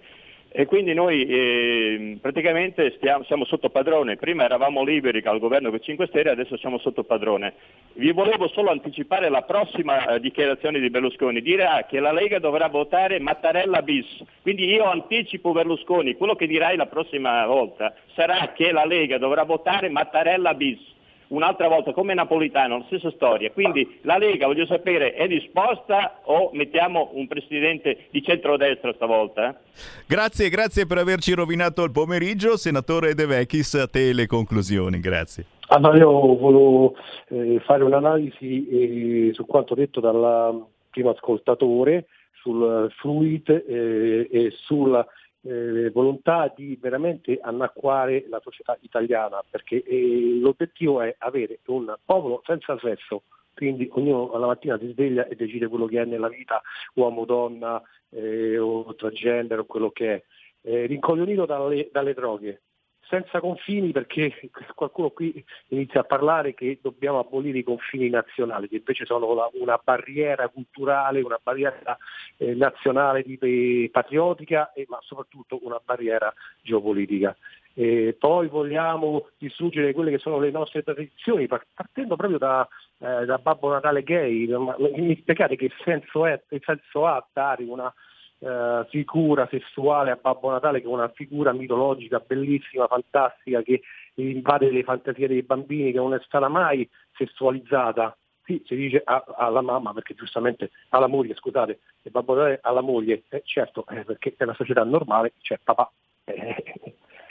E 0.51 0.65
quindi 0.65 0.95
noi 0.95 1.25
eh, 1.25 2.17
praticamente 2.19 2.95
stiamo, 2.97 3.23
siamo 3.25 3.45
sotto 3.45 3.69
padrone, 3.69 4.15
prima 4.15 4.45
eravamo 4.45 4.83
liberi 4.83 5.21
al 5.23 5.37
governo 5.37 5.69
con 5.69 5.79
5 5.79 6.07
Stelle, 6.07 6.31
adesso 6.31 6.57
siamo 6.57 6.79
sotto 6.79 7.03
padrone. 7.03 7.53
Vi 7.93 8.11
volevo 8.11 8.47
solo 8.47 8.71
anticipare 8.71 9.29
la 9.29 9.43
prossima 9.43 10.07
eh, 10.07 10.19
dichiarazione 10.19 10.79
di 10.79 10.89
Berlusconi, 10.89 11.41
dirà 11.41 11.85
che 11.87 11.99
la 11.99 12.11
Lega 12.11 12.39
dovrà 12.39 12.67
votare 12.67 13.19
Mattarella 13.19 13.83
bis, 13.83 14.07
quindi 14.41 14.65
io 14.65 14.85
anticipo 14.85 15.51
Berlusconi, 15.51 16.15
quello 16.15 16.35
che 16.35 16.47
dirai 16.47 16.77
la 16.77 16.87
prossima 16.87 17.45
volta 17.45 17.93
sarà 18.15 18.51
che 18.55 18.71
la 18.71 18.85
Lega 18.85 19.19
dovrà 19.19 19.43
votare 19.43 19.89
Mattarella 19.89 20.55
bis 20.55 20.97
un'altra 21.29 21.67
volta 21.67 21.91
come 21.91 22.13
Napolitano, 22.13 22.77
la 22.77 22.83
stessa 22.85 23.11
storia. 23.11 23.51
Quindi 23.51 23.99
la 24.03 24.17
Lega, 24.17 24.45
voglio 24.45 24.65
sapere, 24.65 25.13
è 25.13 25.27
disposta 25.27 26.19
o 26.23 26.51
mettiamo 26.53 27.09
un 27.13 27.27
presidente 27.27 28.07
di 28.11 28.21
centrodestra 28.21 28.93
stavolta? 28.93 29.59
Grazie, 30.07 30.49
grazie 30.49 30.85
per 30.85 30.97
averci 30.97 31.33
rovinato 31.33 31.83
il 31.83 31.91
pomeriggio. 31.91 32.57
Senatore 32.57 33.13
De 33.13 33.25
Vecchis, 33.25 33.73
a 33.75 33.87
te 33.87 34.13
le 34.13 34.27
conclusioni. 34.27 34.99
Grazie. 34.99 35.45
Allora 35.67 35.97
io 35.97 36.09
volevo 36.35 36.95
eh, 37.27 37.59
fare 37.63 37.83
un'analisi 37.83 38.67
eh, 38.67 39.33
su 39.33 39.45
quanto 39.45 39.75
detto 39.75 39.99
dal 39.99 40.65
primo 40.89 41.11
ascoltatore 41.11 42.07
sul 42.41 42.91
fluid 42.97 43.49
eh, 43.49 44.27
e 44.31 44.51
sulla 44.55 45.05
eh, 45.41 45.89
volontà 45.91 46.51
di 46.55 46.77
veramente 46.79 47.39
annacquare 47.41 48.25
la 48.29 48.39
società 48.43 48.77
italiana, 48.81 49.43
perché 49.49 49.83
eh, 49.83 50.37
l'obiettivo 50.39 51.01
è 51.01 51.15
avere 51.19 51.59
un 51.67 51.95
popolo 52.03 52.41
senza 52.45 52.77
sesso, 52.79 53.23
quindi 53.53 53.89
ognuno 53.91 54.31
alla 54.31 54.47
mattina 54.47 54.77
si 54.77 54.89
sveglia 54.91 55.27
e 55.27 55.35
decide 55.35 55.67
quello 55.67 55.85
che 55.85 56.01
è 56.01 56.05
nella 56.05 56.29
vita, 56.29 56.61
uomo, 56.95 57.25
donna 57.25 57.81
eh, 58.09 58.57
o 58.57 58.95
transgender 58.95 59.59
o 59.59 59.65
quello 59.65 59.91
che 59.91 60.13
è, 60.13 60.23
eh, 60.61 60.85
rincoglionito 60.85 61.45
dalle, 61.45 61.89
dalle 61.91 62.13
droghe, 62.13 62.61
senza 63.09 63.39
confini 63.39 63.91
perché 63.91 64.31
qualcuno 64.75 65.09
qui 65.09 65.43
inizia 65.69 66.01
a 66.01 66.05
parlare 66.05 66.53
che 66.53 66.79
dobbiamo 66.81 67.19
abolire 67.19 67.57
i 67.57 67.63
confini 67.63 68.09
nazionali, 68.09 68.69
che 68.69 68.77
invece 68.77 69.05
sono 69.05 69.49
una 69.53 69.79
barriera 69.83 70.47
culturale, 70.47 71.21
una 71.21 71.39
barriera 71.41 71.97
eh, 72.37 72.53
nazionale 72.53 73.23
di, 73.23 73.89
patriottica, 73.91 74.71
eh, 74.73 74.85
ma 74.87 74.99
soprattutto 75.01 75.59
una 75.63 75.81
barriera 75.83 76.31
geopolitica. 76.61 77.35
E 77.73 78.15
poi 78.17 78.47
vogliamo 78.47 79.29
distruggere 79.37 79.93
quelle 79.93 80.11
che 80.11 80.17
sono 80.17 80.39
le 80.39 80.51
nostre 80.51 80.83
tradizioni, 80.83 81.47
partendo 81.47 82.15
proprio 82.15 82.37
da, 82.37 82.67
eh, 82.99 83.25
da 83.25 83.37
Babbo 83.37 83.71
Natale 83.71 84.03
gay. 84.03 84.47
Mi 84.95 85.17
spiegate 85.19 85.55
che 85.55 85.71
senso, 85.83 86.25
è, 86.25 86.41
che 86.47 86.61
senso 86.63 87.05
ha 87.07 87.25
dare 87.31 87.63
una 87.63 87.91
eh, 88.39 88.85
figura 88.89 89.47
sessuale 89.49 90.11
a 90.11 90.19
Babbo 90.19 90.49
Natale 90.49 90.79
che 90.79 90.85
è 90.85 90.89
una 90.89 91.09
figura 91.09 91.51
mitologica 91.51 92.19
bellissima, 92.25 92.87
fantastica, 92.87 93.61
che 93.61 93.81
invade 94.15 94.71
le 94.71 94.83
fantasie 94.83 95.27
dei 95.27 95.43
bambini, 95.43 95.91
che 95.91 95.97
non 95.97 96.13
è 96.13 96.19
stata 96.23 96.47
mai 96.47 96.87
sessualizzata. 97.15 98.15
Sì, 98.43 98.63
si 98.65 98.75
dice 98.75 99.03
alla 99.05 99.61
mamma, 99.61 99.93
perché 99.93 100.15
giustamente 100.15 100.71
alla 100.89 101.05
moglie, 101.05 101.35
scusate, 101.35 101.81
e 102.01 102.09
Babbo 102.09 102.33
Natale 102.33 102.59
alla 102.63 102.81
moglie, 102.81 103.21
eh, 103.29 103.43
certo, 103.45 103.85
eh, 103.87 104.03
perché 104.03 104.35
una 104.39 104.55
società 104.55 104.83
normale, 104.83 105.33
c'è 105.41 105.59
papà 105.63 105.91
e 106.23 106.63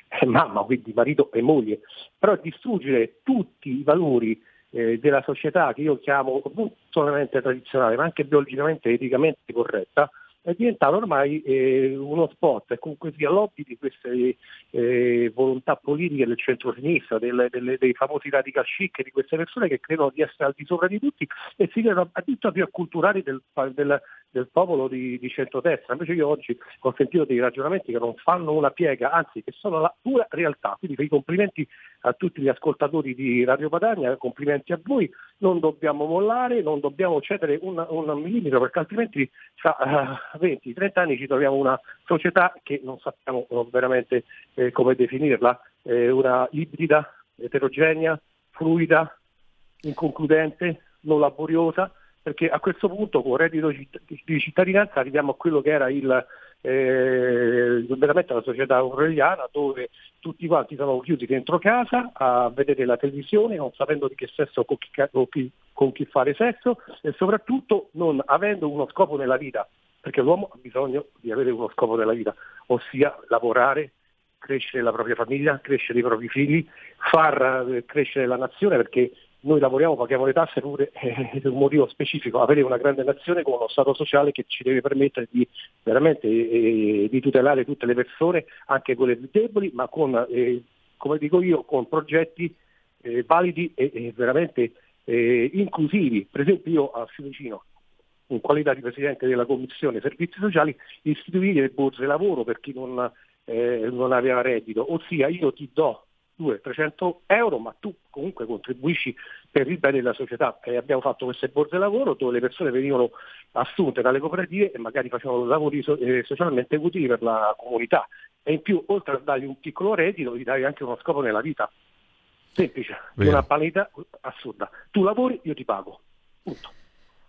eh, 0.08 0.26
mamma, 0.26 0.62
quindi 0.62 0.92
marito 0.94 1.32
e 1.32 1.42
moglie, 1.42 1.80
però 2.16 2.36
distruggere 2.36 3.18
tutti 3.24 3.78
i 3.80 3.82
valori 3.82 4.40
eh, 4.70 4.98
della 4.98 5.22
società 5.22 5.72
che 5.72 5.82
io 5.82 5.98
chiamo 5.98 6.42
non 6.54 6.70
solamente 6.90 7.40
tradizionale, 7.42 7.96
ma 7.96 8.04
anche 8.04 8.24
biologicamente 8.24 8.90
eticamente 8.90 9.52
corretta, 9.52 10.10
è 10.48 10.54
diventato 10.56 10.96
ormai 10.96 11.42
eh, 11.42 11.94
uno 11.94 12.26
spot 12.32 12.70
e 12.70 12.78
comunque 12.78 13.12
sia 13.14 13.28
lobby 13.28 13.64
di 13.64 13.76
queste 13.76 14.36
eh, 14.70 15.30
volontà 15.34 15.76
politiche 15.76 16.26
del 16.26 16.38
centro-sinistra, 16.38 17.18
delle, 17.18 17.48
delle, 17.50 17.76
dei 17.76 17.92
famosi 17.92 18.30
radical 18.30 18.64
chic, 18.64 19.02
di 19.02 19.10
queste 19.10 19.36
persone 19.36 19.68
che 19.68 19.78
credono 19.78 20.10
di 20.14 20.22
essere 20.22 20.44
al 20.44 20.54
di 20.56 20.64
sopra 20.64 20.88
di 20.88 20.98
tutti 20.98 21.28
e 21.56 21.68
si 21.72 21.82
credono 21.82 22.08
addirittura 22.12 22.52
più 22.52 22.62
acculturati 22.62 23.22
del, 23.22 23.42
del, 23.74 24.00
del 24.30 24.48
popolo 24.50 24.88
di, 24.88 25.18
di 25.18 25.28
centrodestra. 25.28 25.92
Invece 25.92 26.14
io 26.14 26.28
oggi 26.28 26.58
ho 26.80 26.94
sentito 26.96 27.26
dei 27.26 27.40
ragionamenti 27.40 27.92
che 27.92 27.98
non 27.98 28.14
fanno 28.14 28.52
una 28.52 28.70
piega, 28.70 29.10
anzi 29.10 29.42
che 29.42 29.52
sono 29.52 29.80
la 29.80 29.94
pura 30.00 30.26
realtà. 30.30 30.76
Quindi 30.78 31.02
i 31.02 31.08
complimenti 31.08 31.68
a 32.02 32.14
tutti 32.14 32.40
gli 32.40 32.48
ascoltatori 32.48 33.14
di 33.14 33.44
Radio 33.44 33.68
Padania, 33.68 34.16
complimenti 34.16 34.72
a 34.72 34.80
voi, 34.82 35.10
non 35.38 35.60
dobbiamo 35.60 36.06
mollare, 36.06 36.62
non 36.62 36.80
dobbiamo 36.80 37.20
cedere 37.20 37.58
un, 37.60 37.84
un 37.86 38.20
millimetro 38.22 38.60
perché 38.60 38.78
altrimenti 38.78 39.30
tra 39.60 39.76
uh, 39.78 40.37
20-30 40.40 40.90
anni 40.94 41.16
ci 41.16 41.26
troviamo 41.26 41.56
una 41.56 41.78
società 42.04 42.54
che 42.62 42.80
non 42.82 42.98
sappiamo 42.98 43.46
veramente 43.70 44.24
eh, 44.54 44.70
come 44.72 44.94
definirla, 44.94 45.60
eh, 45.82 46.10
una 46.10 46.48
ibrida, 46.50 47.12
eterogenea, 47.36 48.18
fluida, 48.50 49.16
inconcludente, 49.82 50.82
non 51.00 51.20
laboriosa, 51.20 51.92
perché 52.22 52.48
a 52.48 52.60
questo 52.60 52.88
punto 52.88 53.22
con 53.22 53.36
reddito 53.36 53.68
di 53.70 54.40
cittadinanza 54.40 55.00
arriviamo 55.00 55.32
a 55.32 55.36
quello 55.36 55.60
che 55.60 55.70
era 55.70 55.88
il, 55.88 56.26
eh, 56.60 57.84
veramente 57.88 58.34
la 58.34 58.42
società 58.42 58.84
orwelliana 58.84 59.48
dove 59.50 59.90
tutti 60.18 60.46
quanti 60.46 60.74
sono 60.74 60.98
chiusi 61.00 61.24
dentro 61.24 61.58
casa 61.58 62.10
a 62.12 62.50
vedere 62.52 62.84
la 62.84 62.96
televisione 62.96 63.56
non 63.56 63.72
sapendo 63.74 64.08
di 64.08 64.16
che 64.16 64.28
sesso 64.34 64.64
con 64.64 64.76
chi, 64.76 64.90
con 65.10 65.28
chi, 65.28 65.50
con 65.72 65.92
chi 65.92 66.04
fare 66.06 66.34
sesso 66.34 66.78
e 67.02 67.12
soprattutto 67.16 67.90
non 67.92 68.20
avendo 68.24 68.68
uno 68.68 68.88
scopo 68.90 69.16
nella 69.16 69.36
vita 69.36 69.66
perché 70.00 70.20
l'uomo 70.20 70.50
ha 70.52 70.58
bisogno 70.60 71.06
di 71.20 71.30
avere 71.30 71.50
uno 71.50 71.68
scopo 71.70 71.96
nella 71.96 72.12
vita 72.12 72.34
ossia 72.66 73.16
lavorare 73.28 73.92
crescere 74.38 74.82
la 74.82 74.92
propria 74.92 75.14
famiglia, 75.14 75.60
crescere 75.60 75.98
i 75.98 76.02
propri 76.02 76.28
figli, 76.28 76.66
far 77.10 77.66
eh, 77.68 77.84
crescere 77.84 78.26
la 78.26 78.36
nazione 78.36 78.76
perché 78.76 79.12
noi 79.40 79.60
lavoriamo, 79.60 79.96
paghiamo 79.96 80.24
le 80.24 80.32
tasse 80.32 80.60
pure 80.60 80.90
eh, 81.00 81.40
per 81.40 81.50
un 81.50 81.58
motivo 81.58 81.88
specifico, 81.88 82.40
avere 82.40 82.62
una 82.62 82.76
grande 82.76 83.04
nazione 83.04 83.42
con 83.42 83.54
uno 83.54 83.68
Stato 83.68 83.94
sociale 83.94 84.32
che 84.32 84.44
ci 84.46 84.62
deve 84.62 84.80
permettere 84.80 85.28
di 85.30 85.46
veramente 85.82 86.26
eh, 86.26 87.08
di 87.10 87.20
tutelare 87.20 87.64
tutte 87.64 87.86
le 87.86 87.94
persone, 87.94 88.46
anche 88.66 88.94
quelle 88.94 89.16
più 89.16 89.28
deboli, 89.30 89.70
ma 89.74 89.88
con, 89.88 90.26
eh, 90.30 90.62
come 90.96 91.18
dico 91.18 91.42
io, 91.42 91.64
con 91.64 91.88
progetti 91.88 92.54
eh, 93.02 93.22
validi 93.24 93.72
e, 93.74 93.90
e 93.92 94.12
veramente 94.16 94.72
eh, 95.04 95.50
inclusivi. 95.52 96.26
Per 96.30 96.40
esempio 96.40 96.72
io 96.72 96.90
a 96.90 97.06
Fiumicino, 97.06 97.64
in 98.28 98.40
qualità 98.40 98.74
di 98.74 98.80
Presidente 98.80 99.26
della 99.26 99.46
Commissione 99.46 100.00
Servizi 100.00 100.38
Sociali, 100.38 100.76
istituire 101.02 101.60
le 101.60 101.68
borse 101.70 102.04
lavoro 102.06 102.44
per 102.44 102.60
chi 102.60 102.72
non, 102.74 103.10
eh, 103.44 103.88
non 103.90 104.12
aveva 104.12 104.42
reddito, 104.42 104.92
ossia 104.92 105.28
io 105.28 105.52
ti 105.52 105.70
do 105.72 106.04
200, 106.38 106.62
300 106.62 107.22
euro, 107.26 107.58
ma 107.58 107.74
tu 107.78 107.92
comunque 108.10 108.46
contribuisci 108.46 109.14
per 109.50 109.68
il 109.68 109.78
bene 109.78 109.96
della 109.96 110.12
società. 110.12 110.60
E 110.62 110.76
abbiamo 110.76 111.00
fatto 111.00 111.24
queste 111.24 111.48
borse 111.48 111.78
lavoro 111.78 112.14
dove 112.14 112.32
le 112.32 112.40
persone 112.40 112.70
venivano 112.70 113.10
assunte 113.52 114.02
dalle 114.02 114.20
cooperative 114.20 114.70
e 114.70 114.78
magari 114.78 115.08
facevano 115.08 115.44
lavori 115.44 115.84
eh, 115.98 116.22
socialmente 116.24 116.76
utili 116.76 117.08
per 117.08 117.22
la 117.22 117.54
comunità. 117.58 118.06
E 118.42 118.52
in 118.52 118.62
più, 118.62 118.82
oltre 118.86 119.14
a 119.14 119.18
dargli 119.18 119.44
un 119.44 119.58
piccolo 119.58 119.94
reddito, 119.94 120.36
gli 120.36 120.44
dai 120.44 120.64
anche 120.64 120.84
uno 120.84 120.96
scopo 121.00 121.20
nella 121.20 121.40
vita. 121.40 121.70
Semplice, 122.52 122.96
Vero. 123.14 123.30
una 123.30 123.42
banalità 123.42 123.90
assurda. 124.20 124.70
Tu 124.90 125.02
lavori, 125.02 125.40
io 125.42 125.54
ti 125.54 125.64
pago. 125.64 126.00
Punto. 126.42 126.70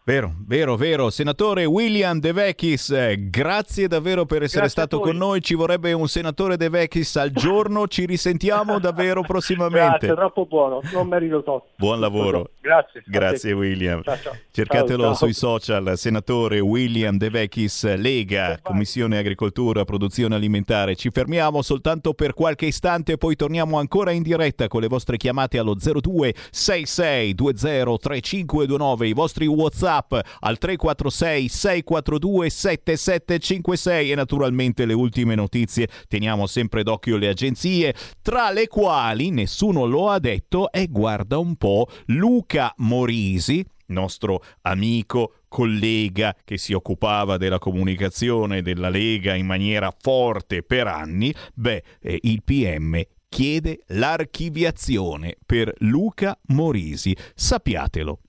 Vero, 0.09 0.33
vero, 0.47 0.75
vero. 0.75 1.11
Senatore 1.11 1.65
William 1.65 2.19
De 2.19 2.33
Vecchis, 2.33 2.89
eh, 2.89 3.29
grazie 3.29 3.87
davvero 3.87 4.25
per 4.25 4.41
essere 4.41 4.61
Grazie 4.61 4.81
stato 4.81 4.99
con 5.01 5.15
noi. 5.15 5.39
Ci 5.39 5.53
vorrebbe 5.53 5.93
un 5.93 6.07
senatore 6.07 6.57
De 6.57 6.67
Vecchis 6.67 7.15
al 7.17 7.29
giorno. 7.29 7.87
Ci 7.87 8.07
risentiamo 8.07 8.79
davvero 8.79 9.21
prossimamente. 9.21 10.07
Grazie, 10.07 10.15
troppo 10.15 10.47
buono, 10.47 10.81
non 10.93 11.07
merito 11.07 11.43
troppo. 11.43 11.67
Buon 11.75 11.99
lavoro. 11.99 12.49
Grazie. 12.59 13.03
Grazie 13.05 13.51
William. 13.51 14.01
Ciao, 14.01 14.17
ciao. 14.17 14.35
Cercatelo 14.49 15.03
Ciao, 15.03 15.13
sui 15.13 15.33
social, 15.33 15.95
senatore 15.95 16.59
William 16.59 17.15
De 17.15 17.29
Vecchis, 17.29 17.95
Lega, 17.95 18.57
Commissione 18.63 19.19
Agricoltura, 19.19 19.85
Produzione 19.85 20.33
Alimentare. 20.33 20.95
Ci 20.95 21.11
fermiamo 21.11 21.61
soltanto 21.61 22.15
per 22.15 22.33
qualche 22.33 22.65
istante, 22.65 23.17
poi 23.17 23.35
torniamo 23.35 23.77
ancora 23.77 24.09
in 24.09 24.23
diretta 24.23 24.67
con 24.67 24.81
le 24.81 24.87
vostre 24.87 25.17
chiamate 25.17 25.59
allo 25.59 25.75
02 25.75 26.33
66 26.49 27.35
20 27.35 27.97
3529, 27.99 29.07
i 29.07 29.13
vostri 29.13 29.45
WhatsApp 29.45 29.97
al 30.07 30.57
346 30.57 31.47
642 31.47 32.49
7756 32.49 34.11
e 34.11 34.15
naturalmente 34.15 34.85
le 34.85 34.93
ultime 34.93 35.35
notizie. 35.35 35.87
Teniamo 36.07 36.47
sempre 36.47 36.83
d'occhio 36.83 37.17
le 37.17 37.27
agenzie, 37.27 37.93
tra 38.21 38.51
le 38.51 38.67
quali 38.67 39.29
nessuno 39.29 39.85
lo 39.85 40.09
ha 40.09 40.19
detto 40.19 40.71
e 40.71 40.87
guarda 40.87 41.37
un 41.37 41.55
po' 41.55 41.87
Luca 42.07 42.73
Morisi, 42.77 43.65
nostro 43.87 44.43
amico, 44.61 45.33
collega 45.47 46.35
che 46.45 46.57
si 46.57 46.73
occupava 46.73 47.37
della 47.37 47.59
comunicazione 47.59 48.61
della 48.61 48.89
Lega 48.89 49.35
in 49.35 49.45
maniera 49.45 49.93
forte 49.97 50.63
per 50.63 50.87
anni, 50.87 51.33
beh, 51.53 51.83
eh, 52.01 52.19
il 52.23 52.43
PM 52.43 53.01
chiede 53.29 53.83
l'archiviazione 53.87 55.37
per 55.45 55.73
Luca 55.79 56.37
Morisi. 56.47 57.15
Sappiatelo. 57.35 58.19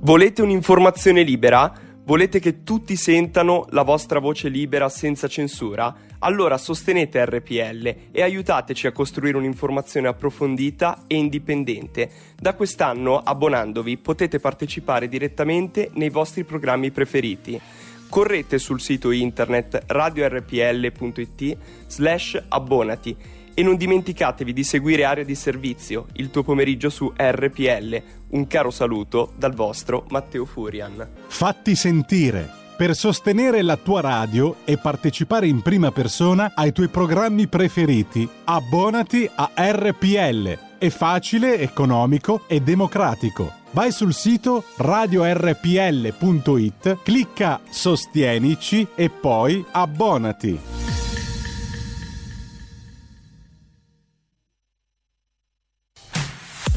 Volete 0.00 0.42
un'informazione 0.42 1.22
libera? 1.22 1.72
Volete 2.04 2.38
che 2.38 2.62
tutti 2.62 2.94
sentano 2.94 3.66
la 3.70 3.82
vostra 3.82 4.20
voce 4.20 4.48
libera 4.48 4.88
senza 4.88 5.26
censura? 5.26 5.92
Allora 6.20 6.56
sostenete 6.56 7.24
RPL 7.24 7.96
e 8.12 8.22
aiutateci 8.22 8.86
a 8.86 8.92
costruire 8.92 9.36
un'informazione 9.36 10.06
approfondita 10.06 11.02
e 11.08 11.16
indipendente. 11.16 12.08
Da 12.38 12.54
quest'anno, 12.54 13.18
abbonandovi, 13.18 13.96
potete 13.96 14.38
partecipare 14.38 15.08
direttamente 15.08 15.90
nei 15.94 16.10
vostri 16.10 16.44
programmi 16.44 16.92
preferiti. 16.92 17.60
Correte 18.08 18.58
sul 18.58 18.80
sito 18.80 19.10
internet 19.10 19.82
radiorpl.it 19.86 21.56
slash 21.88 22.40
abbonati 22.48 23.16
e 23.58 23.62
non 23.62 23.76
dimenticatevi 23.76 24.52
di 24.52 24.62
seguire 24.62 25.06
Area 25.06 25.24
di 25.24 25.34
Servizio, 25.34 26.08
il 26.16 26.28
tuo 26.30 26.42
pomeriggio 26.42 26.90
su 26.90 27.10
RPL. 27.16 28.02
Un 28.28 28.46
caro 28.46 28.70
saluto 28.70 29.32
dal 29.34 29.54
vostro 29.54 30.04
Matteo 30.10 30.44
Furian. 30.44 31.08
Fatti 31.26 31.74
sentire 31.74 32.64
per 32.76 32.94
sostenere 32.94 33.62
la 33.62 33.78
tua 33.78 34.02
radio 34.02 34.56
e 34.66 34.76
partecipare 34.76 35.46
in 35.46 35.62
prima 35.62 35.90
persona 35.90 36.52
ai 36.54 36.72
tuoi 36.72 36.88
programmi 36.88 37.46
preferiti. 37.46 38.28
Abbonati 38.44 39.26
a 39.34 39.50
RPL. 39.56 40.58
È 40.76 40.90
facile, 40.90 41.58
economico 41.58 42.42
e 42.46 42.60
democratico. 42.60 43.50
Vai 43.70 43.90
sul 43.90 44.12
sito 44.12 44.64
radiorpl.it, 44.76 46.18
clicca 47.02 47.60
Sostienici 47.70 48.86
e 48.94 49.08
poi 49.08 49.64
abbonati. 49.72 50.75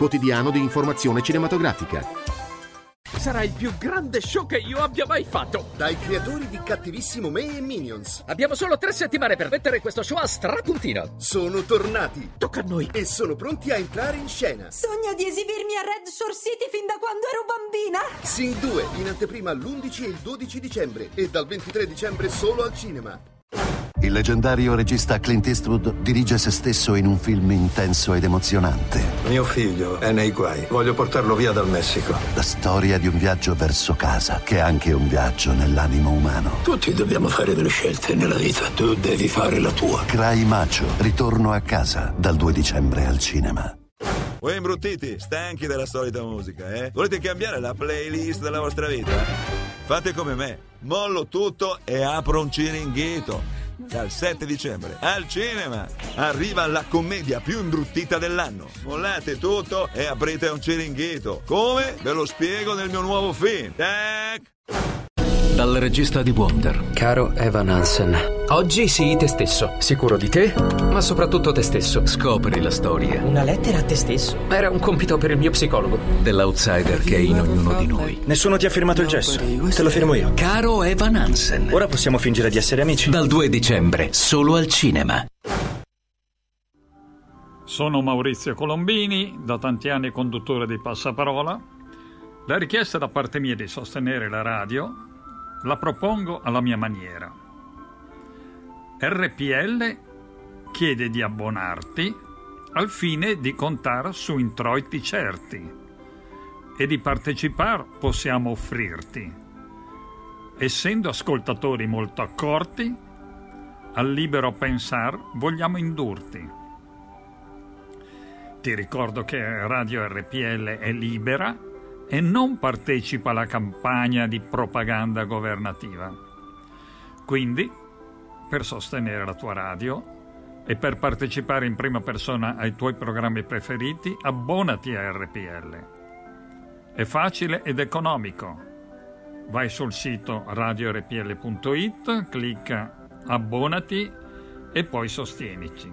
quotidiano 0.00 0.50
di 0.50 0.58
informazione 0.58 1.20
cinematografica. 1.20 2.02
Sarà 3.18 3.42
il 3.42 3.52
più 3.52 3.76
grande 3.76 4.22
show 4.22 4.46
che 4.46 4.56
io 4.56 4.78
abbia 4.78 5.04
mai 5.04 5.26
fatto. 5.28 5.72
Dai 5.76 5.94
creatori 5.98 6.48
di 6.48 6.58
Cattivissimo 6.64 7.28
Me 7.28 7.58
e 7.58 7.60
Minions. 7.60 8.24
Abbiamo 8.28 8.54
solo 8.54 8.78
tre 8.78 8.92
settimane 8.92 9.36
per 9.36 9.50
mettere 9.50 9.78
questo 9.82 10.02
show 10.02 10.16
a 10.16 10.26
strapuntino. 10.26 11.16
Sono 11.18 11.60
tornati. 11.64 12.30
Tocca 12.38 12.60
a 12.60 12.64
noi. 12.66 12.88
E 12.94 13.04
sono 13.04 13.36
pronti 13.36 13.70
a 13.72 13.76
entrare 13.76 14.16
in 14.16 14.26
scena. 14.26 14.70
Sogno 14.70 15.12
di 15.14 15.26
esibirmi 15.26 15.76
a 15.76 15.82
Red 15.82 16.06
Shore 16.06 16.32
City 16.32 16.70
fin 16.70 16.86
da 16.86 16.96
quando 16.98 17.26
ero 17.30 17.44
bambina. 17.44 18.00
Sing 18.22 18.54
2 18.54 19.00
in 19.00 19.08
anteprima 19.08 19.52
l'11 19.52 20.04
e 20.04 20.06
il 20.06 20.16
12 20.22 20.60
dicembre 20.60 21.10
e 21.14 21.28
dal 21.28 21.46
23 21.46 21.86
dicembre 21.86 22.30
solo 22.30 22.62
al 22.62 22.74
cinema. 22.74 23.39
Il 24.02 24.12
leggendario 24.12 24.74
regista 24.74 25.20
Clint 25.20 25.46
Eastwood 25.46 26.00
dirige 26.00 26.38
se 26.38 26.50
stesso 26.50 26.94
in 26.94 27.06
un 27.06 27.18
film 27.18 27.50
intenso 27.50 28.14
ed 28.14 28.24
emozionante. 28.24 29.04
Mio 29.28 29.44
figlio 29.44 30.00
è 30.00 30.10
nei 30.10 30.32
guai. 30.32 30.66
Voglio 30.70 30.94
portarlo 30.94 31.34
via 31.34 31.52
dal 31.52 31.68
Messico. 31.68 32.16
La 32.34 32.42
storia 32.42 32.98
di 32.98 33.06
un 33.06 33.18
viaggio 33.18 33.54
verso 33.54 33.94
casa, 33.94 34.40
che 34.42 34.56
è 34.56 34.60
anche 34.60 34.92
un 34.92 35.06
viaggio 35.06 35.52
nell'animo 35.52 36.10
umano. 36.10 36.56
Tutti 36.62 36.94
dobbiamo 36.94 37.28
fare 37.28 37.54
delle 37.54 37.68
scelte 37.68 38.14
nella 38.14 38.36
vita. 38.36 38.68
Tu 38.74 38.94
devi 38.94 39.28
fare 39.28 39.60
la 39.60 39.70
tua. 39.70 40.02
Cry 40.06 40.44
Macio, 40.44 40.86
ritorno 40.98 41.52
a 41.52 41.60
casa, 41.60 42.14
dal 42.16 42.36
2 42.36 42.52
dicembre 42.52 43.04
al 43.04 43.18
cinema. 43.18 43.76
Voi 44.40 44.56
imbruttiti, 44.56 45.16
stanchi 45.18 45.66
della 45.66 45.84
solita 45.86 46.22
musica, 46.22 46.72
eh? 46.72 46.90
Volete 46.94 47.20
cambiare 47.20 47.60
la 47.60 47.74
playlist 47.74 48.40
della 48.40 48.60
vostra 48.60 48.86
vita? 48.86 49.12
Fate 49.84 50.14
come 50.14 50.34
me, 50.34 50.58
mollo 50.80 51.26
tutto 51.26 51.78
e 51.84 52.02
apro 52.02 52.40
un 52.40 52.50
ciringhito. 52.50 53.58
Dal 53.76 54.10
7 54.10 54.44
dicembre 54.44 54.96
al 55.00 55.26
cinema 55.26 55.86
arriva 56.16 56.66
la 56.66 56.84
commedia 56.86 57.40
più 57.40 57.60
imbruttita 57.60 58.18
dell'anno. 58.18 58.68
Mollate 58.82 59.38
tutto 59.38 59.88
e 59.92 60.06
aprite 60.06 60.48
un 60.48 60.60
ciringhito. 60.60 61.42
Come? 61.46 61.96
Ve 62.02 62.12
lo 62.12 62.26
spiego 62.26 62.74
nel 62.74 62.90
mio 62.90 63.00
nuovo 63.00 63.32
film. 63.32 63.74
Tac! 63.74 64.42
Dal 65.54 65.74
regista 65.74 66.22
di 66.22 66.30
Wonder. 66.30 66.90
Caro 66.94 67.32
Evan 67.32 67.68
Hansen, 67.68 68.39
oggi 68.50 68.88
sii 68.88 69.16
te 69.16 69.26
stesso, 69.26 69.74
sicuro 69.78 70.16
di 70.16 70.28
te, 70.28 70.52
ma 70.90 71.00
soprattutto 71.00 71.52
te 71.52 71.62
stesso. 71.62 72.06
Scopri 72.06 72.60
la 72.60 72.70
storia 72.70 73.22
Una 73.22 73.42
lettera 73.42 73.78
a 73.78 73.82
te 73.82 73.94
stesso? 73.94 74.36
Era 74.48 74.70
un 74.70 74.78
compito 74.78 75.18
per 75.18 75.30
il 75.30 75.38
mio 75.38 75.50
psicologo. 75.50 75.98
dell'outsider 76.20 77.00
che 77.02 77.16
è 77.16 77.20
in 77.20 77.40
ognuno 77.40 77.74
di 77.74 77.86
noi. 77.86 78.20
Nessuno 78.24 78.56
ti 78.56 78.66
ha 78.66 78.70
firmato 78.70 79.02
il 79.02 79.08
gesso. 79.08 79.38
Te 79.38 79.82
lo 79.82 79.90
firmo 79.90 80.14
io. 80.14 80.32
Caro 80.34 80.82
Evan 80.82 81.16
Hansen. 81.16 81.68
Ora 81.72 81.86
possiamo 81.86 82.18
fingere 82.18 82.50
di 82.50 82.58
essere 82.58 82.82
amici. 82.82 83.10
Dal 83.10 83.26
2 83.26 83.48
dicembre, 83.48 84.12
solo 84.12 84.56
al 84.56 84.66
cinema. 84.66 85.24
Sono 87.64 88.02
Maurizio 88.02 88.54
Colombini, 88.54 89.38
da 89.44 89.56
tanti 89.56 89.88
anni 89.88 90.10
conduttore 90.10 90.66
di 90.66 90.80
Passaparola. 90.80 91.60
La 92.46 92.58
richiesta 92.58 92.98
da 92.98 93.06
parte 93.06 93.38
mia 93.38 93.54
di 93.54 93.68
sostenere 93.68 94.28
la 94.28 94.42
radio 94.42 94.92
la 95.62 95.76
propongo 95.76 96.40
alla 96.42 96.60
mia 96.60 96.76
maniera. 96.76 97.39
RPL 99.02 99.96
chiede 100.72 101.08
di 101.08 101.22
abbonarti 101.22 102.14
al 102.74 102.90
fine 102.90 103.40
di 103.40 103.54
contare 103.54 104.12
su 104.12 104.36
introiti 104.36 105.02
certi 105.02 105.72
e 106.76 106.86
di 106.86 106.98
partecipare 106.98 107.86
possiamo 107.98 108.50
offrirti. 108.50 109.32
Essendo 110.58 111.08
ascoltatori 111.08 111.86
molto 111.86 112.20
accorti, 112.20 112.94
al 113.94 114.12
libero 114.12 114.52
pensar 114.52 115.18
vogliamo 115.32 115.78
indurti. 115.78 116.50
Ti 118.60 118.74
ricordo 118.74 119.24
che 119.24 119.66
Radio 119.66 120.06
RPL 120.06 120.76
è 120.78 120.92
libera 120.92 121.56
e 122.06 122.20
non 122.20 122.58
partecipa 122.58 123.30
alla 123.30 123.46
campagna 123.46 124.26
di 124.26 124.40
propaganda 124.40 125.24
governativa. 125.24 126.12
Quindi, 127.24 127.79
per 128.50 128.64
sostenere 128.64 129.24
la 129.24 129.34
tua 129.34 129.52
radio, 129.54 130.18
E 130.66 130.76
per 130.76 130.98
partecipare 130.98 131.66
in 131.66 131.74
prima 131.74 132.00
persona 132.00 132.54
ai 132.56 132.76
tuoi 132.76 132.94
programmi 132.94 133.42
preferiti, 133.42 134.14
abbonati 134.20 134.94
a 134.94 135.10
RPL. 135.10 135.86
È 136.92 137.04
facile 137.04 137.62
ed 137.62 137.80
economico. 137.80 138.60
Vai 139.48 139.68
sul 139.68 139.92
sito 139.92 140.44
radiorpl.it, 140.46 142.28
clicca 142.28 143.08
abbonati 143.26 144.12
e 144.72 144.84
poi 144.84 145.08
sostienici. 145.08 145.90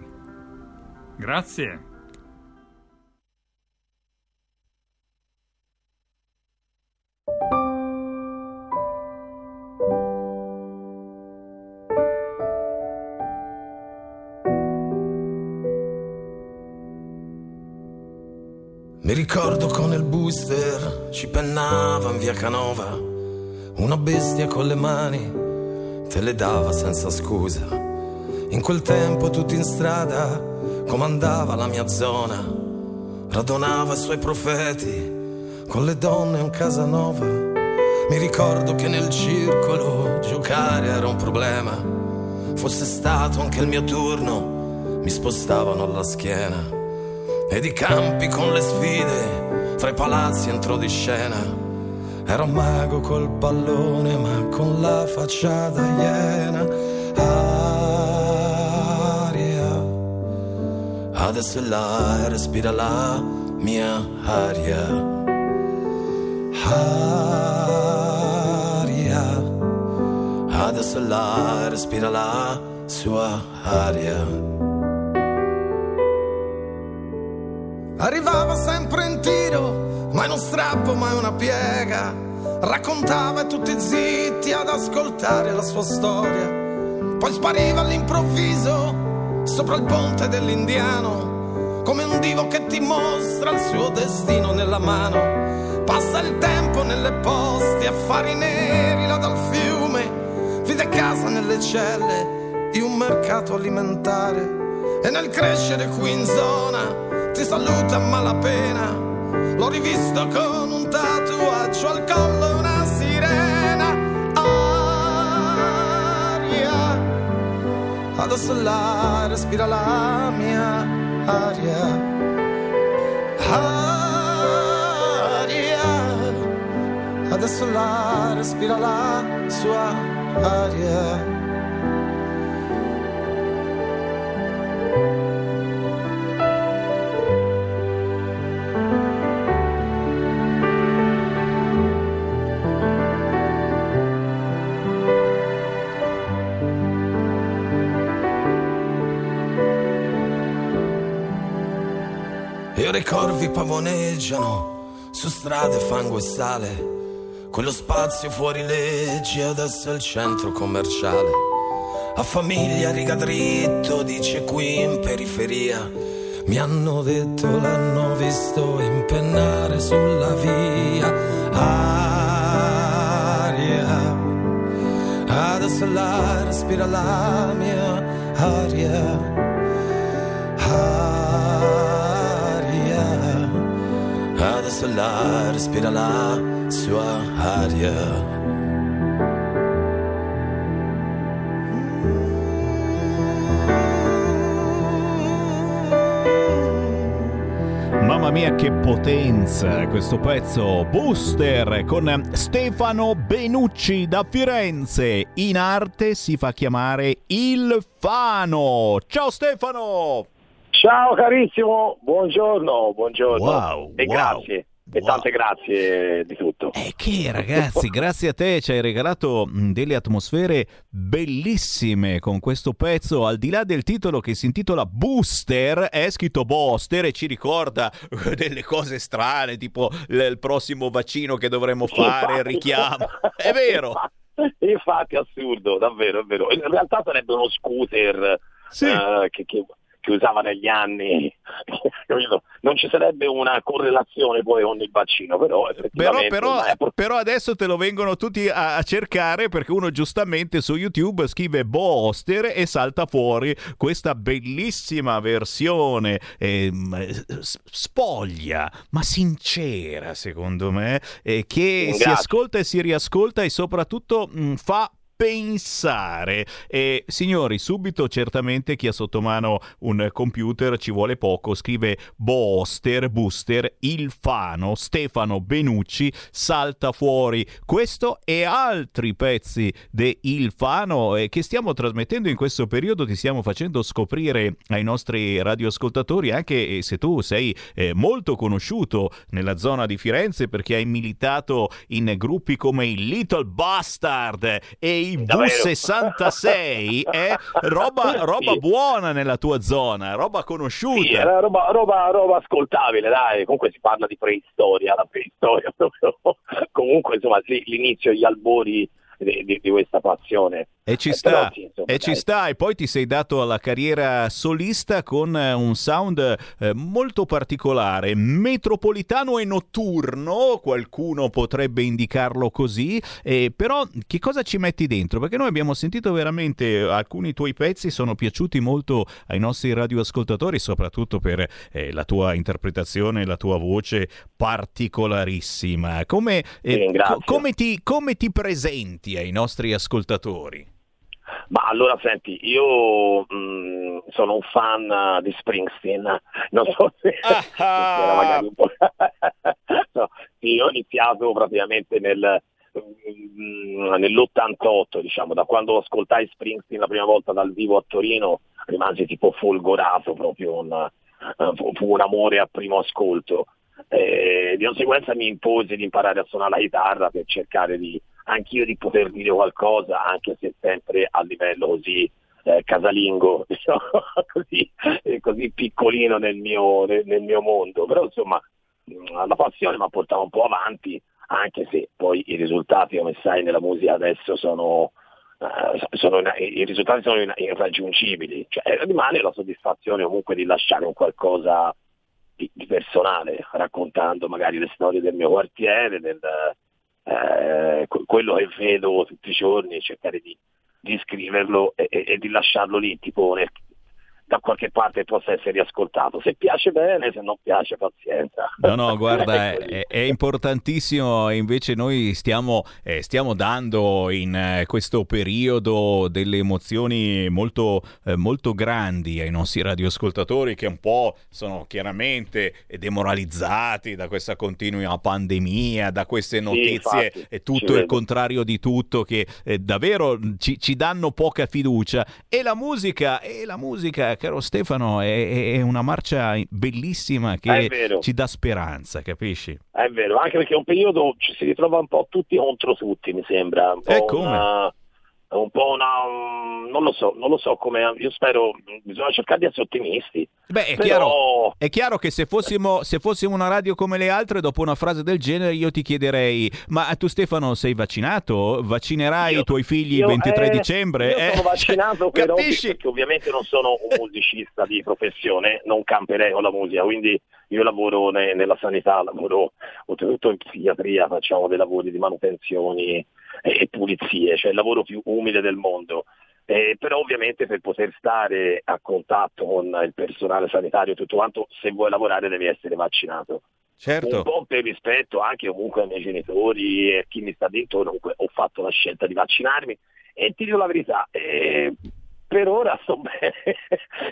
Grazie. 1.15 1.86
Mi 19.07 19.13
ricordo 19.13 19.67
con 19.67 19.93
il 19.93 20.03
booster 20.03 21.07
ci 21.11 21.29
pennava 21.29 22.11
in 22.11 22.17
via 22.17 22.33
Canova, 22.33 22.99
una 23.77 23.95
bestia 23.95 24.47
con 24.47 24.67
le 24.67 24.75
mani 24.75 25.31
te 26.09 26.19
le 26.19 26.35
dava 26.35 26.73
senza 26.73 27.09
scusa. 27.09 27.65
In 28.49 28.59
quel 28.59 28.81
tempo 28.81 29.29
tutti 29.29 29.55
in 29.55 29.63
strada 29.63 30.43
comandava 30.89 31.55
la 31.55 31.67
mia 31.67 31.87
zona, 31.87 32.35
radunava 33.29 33.93
i 33.93 33.97
suoi 33.97 34.17
profeti 34.17 35.63
con 35.69 35.85
le 35.85 35.97
donne 35.97 36.41
in 36.41 36.49
casa 36.49 36.83
nova. 36.83 37.25
Mi 37.25 38.17
ricordo 38.17 38.75
che 38.75 38.89
nel 38.89 39.07
circolo 39.07 40.19
giocare 40.19 40.87
era 40.87 41.07
un 41.07 41.15
problema, 41.15 41.81
fosse 42.55 42.83
stato 42.83 43.39
anche 43.39 43.61
il 43.61 43.67
mio 43.67 43.85
turno, 43.85 44.99
mi 45.01 45.09
spostavano 45.09 45.85
alla 45.85 46.03
schiena 46.03 46.76
ed 47.49 47.63
i 47.63 47.71
campi 47.71 48.27
con 48.27 48.51
le 48.51 48.61
sfide, 48.61 49.75
fra 49.77 49.89
i 49.89 49.93
palazzi 49.93 50.49
entrò 50.49 50.77
di 50.77 50.89
scena. 50.89 51.65
Era 52.25 52.43
un 52.43 52.51
mago 52.51 52.99
col 52.99 53.29
pallone, 53.29 54.17
ma 54.17 54.47
con 54.49 54.81
la 54.81 55.05
faccia 55.07 55.69
da 55.69 55.81
iena. 55.81 56.67
Aria, 59.29 59.81
adesso 61.13 61.59
è 61.59 61.61
là 61.61 62.25
e 62.25 62.29
respira 62.29 62.71
la 62.71 63.23
mia 63.57 64.05
aria. 64.25 65.15
Aria, 68.83 69.41
adesso 70.49 70.97
è 70.97 71.01
là 71.01 71.65
e 71.65 71.69
respira 71.69 72.09
la 72.09 72.59
sua 72.87 73.41
aria. 73.63 74.46
Arrivava 77.99 78.55
sempre 78.55 79.07
in 79.07 79.19
tiro, 79.21 80.09
mai 80.11 80.27
uno 80.27 80.37
strappo, 80.37 80.93
mai 80.93 81.17
una 81.17 81.33
piega. 81.33 82.13
Raccontava 82.59 83.41
e 83.41 83.47
tutti 83.47 83.79
zitti 83.79 84.51
ad 84.51 84.69
ascoltare 84.69 85.51
la 85.51 85.63
sua 85.63 85.81
storia. 85.81 86.47
Poi 87.17 87.33
spariva 87.33 87.81
all'improvviso 87.81 89.41
sopra 89.45 89.77
il 89.77 89.83
ponte 89.83 90.27
dell'Indiano, 90.27 91.81
come 91.83 92.03
un 92.03 92.19
divo 92.19 92.47
che 92.47 92.67
ti 92.67 92.79
mostra 92.79 93.49
il 93.51 93.59
suo 93.61 93.89
destino 93.89 94.53
nella 94.53 94.77
mano. 94.77 95.83
Passa 95.83 96.19
il 96.19 96.37
tempo 96.37 96.83
nelle 96.83 97.13
poste, 97.13 97.87
affari 97.87 98.35
neri 98.35 99.07
là 99.07 99.17
dal 99.17 99.37
fiume, 99.49 100.61
vide 100.65 100.87
casa 100.89 101.29
nelle 101.29 101.59
celle 101.59 102.69
di 102.71 102.79
un 102.79 102.95
mercato 102.95 103.55
alimentare. 103.55 104.65
E 105.03 105.09
nel 105.09 105.29
crescere 105.29 105.87
qui 105.87 106.11
in 106.11 106.25
zona 106.25 107.06
ti 107.37 107.45
saluta 107.45 107.97
a 107.97 107.99
malapena. 107.99 108.85
L'ho 109.57 109.69
rivisto 109.69 110.27
con 110.27 110.71
un 110.71 110.89
tatuaggio 110.89 111.87
al 111.87 112.03
collo, 112.03 112.57
una 112.57 112.83
sirena. 112.97 113.89
Aria, 116.33 116.97
adesso 118.15 118.53
là 118.53 119.27
respira 119.27 119.67
la 119.67 120.31
mia 120.35 120.87
aria. 121.25 121.81
Aria, 125.43 125.85
adesso 127.29 127.65
là 127.71 128.33
respira 128.35 128.77
la 128.79 129.23
sua 129.47 129.93
aria. 130.41 131.36
Ore 152.97 153.03
corvi 153.03 153.49
pavoneggiano 153.49 155.11
su 155.11 155.29
strade 155.29 155.77
fango 155.77 156.17
e 156.17 156.21
sale. 156.21 156.95
Quello 157.51 157.69
spazio 157.69 158.31
fuori 158.31 158.65
legge 158.65 159.43
adesso 159.43 159.91
è 159.91 159.93
il 159.93 159.99
centro 159.99 160.51
commerciale. 160.51 161.29
A 162.15 162.23
famiglia 162.23 162.89
riga 162.89 163.13
dritto, 163.13 164.01
dice 164.01 164.43
qui 164.45 164.81
in 164.81 164.99
periferia. 164.99 165.87
Mi 166.45 166.57
hanno 166.57 167.03
detto 167.03 167.45
l'hanno 167.45 168.15
visto 168.15 168.79
impennare 168.79 169.79
sulla 169.79 170.33
via. 170.33 171.13
Aria, 173.51 174.17
adesso 175.53 175.85
la 175.85 176.43
respira 176.45 176.87
la 176.87 177.53
mia 177.55 178.33
aria. 178.37 179.36
Adesso 184.67 184.93
la 184.93 185.49
respira 185.51 185.89
la 185.89 186.37
sua 186.67 187.21
aria. 187.37 188.35
Mamma 198.01 198.29
mia 198.31 198.55
che 198.55 198.69
potenza 198.73 199.87
questo 199.87 200.19
pezzo. 200.19 200.85
Booster 200.91 201.85
con 201.85 202.29
Stefano 202.33 203.15
Benucci 203.15 204.05
da 204.05 204.25
Firenze. 204.29 205.27
In 205.35 205.57
arte 205.57 206.13
si 206.13 206.35
fa 206.35 206.51
chiamare 206.51 207.19
Il 207.27 207.81
Fano. 207.99 208.97
Ciao 209.07 209.29
Stefano 209.29 210.27
Ciao 210.79 211.15
carissimo, 211.15 211.97
buongiorno, 212.03 212.93
buongiorno 212.93 213.43
wow, 213.43 213.93
e 213.95 214.03
wow, 214.05 214.15
grazie. 214.15 214.67
E 214.93 215.01
tante 215.01 215.31
grazie 215.31 216.23
di 216.23 216.35
tutto. 216.35 216.71
E 216.71 216.93
che 216.95 217.31
ragazzi, 217.31 217.87
grazie 217.87 218.29
a 218.29 218.33
te 218.33 218.61
ci 218.61 218.73
hai 218.73 218.81
regalato 218.81 219.49
delle 219.51 219.95
atmosfere 219.95 220.67
bellissime 220.87 222.19
con 222.19 222.39
questo 222.39 222.73
pezzo, 222.73 223.25
al 223.25 223.37
di 223.37 223.49
là 223.49 223.63
del 223.63 223.81
titolo 223.81 224.19
che 224.19 224.35
si 224.35 224.45
intitola 224.45 224.85
Booster, 224.85 225.79
è 225.89 226.11
scritto 226.11 226.45
Boster 226.45 227.05
e 227.05 227.11
ci 227.11 227.25
ricorda 227.25 227.91
delle 228.37 228.63
cose 228.63 228.99
strane, 228.99 229.57
tipo 229.57 229.89
il 230.09 230.37
prossimo 230.37 230.91
vaccino 230.91 231.37
che 231.37 231.49
dovremmo 231.49 231.87
fare, 231.87 232.37
il 232.37 232.43
richiamo. 232.43 233.07
È 233.35 233.51
vero. 233.51 233.93
Infatti, 234.59 235.15
assurdo, 235.15 235.79
davvero, 235.79 236.19
è 236.19 236.23
vero. 236.23 236.51
In 236.51 236.61
realtà 236.69 237.01
sarebbe 237.03 237.33
uno 237.33 237.49
scooter 237.49 238.39
sì. 238.69 238.85
uh, 238.85 239.27
che, 239.31 239.43
che 239.43 239.65
che 239.99 240.11
usava 240.11 240.41
negli 240.41 240.67
anni, 240.67 241.33
non 242.61 242.75
ci 242.75 242.87
sarebbe 242.89 243.27
una 243.27 243.61
correlazione 243.63 244.43
poi 244.43 244.63
con 244.63 244.81
il 244.81 244.89
vaccino, 244.91 245.37
però 245.37 245.69
però, 245.91 246.27
però, 246.27 246.61
però 246.93 247.15
adesso 247.17 247.55
te 247.55 247.65
lo 247.65 247.77
vengono 247.77 248.15
tutti 248.15 248.47
a, 248.47 248.77
a, 248.77 248.81
cercare 248.83 249.49
perché 249.49 249.71
uno 249.71 249.91
giustamente 249.91 250.61
su 250.61 250.75
YouTube 250.75 251.27
scrive 251.27 251.65
Boster 251.65 252.51
e 252.53 252.65
salta 252.65 253.05
fuori 253.05 253.55
questa 253.75 254.15
bellissima 254.15 255.19
versione 255.19 256.19
eh, 256.37 256.71
spoglia, 257.41 258.71
ma 258.91 259.01
sincera 259.01 260.13
secondo 260.13 260.71
me, 260.71 261.01
eh, 261.23 261.45
che 261.47 261.91
si 261.93 262.03
ascolta 262.03 262.59
e 262.59 262.63
si 262.63 262.81
riascolta 262.81 263.43
e 263.43 263.49
soprattutto 263.49 264.27
mh, 264.31 264.55
fa 264.55 264.89
pensare. 265.17 266.45
E 266.67 267.03
signori, 267.07 267.57
subito 267.57 268.07
certamente 268.07 268.75
chi 268.75 268.87
ha 268.87 268.91
sotto 268.91 269.19
mano 269.19 269.59
un 269.79 270.07
computer 270.13 270.77
ci 270.77 270.91
vuole 270.91 271.17
poco, 271.17 271.55
scrive 271.55 271.97
Booster, 272.15 273.09
Booster, 273.09 273.77
Il 273.79 274.13
Fano, 274.17 274.75
Stefano 274.75 275.41
Benucci, 275.41 276.13
salta 276.31 276.91
fuori 276.91 277.45
questo 277.65 278.19
e 278.23 278.43
altri 278.43 279.15
pezzi 279.15 279.73
di 279.89 280.17
Il 280.21 280.53
Fano 280.55 281.15
eh, 281.15 281.29
che 281.29 281.41
stiamo 281.41 281.73
trasmettendo 281.73 282.29
in 282.29 282.35
questo 282.35 282.67
periodo, 282.67 283.05
ti 283.05 283.15
stiamo 283.15 283.41
facendo 283.41 283.81
scoprire 283.81 284.57
ai 284.67 284.83
nostri 284.83 285.41
radioascoltatori 285.41 286.31
anche 286.31 286.81
se 286.83 286.97
tu 286.97 287.21
sei 287.21 287.55
eh, 287.73 287.93
molto 287.95 288.35
conosciuto 288.35 289.09
nella 289.29 289.57
zona 289.57 289.87
di 289.87 289.97
Firenze 289.97 290.47
perché 290.47 290.75
hai 290.75 290.85
militato 290.85 291.69
in 291.87 292.13
gruppi 292.17 292.55
come 292.55 292.85
i 292.85 292.95
Little 292.95 293.45
Bastard 293.45 294.59
e 294.77 294.99
i 295.13 295.17
V66 295.17 297.09
è 297.09 297.35
roba, 297.61 298.23
roba 298.23 298.51
Sì. 298.53 298.59
buona 298.59 299.11
nella 299.11 299.37
tua 299.37 299.59
zona, 299.61 300.13
roba 300.15 300.43
conosciuta. 300.43 301.01
Sì, 301.01 301.13
era 301.13 301.39
roba, 301.39 301.67
roba, 301.71 302.09
roba 302.11 302.37
ascoltabile, 302.37 303.09
dai, 303.09 303.43
comunque 303.45 303.71
si 303.71 303.79
parla 303.79 304.07
di 304.07 304.17
preistoria, 304.17 304.93
la 304.95 305.07
preistoria 305.09 305.73
proprio, 305.75 306.17
comunque 306.71 307.15
insomma 307.15 307.39
l'inizio, 307.43 308.11
gli 308.11 308.23
albori 308.23 308.89
di, 309.17 309.59
di- 309.61 309.69
questa 309.69 309.99
passione. 309.99 310.67
E 310.83 310.95
ci 310.95 311.09
Eh, 311.09 311.13
sta, 311.13 311.29
però 311.29 311.49
sì, 311.53 311.63
insomma, 311.63 311.87
e 311.87 311.97
ci 311.97 312.15
sta, 312.15 312.47
e 312.47 312.55
poi 312.55 312.73
ti 312.73 312.87
sei 312.87 313.05
dato 313.05 313.41
alla 313.41 313.57
carriera 313.59 314.29
solista 314.29 315.03
con 315.03 315.35
eh, 315.35 315.51
un 315.51 315.75
sound 315.75 316.37
eh, 316.59 316.73
molto 316.73 317.25
particolare, 317.25 318.15
metropolitano 318.15 319.37
e 319.37 319.43
notturno, 319.43 320.59
qualcuno 320.63 321.29
potrebbe 321.29 321.81
indicarlo 321.81 322.49
così, 322.51 323.01
eh, 323.21 323.51
però 323.53 323.85
che 324.07 324.19
cosa 324.19 324.43
ci 324.43 324.57
metti 324.57 324.87
dentro? 324.87 325.19
Perché 325.19 325.35
noi 325.35 325.47
abbiamo 325.47 325.73
sentito 325.73 326.13
veramente 326.13 326.79
alcuni 326.83 327.33
tuoi 327.33 327.53
pezzi, 327.53 327.89
sono 327.89 328.15
piaciuti 328.15 328.61
molto 328.61 329.05
ai 329.27 329.39
nostri 329.39 329.73
radioascoltatori, 329.73 330.57
soprattutto 330.57 331.19
per 331.19 331.45
eh, 331.71 331.91
la 331.91 332.05
tua 332.05 332.33
interpretazione, 332.33 333.25
la 333.25 333.37
tua 333.37 333.57
voce 333.57 334.07
particolarissima. 334.37 336.05
Come, 336.05 336.43
eh, 336.61 336.93
come 337.25 337.51
ti, 337.51 337.81
come 337.83 338.15
ti 338.15 338.31
presenti 338.31 339.06
ai 339.15 339.31
nostri 339.31 339.73
ascoltatori? 339.73 340.75
Ma 341.49 341.61
allora 341.63 341.97
senti, 342.01 342.39
io 342.41 343.21
mh, 343.21 344.03
sono 344.09 344.35
un 344.35 344.41
fan 344.41 345.21
di 345.21 345.33
Springsteen, 345.37 346.21
non 346.49 346.65
so 346.65 346.93
se, 346.99 347.15
se 347.21 347.63
era 347.63 348.15
magari 348.15 348.47
un 348.47 348.53
po'... 348.53 348.69
no, 349.93 350.09
sì, 350.39 350.55
io 350.55 350.65
ho 350.65 350.69
iniziato 350.69 351.31
praticamente 351.31 351.99
nel, 351.99 352.41
mh, 352.73 353.95
nell'88, 353.97 354.99
diciamo, 355.01 355.33
da 355.33 355.45
quando 355.45 355.77
ascoltai 355.77 356.27
Springsteen 356.27 356.81
la 356.81 356.87
prima 356.87 357.05
volta 357.05 357.31
dal 357.31 357.53
vivo 357.53 357.77
a 357.77 357.83
Torino, 357.87 358.41
rimasi 358.65 359.05
tipo 359.05 359.31
folgorato 359.31 360.13
proprio, 360.13 360.59
un, 360.59 360.71
eh, 360.71 361.51
fu, 361.55 361.91
un 361.91 362.01
amore 362.01 362.39
a 362.39 362.47
primo 362.49 362.79
ascolto. 362.79 363.47
Eh, 363.89 364.55
di 364.57 364.65
conseguenza 364.65 365.15
mi 365.15 365.27
imposi 365.27 365.75
di 365.75 365.83
imparare 365.83 366.19
a 366.19 366.25
suonare 366.27 366.49
la 366.51 366.57
chitarra 366.57 367.09
per 367.09 367.23
cercare 367.25 367.77
di 367.77 368.01
anch'io 368.27 368.65
di 368.65 368.77
poter 368.77 369.11
dire 369.11 369.31
qualcosa, 369.31 370.03
anche 370.05 370.37
se 370.39 370.53
sempre 370.59 371.07
a 371.09 371.21
livello 371.21 371.67
così 371.67 372.09
eh, 372.43 372.61
casalingo, 372.63 373.45
diciamo, 373.47 373.79
così, 374.31 374.69
eh, 375.03 375.19
così 375.19 375.51
piccolino 375.51 376.17
nel 376.17 376.37
mio, 376.37 376.85
nel, 376.85 377.21
mio 377.21 377.41
mondo. 377.41 377.85
Però 377.85 378.03
insomma 378.03 378.41
mh, 378.85 379.27
la 379.27 379.35
passione 379.35 379.77
mi 379.77 379.83
ha 379.83 379.89
portato 379.89 380.21
un 380.21 380.29
po' 380.29 380.43
avanti, 380.43 381.01
anche 381.27 381.67
se 381.69 381.89
poi 381.95 382.23
i 382.27 382.35
risultati, 382.35 382.97
come 382.97 383.15
sai, 383.21 383.43
nella 383.43 383.59
musica 383.59 383.93
adesso 383.93 384.35
sono, 384.35 384.91
eh, 385.39 385.97
sono 385.97 386.21
i 386.37 386.65
risultati 386.65 387.01
sono 387.01 387.33
irraggiungibili. 387.35 388.45
Cioè, 388.49 388.83
rimane 388.85 389.21
la 389.21 389.31
soddisfazione 389.31 390.03
comunque 390.03 390.35
di 390.35 390.45
lasciare 390.45 390.85
un 390.85 390.93
qualcosa 390.93 391.73
di, 392.35 392.49
di 392.53 392.65
personale, 392.65 393.45
raccontando 393.51 394.27
magari 394.27 394.57
le 394.57 394.69
storie 394.73 395.01
del 395.01 395.15
mio 395.15 395.29
quartiere, 395.29 395.99
del, 395.99 396.19
eh, 397.07 397.85
que- 397.87 398.03
quello 398.05 398.35
che 398.35 398.47
vedo 398.57 399.05
tutti 399.05 399.29
i 399.29 399.33
giorni, 399.33 399.79
cercare 399.81 400.19
di, 400.19 400.37
di 400.79 400.97
scriverlo 401.03 401.73
e, 401.75 401.87
e- 401.89 402.03
e 402.07 402.17
di 402.17 402.29
lasciarlo 402.29 402.77
lì, 402.77 402.99
tipo 402.99 403.33
nel- 403.33 403.49
da 404.27 404.39
qualche 404.39 404.71
parte 404.71 405.05
possa 405.05 405.31
essere 405.31 405.51
riascoltato. 405.51 406.19
Se 406.21 406.35
piace 406.35 406.71
bene, 406.71 407.11
se 407.13 407.21
non 407.21 407.37
piace 407.41 407.77
pazienza. 407.77 408.49
No, 408.57 408.75
no, 408.75 408.95
guarda, 408.97 409.53
È 409.53 409.85
è, 409.87 409.99
importantissimo 409.99 411.29
invece 411.29 411.75
noi 411.75 412.13
stiamo, 412.13 412.63
eh, 412.83 413.01
stiamo 413.01 413.33
dando 413.33 414.09
in 414.09 414.35
eh, 414.35 414.65
questo 414.65 415.05
periodo 415.05 416.09
delle 416.09 416.37
emozioni 416.37 417.29
molto, 417.29 417.81
eh, 418.03 418.17
molto 418.17 418.53
grandi 418.53 419.21
ai 419.21 419.31
nostri 419.31 419.61
radioascoltatori 419.61 420.55
che 420.55 420.65
un 420.65 420.79
po' 420.79 421.15
sono 421.29 421.65
chiaramente 421.67 422.65
demoralizzati 422.67 423.95
da 423.95 424.09
questa 424.09 424.35
continua 424.35 424.97
pandemia, 424.97 425.89
da 425.89 426.05
queste 426.05 426.41
notizie, 426.41 427.05
infatti, 427.05 427.25
e 427.29 427.37
ci 427.37 427.43
tutto 427.43 427.77
il 427.77 427.85
contrario 427.85 428.43
di 428.43 428.59
tutto 428.59 429.03
che 429.03 429.25
eh, 429.45 429.57
davvero 429.57 430.19
ci, 430.37 430.59
ci 430.59 430.75
danno 430.75 431.11
poca 431.11 431.45
fiducia. 431.45 432.05
E 432.27 432.41
la 432.41 432.55
musica, 432.55 433.21
e 433.21 433.45
la 433.45 433.55
musica, 433.55 434.16
caro 434.17 434.39
Stefano, 434.41 434.99
è, 435.01 435.53
è 435.53 435.61
una 435.61 435.81
marcia 435.81 436.35
bellissima 436.49 437.37
che 437.37 437.97
ci 438.01 438.13
dà 438.13 438.27
speranza, 438.27 439.01
capisci? 439.01 439.57
È 439.71 439.87
vero, 439.87 440.17
anche 440.17 440.37
perché 440.37 440.53
è 440.53 440.57
un 440.57 440.63
periodo 440.63 441.15
ci 441.17 441.33
si 441.33 441.45
ritrova 441.45 441.77
un 441.79 441.87
po' 441.87 442.07
tutti 442.09 442.35
contro 442.35 442.75
tutti, 442.75 443.13
mi 443.13 443.23
sembra. 443.27 443.73
Un 443.73 443.81
po' 443.81 443.91
Eh, 443.91 444.05
come? 444.05 444.27
una- 444.27 444.73
un 445.29 445.49
po' 445.49 445.71
una... 445.71 446.03
un- 446.05 446.69
non 446.69 446.83
lo 446.83 446.91
so, 446.91 447.13
non 447.17 447.29
lo 447.29 447.37
so 447.37 447.55
come... 447.55 447.81
Io 447.97 448.09
spero, 448.11 448.51
bisogna 448.83 449.09
cercare 449.11 449.39
di 449.39 449.45
essere 449.45 449.63
ottimisti. 449.63 450.27
Beh, 450.47 450.65
è 450.65 450.75
Però- 450.75 450.83
chiaro, 450.85 451.55
è 451.57 451.69
chiaro 451.69 451.97
che 451.97 452.09
se 452.11 452.25
fossimo, 452.25 452.83
se 452.83 452.99
fossimo 452.99 453.33
una 453.33 453.47
radio 453.47 453.73
come 453.75 453.97
le 453.97 454.09
altre, 454.09 454.41
dopo 454.41 454.61
una 454.61 454.75
frase 454.75 455.03
del 455.03 455.17
genere, 455.19 455.53
io 455.53 455.71
ti 455.71 455.81
chiederei: 455.81 456.49
Ma 456.69 456.83
tu, 456.97 457.07
Stefano, 457.07 457.53
sei 457.55 457.73
vaccinato? 457.73 458.61
Vaccinerai 458.63 459.39
i 459.39 459.43
tuoi 459.43 459.63
figli 459.63 459.93
il 459.93 459.99
Io, 459.99 460.07
23 460.07 460.45
eh, 460.45 460.49
dicembre? 460.49 461.09
Io 461.09 461.17
Eh, 461.17 461.29
sono 461.31 461.41
vaccinato 461.49 462.09
però 462.11 462.35
capisci? 462.35 462.67
perché 462.67 462.87
ovviamente 462.87 463.29
non 463.31 463.43
sono 463.43 463.71
un 463.89 463.95
musicista 463.99 464.65
di 464.65 464.81
professione, 464.83 465.61
non 465.65 465.83
camperei 465.83 466.31
con 466.31 466.43
la 466.43 466.51
musica, 466.51 466.83
quindi 466.83 467.19
io 467.49 467.63
lavoro 467.63 468.09
ne- 468.09 468.33
nella 468.33 468.57
sanità, 468.59 469.01
lavoro 469.03 469.53
oltretutto 469.87 470.29
in 470.31 470.37
psichiatria, 470.37 471.07
facciamo 471.07 471.47
dei 471.47 471.57
lavori 471.57 471.91
di 471.91 471.97
manutenzioni 471.97 473.05
e, 473.41 473.67
pulizie, 473.69 474.37
cioè 474.37 474.51
il 474.51 474.57
lavoro 474.57 474.83
più 474.83 475.01
umile 475.05 475.41
del 475.41 475.55
mondo. 475.55 476.05
Eh, 476.45 476.77
però 476.79 476.99
ovviamente 476.99 477.45
per 477.45 477.59
poter 477.59 477.93
stare 477.97 478.61
a 478.63 478.79
contatto 478.81 479.45
con 479.45 479.65
il 479.83 479.93
personale 479.93 480.47
sanitario 480.47 480.93
e 480.93 480.95
tutto 480.95 481.17
quanto, 481.17 481.47
se 481.61 481.71
vuoi 481.71 481.89
lavorare 481.89 482.29
devi 482.29 482.45
essere 482.45 482.75
vaccinato. 482.75 483.41
Certo. 483.75 484.17
Un 484.17 484.23
po' 484.23 484.45
per 484.47 484.63
rispetto 484.63 485.19
anche 485.19 485.47
comunque 485.47 485.81
ai 485.81 485.87
miei 485.87 486.01
genitori 486.01 486.91
e 486.91 486.97
a 486.99 487.05
chi 487.07 487.21
mi 487.21 487.33
sta 487.33 487.47
dentro, 487.47 487.83
comunque 487.83 488.13
ho 488.15 488.27
fatto 488.33 488.63
la 488.63 488.71
scelta 488.71 489.05
di 489.05 489.13
vaccinarmi 489.13 489.77
e 490.13 490.33
ti 490.35 490.45
dico 490.45 490.57
la 490.57 490.65
verità, 490.65 491.07
eh, 491.11 491.71
per 492.27 492.47
ora 492.47 492.77
sto 492.81 492.97
bene, 492.99 493.33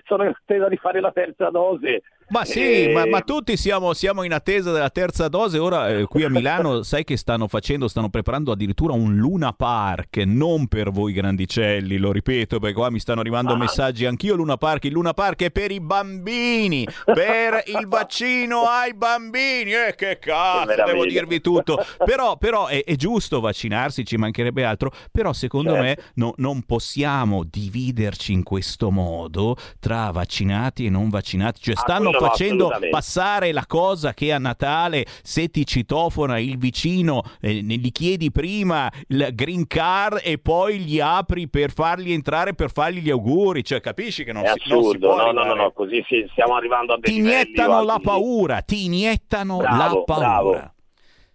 sono 0.05 0.23
in 0.23 0.29
attesa 0.29 0.67
di 0.69 0.77
fare 0.77 0.99
la 0.99 1.11
terza 1.11 1.49
dose. 1.49 2.03
Ma 2.29 2.43
sì, 2.43 2.59
Eh, 2.85 2.91
ma, 2.93 3.05
ma 3.05 3.21
tutti 3.21 3.55
siamo, 3.55 3.93
siamo 3.93 4.23
in 4.23 4.33
attesa 4.33 4.71
della 4.71 4.89
terza 4.89 5.27
dose. 5.27 5.59
Ora 5.59 5.89
eh, 5.89 6.05
qui 6.05 6.23
a 6.23 6.29
Milano 6.29 6.81
sai 6.83 7.03
che 7.03 7.17
stanno 7.17 7.47
facendo, 7.47 7.87
stanno 7.87 8.09
preparando 8.09 8.51
addirittura 8.51 8.93
un 8.93 9.15
Luna 9.15 9.53
Park, 9.53 10.17
non 10.25 10.67
per 10.67 10.91
voi 10.91 11.13
grandicelli, 11.13 11.97
lo 11.97 12.11
ripeto, 12.11 12.59
perché 12.59 12.75
qua 12.75 12.89
mi 12.89 12.99
stanno 12.99 13.19
arrivando 13.21 13.53
Ah. 13.53 13.57
messaggi 13.57 14.05
anch'io 14.05 14.35
Luna 14.35 14.57
Park. 14.57 14.85
Il 14.85 14.93
Luna 14.93 15.13
Park 15.13 15.43
è 15.43 15.51
per 15.51 15.71
i 15.71 15.79
bambini, 15.79 16.87
per 17.05 17.63
il 17.67 17.85
vaccino 17.87 18.63
ai 18.63 18.93
bambini. 18.95 19.71
E 19.73 19.93
che 19.95 20.17
cazzo, 20.19 20.73
devo 20.85 21.05
dirvi 21.05 21.41
tutto. 21.41 21.83
Però, 22.03 22.37
però 22.37 22.67
è, 22.67 22.83
è 22.83 22.95
giusto 22.95 23.39
vaccinarsi, 23.39 24.03
ci 24.05 24.17
mancherebbe 24.17 24.63
altro. 24.63 24.91
Però 25.11 25.31
secondo 25.31 25.73
Certo. 25.73 25.83
me 25.83 25.97
no- 26.15 26.33
non 26.37 26.63
possiamo 26.63 27.43
dividerci 27.43 28.33
in 28.33 28.43
questo 28.43 28.89
modo 28.91 29.55
tra 29.79 30.09
vaccinati 30.11 30.85
e 30.85 30.89
non 30.89 31.09
vaccinati. 31.09 31.61
Cioè 31.61 31.75
stanno 31.75 32.11
no, 32.19 32.27
facendo 32.27 32.71
passare 32.89 33.51
la 33.51 33.65
cosa 33.67 34.13
che 34.13 34.31
a 34.31 34.37
Natale 34.39 35.05
se 35.23 35.47
ti 35.49 35.65
citofona 35.65 36.39
il 36.39 36.57
vicino 36.57 37.21
eh, 37.41 37.61
ne- 37.61 37.75
gli 37.75 37.91
chiedi 37.91 38.31
prima 38.31 38.91
il 39.07 39.29
green 39.33 39.67
card 39.67 40.21
e 40.23 40.37
poi 40.37 40.79
gli 40.79 40.99
apri 40.99 41.47
per 41.47 41.71
fargli 41.71 42.11
entrare 42.11 42.53
per 42.53 42.71
fargli 42.71 42.99
gli 42.99 43.09
auguri. 43.09 43.63
Cioè 43.63 43.79
capisci 43.81 44.23
che 44.23 44.33
non, 44.33 44.43
è 44.45 44.53
si, 44.55 44.69
non 44.69 44.81
si 44.81 44.87
assurdo, 44.87 45.07
può 45.09 45.17
no, 45.17 45.31
no, 45.31 45.43
no, 45.43 45.53
no, 45.53 45.71
così 45.71 46.03
sì, 46.07 46.25
stiamo 46.31 46.55
arrivando 46.55 46.93
a 46.93 46.97
dei 46.99 47.11
Ti 47.13 47.19
iniettano 47.19 47.83
la 47.83 47.99
paura, 48.01 48.61
ti 48.61 48.85
iniettano 48.85 49.57
Bravo, 49.57 49.77
la 49.77 50.03
paura. 50.03 50.27
bravo. 50.27 50.73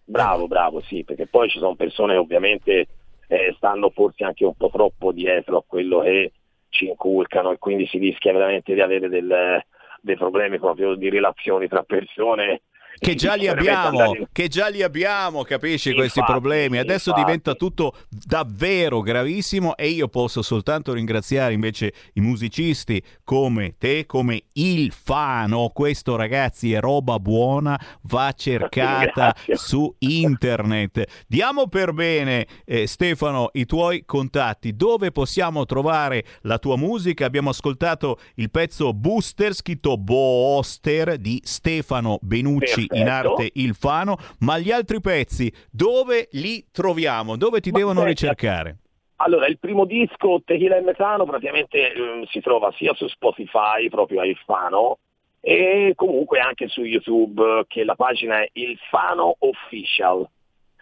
Bravo, 0.04 0.46
bravo, 0.48 0.80
sì, 0.88 1.04
perché 1.04 1.26
poi 1.28 1.48
ci 1.48 1.58
sono 1.60 1.76
persone 1.76 2.14
che 2.14 2.18
ovviamente 2.18 2.86
eh, 3.28 3.54
stanno 3.56 3.90
forse 3.90 4.24
anche 4.24 4.44
un 4.44 4.54
po' 4.56 4.68
troppo 4.68 5.12
dietro 5.12 5.58
a 5.58 5.64
quello 5.64 6.00
che 6.00 6.32
ci 6.68 6.86
inculcano 6.88 7.52
e 7.52 7.58
quindi 7.58 7.86
si 7.86 7.98
rischia 7.98 8.32
veramente 8.32 8.74
di 8.74 8.80
avere 8.80 9.08
del- 9.08 9.64
dei 10.00 10.16
problemi 10.16 10.58
proprio 10.58 10.94
di 10.94 11.08
relazioni 11.08 11.68
tra 11.68 11.82
persone 11.82 12.62
che 13.00 13.14
già 13.14 13.34
li 13.34 13.48
abbiamo, 13.48 14.14
che 14.30 14.48
già 14.48 14.68
li 14.68 14.82
abbiamo, 14.82 15.42
capisci 15.42 15.94
questi 15.94 16.18
Infatti, 16.18 16.38
problemi. 16.38 16.76
Adesso 16.76 17.08
infatti. 17.10 17.24
diventa 17.24 17.54
tutto 17.54 17.96
davvero 18.08 19.00
gravissimo 19.00 19.74
e 19.74 19.88
io 19.88 20.08
posso 20.08 20.42
soltanto 20.42 20.92
ringraziare 20.92 21.54
invece 21.54 21.94
i 22.14 22.20
musicisti 22.20 23.02
come 23.24 23.76
te, 23.78 24.04
come 24.04 24.42
il 24.52 24.92
Fano. 24.92 25.70
Questo 25.72 26.14
ragazzi 26.14 26.74
è 26.74 26.80
roba 26.80 27.18
buona, 27.18 27.80
va 28.02 28.32
cercata 28.36 29.34
Grazie. 29.34 29.56
su 29.56 29.94
internet. 29.98 31.24
Diamo 31.26 31.68
per 31.68 31.94
bene 31.94 32.46
eh, 32.66 32.86
Stefano 32.86 33.48
i 33.54 33.64
tuoi 33.64 34.04
contatti, 34.04 34.76
dove 34.76 35.10
possiamo 35.10 35.64
trovare 35.64 36.24
la 36.42 36.58
tua 36.58 36.76
musica? 36.76 37.24
Abbiamo 37.24 37.48
ascoltato 37.48 38.18
il 38.34 38.50
pezzo 38.50 38.92
Booster, 38.92 39.54
scritto 39.54 39.96
Booster 39.96 41.16
di 41.16 41.40
Stefano 41.42 42.18
Benucci 42.20 42.88
in 42.92 43.04
Perfetto. 43.04 43.34
arte 43.34 43.50
Il 43.54 43.74
Fano, 43.74 44.16
ma 44.40 44.58
gli 44.58 44.70
altri 44.70 45.00
pezzi 45.00 45.52
dove 45.70 46.28
li 46.32 46.64
troviamo? 46.72 47.36
Dove 47.36 47.60
ti 47.60 47.70
Ma 47.70 47.78
devono 47.78 48.00
senta, 48.00 48.10
ricercare? 48.10 48.76
Allora, 49.22 49.46
il 49.46 49.58
primo 49.58 49.84
disco, 49.84 50.40
Tequila 50.44 50.76
e 50.76 50.80
Metano, 50.80 51.26
praticamente 51.26 51.92
ehm, 51.92 52.24
si 52.24 52.40
trova 52.40 52.72
sia 52.76 52.94
su 52.94 53.06
Spotify, 53.08 53.88
proprio 53.90 54.20
a 54.20 54.26
Il 54.26 54.36
Fano, 54.46 54.98
e 55.40 55.92
comunque 55.94 56.38
anche 56.40 56.68
su 56.68 56.82
YouTube, 56.82 57.64
che 57.66 57.84
la 57.84 57.94
pagina 57.96 58.40
è 58.40 58.48
Il 58.52 58.78
Fano 58.88 59.36
Official. 59.40 60.26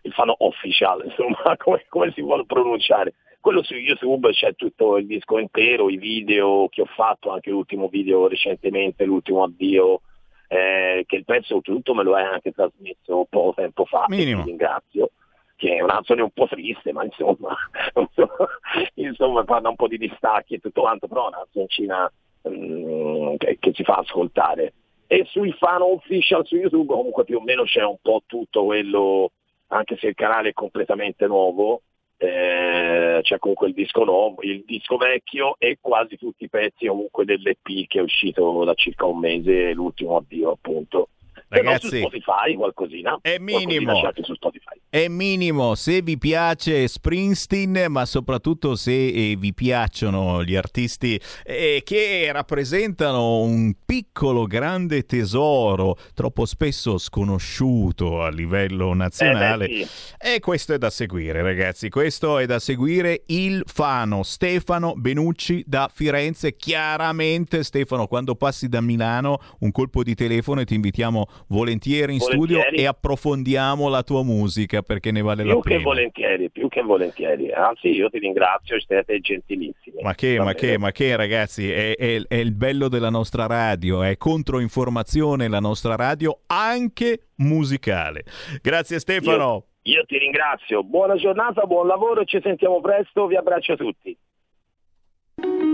Il 0.03 0.13
Fano 0.13 0.37
Official, 0.39 1.03
insomma, 1.07 1.57
come, 1.57 1.85
come 1.89 2.13
si 2.13 2.23
vuole 2.23 2.45
pronunciare. 2.47 3.15
Quello 3.41 3.63
su 3.63 3.75
YouTube 3.75 4.31
c'è 4.31 4.55
tutto 4.55 4.99
il 4.99 5.07
disco 5.07 5.39
intero, 5.39 5.91
i 5.91 5.97
video 5.97 6.69
che 6.69 6.83
ho 6.83 6.89
fatto, 6.95 7.31
anche 7.31 7.51
l'ultimo 7.51 7.89
video 7.89 8.29
recentemente, 8.29 9.05
l'ultimo 9.05 9.43
addio, 9.43 10.03
eh, 10.49 11.05
che 11.07 11.17
il 11.17 11.25
pezzo 11.25 11.61
tutto 11.61 11.95
me 11.95 12.03
lo 12.03 12.15
hai 12.15 12.25
anche 12.25 12.53
trasmesso 12.53 13.27
poco 13.29 13.55
tempo 13.55 13.85
fa, 13.85 14.07
Minimo. 14.09 14.43
ti 14.43 14.49
ringrazio 14.49 15.11
che 15.59 15.75
è 15.75 15.81
una 15.81 15.95
canzone 15.95 16.23
un 16.23 16.31
po' 16.31 16.47
triste, 16.47 16.93
ma 16.93 17.03
insomma, 17.03 17.55
insomma 18.95 19.43
parla 19.43 19.69
un 19.69 19.75
po' 19.75 19.89
di 19.89 19.99
distacchi 19.99 20.55
e 20.55 20.59
tutto 20.61 20.83
quanto, 20.83 21.09
però 21.09 21.25
è 21.25 21.29
una 21.29 21.39
canzoncina 21.39 22.13
mm, 22.49 23.35
che, 23.39 23.57
che 23.59 23.73
ci 23.73 23.83
fa 23.83 23.97
ascoltare. 23.97 24.73
E 25.09 25.25
sui 25.25 25.53
fan 25.53 25.83
official 25.83 26.47
su 26.47 26.55
YouTube 26.55 26.93
comunque 26.93 27.25
più 27.25 27.39
o 27.39 27.41
meno 27.41 27.65
c'è 27.65 27.83
un 27.83 27.97
po' 28.01 28.23
tutto 28.25 28.67
quello, 28.67 29.33
anche 29.69 29.97
se 29.97 30.07
il 30.07 30.15
canale 30.15 30.51
è 30.51 30.53
completamente 30.53 31.27
nuovo, 31.27 31.83
eh, 32.19 33.21
c'è 33.23 33.39
comunque 33.39 33.69
il 33.69 33.75
disco 33.75 34.05
nuovo, 34.05 34.43
il 34.43 34.65
disco 34.67 34.97
vecchio 34.97 35.55
e 35.59 35.79
quasi 35.81 36.17
tutti 36.17 36.45
i 36.45 36.49
pezzi 36.49 36.87
comunque 36.87 37.25
dell'EP 37.25 37.87
che 37.87 38.01
è 38.01 38.03
uscito 38.03 38.65
da 38.65 38.75
circa 38.75 39.07
un 39.07 39.19
mese, 39.19 39.73
l'ultimo 39.73 40.17
addio 40.17 40.53
appunto. 40.53 41.09
Ragazzi, 41.49 41.89
su 41.89 41.97
Spotify 41.97 42.55
qualcosina. 42.55 43.19
è 43.23 43.39
minimo. 43.39 43.95
Spotify. 44.23 44.81
È 44.91 45.09
minimo 45.09 45.75
se 45.75 46.03
vi 46.03 46.19
piace 46.19 46.87
Springsteen, 46.87 47.91
ma 47.91 48.05
soprattutto 48.05 48.77
se 48.77 49.09
eh, 49.09 49.37
vi 49.39 49.55
piacciono 49.55 50.45
gli 50.45 50.55
artisti 50.55 51.21
eh, 51.45 51.83
che 51.85 52.29
rappresentano 52.33 53.41
un 53.41 53.73
piccolo 53.85 54.45
grande 54.45 55.05
tesoro, 55.05 55.97
troppo 56.15 56.45
spesso 56.45 56.99
sconosciuto 56.99 58.23
a 58.23 58.29
livello 58.31 58.93
nazionale. 58.93 59.65
Eh 59.65 59.69
beh, 59.69 59.85
sì. 59.85 60.37
E 60.37 60.41
questo 60.41 60.75
è 60.75 60.79
da 60.79 60.91
seguire, 60.91 61.43
ragazzi. 61.43 61.89
Questo 61.89 62.39
è 62.39 62.47
da 62.47 62.59
seguire 62.59 63.23
il 63.27 63.63
Fano 63.67 64.23
Stefano 64.23 64.95
Benucci 64.97 65.65
da 65.67 65.91
Firenze. 65.93 66.57
Chiaramente, 66.57 67.63
Stefano, 67.63 68.07
quando 68.07 68.35
passi 68.35 68.69
da 68.69 68.81
Milano, 68.81 69.39
un 69.61 69.71
colpo 69.71 70.03
di 70.03 70.15
telefono 70.15 70.61
e 70.61 70.65
ti 70.65 70.75
invitiamo 70.75 71.27
volentieri 71.47 72.15
in 72.15 72.21
studio 72.21 72.57
Volentieri. 72.59 72.77
e 72.83 72.87
approfondiamo 72.87 73.89
la 73.89 74.03
tua 74.03 74.23
musica 74.23 74.83
perché 74.83 75.11
ne 75.13 75.23
vale 75.23 75.45
la 75.45 75.53
Più 75.55 75.63
che 75.63 75.69
pena. 75.71 75.83
volentieri, 75.83 76.51
più 76.51 76.69
che 76.69 76.83
volentieri. 76.83 77.53
Anzi, 77.53 77.89
io 77.89 78.11
ti 78.11 78.19
ringrazio, 78.19 78.79
siete 78.81 79.19
gentilissimi. 79.21 80.03
Ma 80.03 80.15
che, 80.15 80.39
ma 80.41 80.53
che, 80.55 80.79
ma 80.79 80.91
che 80.93 81.17
ragazzi, 81.17 81.71
è, 81.71 81.97
è- 81.97 82.23
è 82.27 82.35
il 82.37 82.53
bello 82.53 82.89
della 82.89 83.11
nostra 83.11 83.47
radio, 83.47 84.03
è 84.03 84.17
controinformazione 84.17 85.49
la 85.49 85.61
nostra 85.61 85.97
radio 85.97 86.41
anche 86.47 87.29
musicale. 87.37 88.25
Grazie 88.63 88.99
Stefano. 88.99 89.65
Io 89.83 90.05
ti 90.05 90.19
ringrazio, 90.19 90.83
buona 90.85 91.15
giornata, 91.15 91.65
buon 91.65 91.87
lavoro 91.87 92.21
e 92.21 92.27
ci 92.27 92.41
sentiamo 92.43 92.81
presto, 92.81 93.27
vi 93.27 93.37
abbraccio 93.37 93.73
a 93.73 93.77
tutti. 93.77 94.15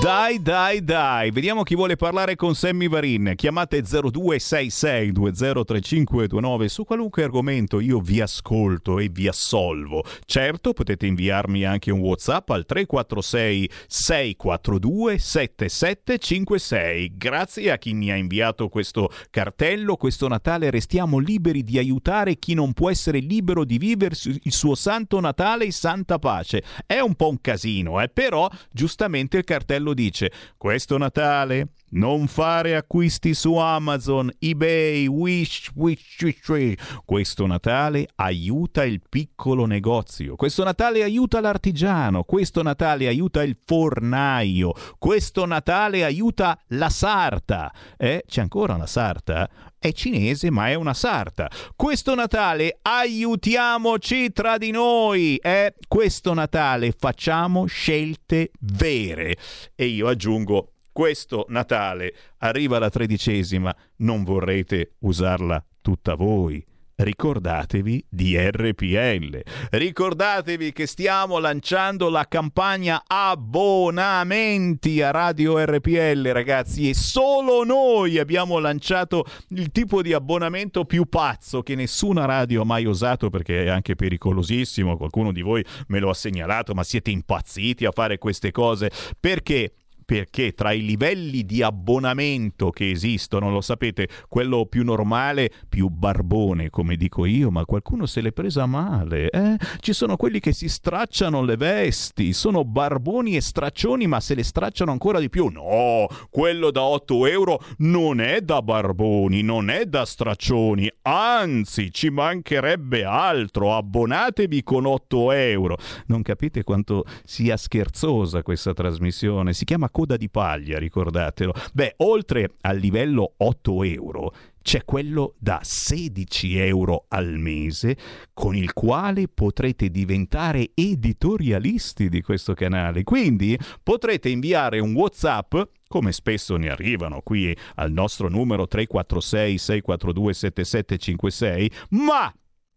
Dai, 0.00 0.40
dai, 0.40 0.82
dai, 0.82 1.30
vediamo 1.30 1.62
chi 1.62 1.74
vuole 1.74 1.96
parlare 1.96 2.34
con 2.34 2.54
Sammy 2.54 2.88
Varin. 2.88 3.34
Chiamate 3.36 3.82
0266203529 3.82 6.64
su 6.64 6.84
qualunque 6.84 7.22
argomento, 7.22 7.80
io 7.80 8.00
vi 8.00 8.22
ascolto 8.22 8.98
e 8.98 9.10
vi 9.10 9.28
assolvo. 9.28 10.02
Certo, 10.24 10.72
potete 10.72 11.04
inviarmi 11.04 11.64
anche 11.64 11.90
un 11.90 12.00
WhatsApp 12.00 12.48
al 12.48 12.64
346 12.64 13.70
642 13.86 15.18
7756. 15.18 17.18
Grazie 17.18 17.70
a 17.70 17.76
chi 17.76 17.92
mi 17.92 18.10
ha 18.10 18.16
inviato 18.16 18.70
questo 18.70 19.10
cartello. 19.28 19.96
Questo 19.96 20.28
Natale 20.28 20.70
restiamo 20.70 21.18
liberi 21.18 21.62
di 21.62 21.76
aiutare 21.76 22.36
chi 22.36 22.54
non 22.54 22.72
può 22.72 22.88
essere 22.88 23.18
libero 23.18 23.66
di 23.66 23.76
vivere 23.76 24.14
il 24.24 24.52
suo 24.52 24.74
santo 24.74 25.20
Natale 25.20 25.66
e 25.66 25.72
santa 25.72 26.18
pace. 26.18 26.64
È 26.86 27.00
un 27.00 27.14
po' 27.14 27.28
un 27.28 27.42
casino, 27.42 28.00
eh? 28.00 28.08
però 28.08 28.48
giustamente 28.70 29.36
il 29.36 29.44
cartello 29.44 29.88
Paolo 29.90 29.94
dice 29.94 30.30
questo 30.56 30.96
Natale 30.96 31.68
non 31.92 32.28
fare 32.28 32.76
acquisti 32.76 33.34
su 33.34 33.56
Amazon, 33.56 34.30
eBay, 34.38 35.06
Wish, 35.06 35.70
Wish, 35.74 36.22
Wish. 36.46 36.74
Questo 37.04 37.46
Natale 37.46 38.08
aiuta 38.14 38.84
il 38.84 39.02
piccolo 39.08 39.66
negozio. 39.66 40.36
Questo 40.36 40.62
Natale 40.62 41.02
aiuta 41.02 41.40
l'artigiano. 41.40 42.22
Questo 42.22 42.62
Natale 42.62 43.08
aiuta 43.08 43.42
il 43.42 43.56
fornaio. 43.64 44.72
Questo 44.98 45.44
Natale 45.46 46.04
aiuta 46.04 46.56
la 46.68 46.90
sarta. 46.90 47.72
Eh, 47.96 48.22
c'è 48.24 48.40
ancora 48.40 48.74
una 48.74 48.86
sarta? 48.86 49.48
È 49.82 49.92
cinese, 49.92 50.50
ma 50.50 50.68
è 50.68 50.74
una 50.74 50.92
sarta. 50.92 51.50
Questo 51.74 52.14
Natale 52.14 52.80
aiutiamoci 52.82 54.30
tra 54.30 54.58
di 54.58 54.70
noi. 54.72 55.36
Eh, 55.36 55.72
questo 55.88 56.34
Natale 56.34 56.92
facciamo 56.92 57.64
scelte 57.64 58.50
vere. 58.60 59.36
E 59.74 59.86
io 59.86 60.08
aggiungo 60.08 60.72
questo 60.92 61.46
Natale 61.48 62.12
arriva 62.40 62.78
la 62.78 62.90
tredicesima, 62.90 63.74
non 63.96 64.22
vorrete 64.22 64.96
usarla 64.98 65.64
tutta 65.80 66.14
voi. 66.14 66.62
Ricordatevi 67.02 68.04
di 68.10 68.36
RPL. 68.36 69.40
Ricordatevi 69.70 70.70
che 70.70 70.86
stiamo 70.86 71.38
lanciando 71.38 72.10
la 72.10 72.26
campagna 72.28 73.04
abbonamenti 73.06 75.00
a 75.00 75.10
Radio 75.10 75.64
RPL, 75.64 76.28
ragazzi, 76.28 76.90
e 76.90 76.94
solo 76.94 77.64
noi 77.64 78.18
abbiamo 78.18 78.58
lanciato 78.58 79.24
il 79.50 79.72
tipo 79.72 80.02
di 80.02 80.12
abbonamento 80.12 80.84
più 80.84 81.08
pazzo 81.08 81.62
che 81.62 81.74
nessuna 81.74 82.26
radio 82.26 82.62
ha 82.62 82.66
mai 82.66 82.84
usato 82.84 83.30
perché 83.30 83.64
è 83.64 83.68
anche 83.68 83.94
pericolosissimo. 83.94 84.98
Qualcuno 84.98 85.32
di 85.32 85.40
voi 85.40 85.64
me 85.86 86.00
lo 86.00 86.10
ha 86.10 86.14
segnalato, 86.14 86.74
ma 86.74 86.82
siete 86.82 87.10
impazziti 87.10 87.86
a 87.86 87.92
fare 87.92 88.18
queste 88.18 88.50
cose 88.50 88.90
perché 89.18 89.72
perché 90.10 90.54
tra 90.54 90.72
i 90.72 90.84
livelli 90.84 91.44
di 91.44 91.62
abbonamento 91.62 92.70
che 92.70 92.90
esistono, 92.90 93.48
lo 93.48 93.60
sapete, 93.60 94.08
quello 94.28 94.66
più 94.66 94.82
normale, 94.82 95.52
più 95.68 95.86
barbone, 95.86 96.68
come 96.68 96.96
dico 96.96 97.24
io, 97.24 97.52
ma 97.52 97.64
qualcuno 97.64 98.06
se 98.06 98.20
l'è 98.20 98.32
presa 98.32 98.66
male, 98.66 99.30
eh? 99.30 99.56
Ci 99.78 99.92
sono 99.92 100.16
quelli 100.16 100.40
che 100.40 100.52
si 100.52 100.68
stracciano 100.68 101.44
le 101.44 101.56
vesti, 101.56 102.32
sono 102.32 102.64
barboni 102.64 103.36
e 103.36 103.40
straccioni, 103.40 104.08
ma 104.08 104.18
se 104.18 104.34
le 104.34 104.42
stracciano 104.42 104.90
ancora 104.90 105.20
di 105.20 105.30
più. 105.30 105.46
No, 105.46 106.08
quello 106.28 106.72
da 106.72 106.82
8 106.82 107.26
euro 107.26 107.62
non 107.76 108.20
è 108.20 108.40
da 108.40 108.62
barboni, 108.62 109.42
non 109.42 109.70
è 109.70 109.84
da 109.84 110.04
straccioni, 110.04 110.90
anzi, 111.02 111.92
ci 111.92 112.10
mancherebbe 112.10 113.04
altro, 113.04 113.76
abbonatevi 113.76 114.64
con 114.64 114.86
8 114.86 115.30
euro. 115.30 115.76
Non 116.06 116.22
capite 116.22 116.64
quanto 116.64 117.04
sia 117.22 117.56
scherzosa 117.56 118.42
questa 118.42 118.74
trasmissione, 118.74 119.52
si 119.52 119.64
chiama 119.64 119.88
coda 120.00 120.16
di 120.16 120.30
paglia, 120.30 120.78
ricordatelo. 120.78 121.52
Beh, 121.74 121.94
oltre 121.98 122.54
al 122.62 122.78
livello 122.78 123.34
8 123.36 123.84
euro, 123.84 124.32
c'è 124.62 124.84
quello 124.84 125.34
da 125.38 125.60
16 125.62 126.56
euro 126.58 127.04
al 127.08 127.38
mese 127.38 127.96
con 128.32 128.56
il 128.56 128.72
quale 128.72 129.28
potrete 129.28 129.90
diventare 129.90 130.70
editorialisti 130.74 132.08
di 132.08 132.22
questo 132.22 132.54
canale. 132.54 133.02
Quindi 133.02 133.58
potrete 133.82 134.30
inviare 134.30 134.78
un 134.78 134.94
WhatsApp 134.94 135.54
come 135.86 136.12
spesso 136.12 136.56
ne 136.56 136.70
arrivano 136.70 137.20
qui 137.20 137.54
al 137.74 137.90
nostro 137.90 138.28
numero 138.28 138.66
346 138.66 139.58
642 139.58 140.34
7756, 140.34 141.72
ma 141.90 142.32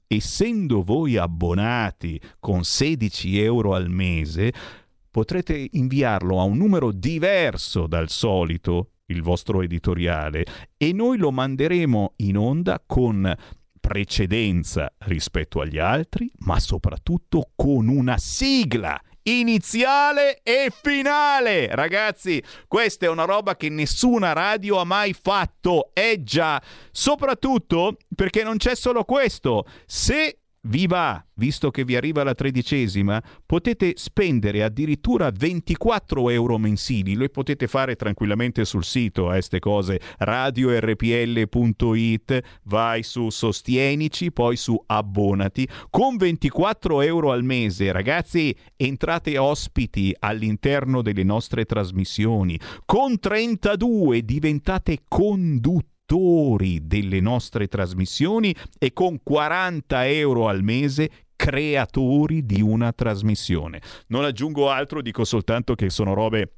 essendo 0.07 0.83
voi 0.83 1.17
abbonati 1.17 2.19
con 2.39 2.63
16 2.63 3.39
euro 3.39 3.75
al 3.75 3.89
mese, 3.89 4.51
potrete 5.13 5.67
inviarlo 5.73 6.39
a 6.39 6.43
un 6.43 6.57
numero 6.57 6.91
diverso 6.91 7.85
dal 7.85 8.09
solito, 8.09 8.93
il 9.05 9.21
vostro 9.21 9.61
editoriale, 9.61 10.43
e 10.75 10.91
noi 10.91 11.19
lo 11.19 11.29
manderemo 11.29 12.13
in 12.17 12.35
onda 12.35 12.81
con 12.83 13.31
precedenza 13.79 14.91
rispetto 15.05 15.61
agli 15.61 15.77
altri, 15.77 16.31
ma 16.39 16.59
soprattutto 16.59 17.51
con 17.55 17.89
una 17.89 18.17
sigla 18.17 18.99
iniziale 19.23 20.41
e 20.41 20.71
finale. 20.81 21.67
Ragazzi, 21.75 22.43
questa 22.67 23.05
è 23.05 23.09
una 23.09 23.25
roba 23.25 23.55
che 23.55 23.69
nessuna 23.69 24.33
radio 24.33 24.79
ha 24.79 24.83
mai 24.83 25.13
fatto. 25.13 25.91
È 25.93 26.23
già, 26.23 26.59
soprattutto 26.91 27.97
perché 28.15 28.41
non 28.41 28.57
c'è 28.57 28.75
solo 28.75 29.03
questo. 29.03 29.67
Se 29.85 30.39
vi 30.65 30.87
va, 30.87 31.23
visto 31.35 31.71
che 31.71 31.83
vi 31.83 31.95
arriva 31.95 32.23
la 32.23 32.33
tredicesima, 32.35 33.21
potete 33.45 33.93
spendere 33.95 34.63
addirittura 34.63 35.29
24 35.31 36.29
euro 36.29 36.57
mensili. 36.57 37.15
Lo 37.15 37.27
potete 37.29 37.67
fare 37.67 37.95
tranquillamente 37.95 38.63
sul 38.65 38.83
sito, 38.83 39.29
eh, 39.29 39.33
queste 39.33 39.59
cose, 39.59 39.99
radiorpl.it, 40.19 41.41
vai 42.63 43.03
su 43.03 43.29
Sostienici, 43.29 44.31
poi 44.31 44.55
su 44.55 44.81
Abbonati. 44.85 45.67
Con 45.89 46.15
24 46.17 47.01
euro 47.01 47.31
al 47.31 47.43
mese, 47.43 47.91
ragazzi, 47.91 48.55
entrate 48.77 49.37
ospiti 49.37 50.15
all'interno 50.17 51.01
delle 51.01 51.23
nostre 51.23 51.65
trasmissioni. 51.65 52.57
Con 52.85 53.19
32 53.19 54.21
diventate 54.23 54.99
conduttori 55.07 55.91
delle 56.05 57.21
nostre 57.21 57.67
trasmissioni 57.67 58.55
e 58.77 58.93
con 58.93 59.19
40 59.23 60.07
euro 60.07 60.47
al 60.47 60.61
mese 60.61 61.09
creatori 61.35 62.45
di 62.45 62.61
una 62.61 62.91
trasmissione. 62.91 63.81
Non 64.07 64.23
aggiungo 64.23 64.69
altro, 64.69 65.01
dico 65.01 65.23
soltanto 65.23 65.73
che 65.73 65.89
sono 65.89 66.13
robe 66.13 66.53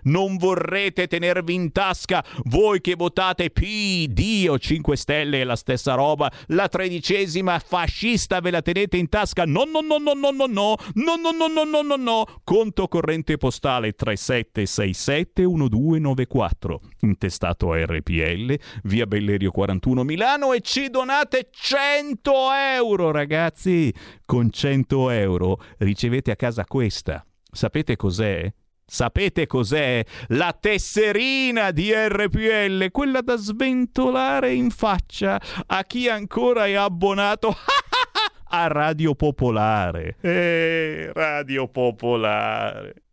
non 0.06 0.38
vorrete 0.38 1.08
tenervi 1.08 1.54
in 1.54 1.72
tasca 1.72 2.24
voi 2.46 2.82
che 2.82 2.96
votate 2.96 3.50
PD 3.50 4.48
o 4.50 4.58
5 4.58 4.96
Stelle 4.96 5.42
è 5.42 5.44
la 5.44 5.56
stessa 5.56 5.94
roba, 5.94 6.32
la 6.48 6.68
tredicesima 6.68 7.60
fascista 7.60 8.40
ve 8.40 8.52
la 8.52 8.62
tenete 8.62 8.98
in 8.98 9.10
tasca? 9.10 9.46
No, 9.46 9.64
no, 9.66 9.82
no, 9.82 9.98
no, 9.98 10.14
no, 10.14 10.32
no, 10.32 10.46
no, 10.48 10.76
no, 10.94 11.16
no, 11.16 11.32
no, 11.32 11.48
no, 11.48 11.64
no, 11.64 11.82
no, 11.82 11.96
no, 11.96 12.26
conto 12.44 12.88
corrente 12.88 13.38
postale 13.38 13.94
3767 13.94 15.46
1294, 15.46 16.82
intestato 17.02 17.72
a 17.72 17.86
RPL, 17.86 18.56
via 18.84 19.06
Bellerio 19.06 19.52
41 19.52 20.04
Milano 20.04 20.54
e 20.54 20.62
ci 20.62 20.90
donate 20.90 21.50
100 21.52 22.32
euro, 22.76 23.12
ragazzi. 23.12 23.94
Con 24.26 24.50
100 24.52 25.10
euro 25.12 25.62
ricevete 25.78 26.32
a 26.32 26.36
casa 26.36 26.66
questa. 26.66 27.26
Sapete 27.52 27.96
cos'è? 27.96 28.52
Sapete 28.88 29.48
cos'è? 29.48 30.06
La 30.28 30.56
tesserina 30.58 31.72
di 31.72 31.92
RPL, 31.92 32.92
quella 32.92 33.22
da 33.22 33.36
sventolare 33.36 34.54
in 34.54 34.70
faccia 34.70 35.42
a 35.66 35.84
chi 35.84 36.08
ancora 36.08 36.68
è 36.68 36.74
abbonato 36.74 37.56
a 38.50 38.68
Radio 38.68 39.16
Popolare. 39.16 40.18
Eh, 40.22 41.12
Radio 41.14 41.68
Popolare. 41.68 43.06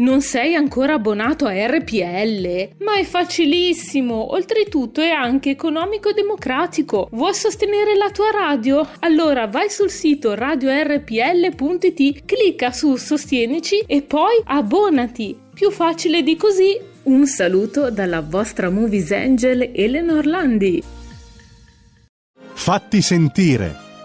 Non 0.00 0.22
sei 0.22 0.54
ancora 0.54 0.94
abbonato 0.94 1.44
a 1.44 1.52
RPL? 1.52 2.70
Ma 2.78 2.96
è 2.96 3.04
facilissimo! 3.04 4.32
Oltretutto 4.32 5.02
è 5.02 5.10
anche 5.10 5.50
economico 5.50 6.08
e 6.08 6.14
democratico. 6.14 7.08
Vuoi 7.12 7.34
sostenere 7.34 7.94
la 7.94 8.10
tua 8.10 8.30
radio? 8.30 8.88
Allora 9.00 9.46
vai 9.46 9.68
sul 9.68 9.90
sito 9.90 10.34
radiorpl.it, 10.34 12.24
clicca 12.24 12.72
su 12.72 12.96
Sostienici 12.96 13.84
e 13.86 14.00
poi 14.00 14.40
abbonati. 14.44 15.36
Più 15.52 15.70
facile 15.70 16.22
di 16.22 16.34
così. 16.34 16.80
Un 17.02 17.26
saluto 17.26 17.90
dalla 17.90 18.22
vostra 18.22 18.70
Movies 18.70 19.10
Angel 19.10 19.70
Eleanor 19.74 20.24
Landi. 20.24 20.82
Fatti 22.54 23.02
sentire. 23.02 23.89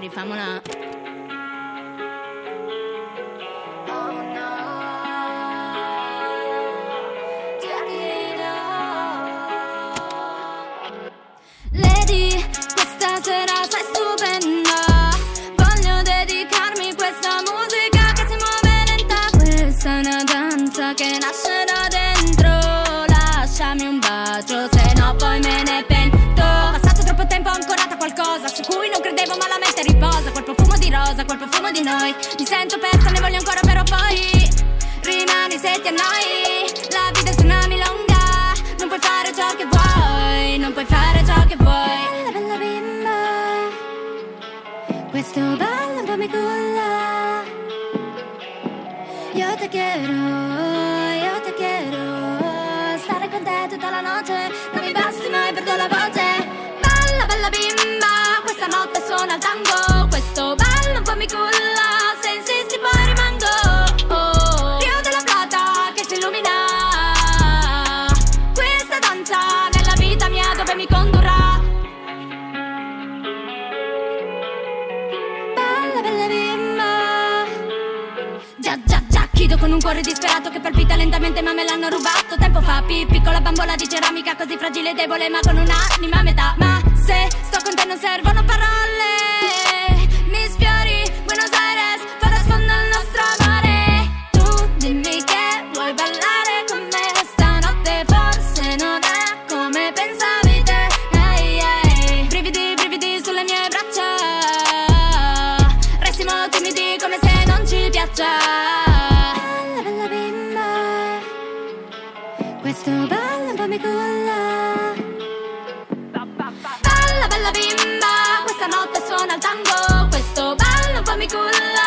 Dai 0.00 0.79
rosa, 31.20 31.24
quel 31.24 31.38
profumo 31.38 31.70
di 31.70 31.82
noi. 31.82 32.14
Mi 32.38 32.46
sento 32.46 32.78
persa, 32.78 33.10
ne 33.10 33.20
voglio 33.20 33.38
ancora, 33.38 33.60
però 33.60 33.82
poi 33.82 34.48
rimani 35.02 35.58
se 35.58 35.80
ti 35.80 35.88
annoi. 35.88 36.70
La 36.90 37.10
vita 37.12 37.30
è 37.30 37.34
tsunami 37.34 37.76
lunga. 37.76 38.54
Non 38.78 38.88
puoi 38.88 39.00
fare 39.00 39.32
ciò 39.34 39.54
che 39.56 39.66
vuoi, 39.66 40.58
non 40.58 40.72
puoi 40.72 40.84
fare 40.84 41.24
ciò 41.24 41.46
che 41.46 41.56
vuoi. 41.56 42.08
Bella, 42.24 42.38
bella 42.38 42.56
bimba, 42.56 43.10
questo 45.10 45.40
ballo 45.56 45.79
se 61.30 62.30
insisti 62.34 62.76
poi 62.78 63.06
rimango. 63.06 63.46
Oh, 64.12 64.78
della 64.78 65.22
Plata 65.24 65.92
che 65.94 66.04
si 66.04 66.14
illumina. 66.14 66.50
Questa 68.52 68.98
danza 68.98 69.68
nella 69.72 69.94
vita 69.96 70.28
mia 70.28 70.52
dove 70.56 70.74
mi 70.74 70.88
condurrà? 70.88 71.60
Bella, 75.54 76.00
bella 76.00 76.26
bimba. 76.26 77.44
Già, 78.56 78.76
già, 78.84 79.00
già, 79.08 79.28
chido 79.32 79.56
con 79.56 79.70
un 79.70 79.80
cuore 79.80 80.00
disperato 80.00 80.50
che 80.50 80.58
palpita 80.58 80.96
lentamente 80.96 81.42
ma 81.42 81.52
me 81.52 81.64
l'hanno 81.64 81.88
rubato 81.88 82.36
Tempo 82.38 82.60
fa, 82.60 82.82
pi- 82.86 83.06
piccola 83.06 83.40
bambola 83.40 83.76
di 83.76 83.88
ceramica 83.88 84.34
così 84.36 84.56
fragile 84.58 84.90
e 84.90 84.94
debole 84.94 85.28
ma 85.28 85.38
con 85.40 85.56
un'anima 85.56 86.16
a 86.16 86.22
metà 86.22 86.54
Ma 86.58 86.80
se 86.94 87.28
sto 87.44 87.60
con 87.62 87.74
te 87.74 87.84
non 87.86 87.96
servono 87.98 88.44
parole 88.44 89.69
Ballo 112.82 113.50
un 113.50 113.56
po' 113.56 113.68
mi 113.68 113.78
culla. 113.78 114.94
Bella, 116.80 117.26
bella 117.28 117.50
bimba 117.50 118.42
Questa 118.44 118.66
notte 118.68 119.02
suona 119.06 119.34
il 119.34 119.40
tango. 119.40 120.08
Questo 120.08 120.54
ballo 120.54 120.98
un 120.98 121.04
po' 121.04 121.16
mi 121.16 121.28
culla 121.28 121.79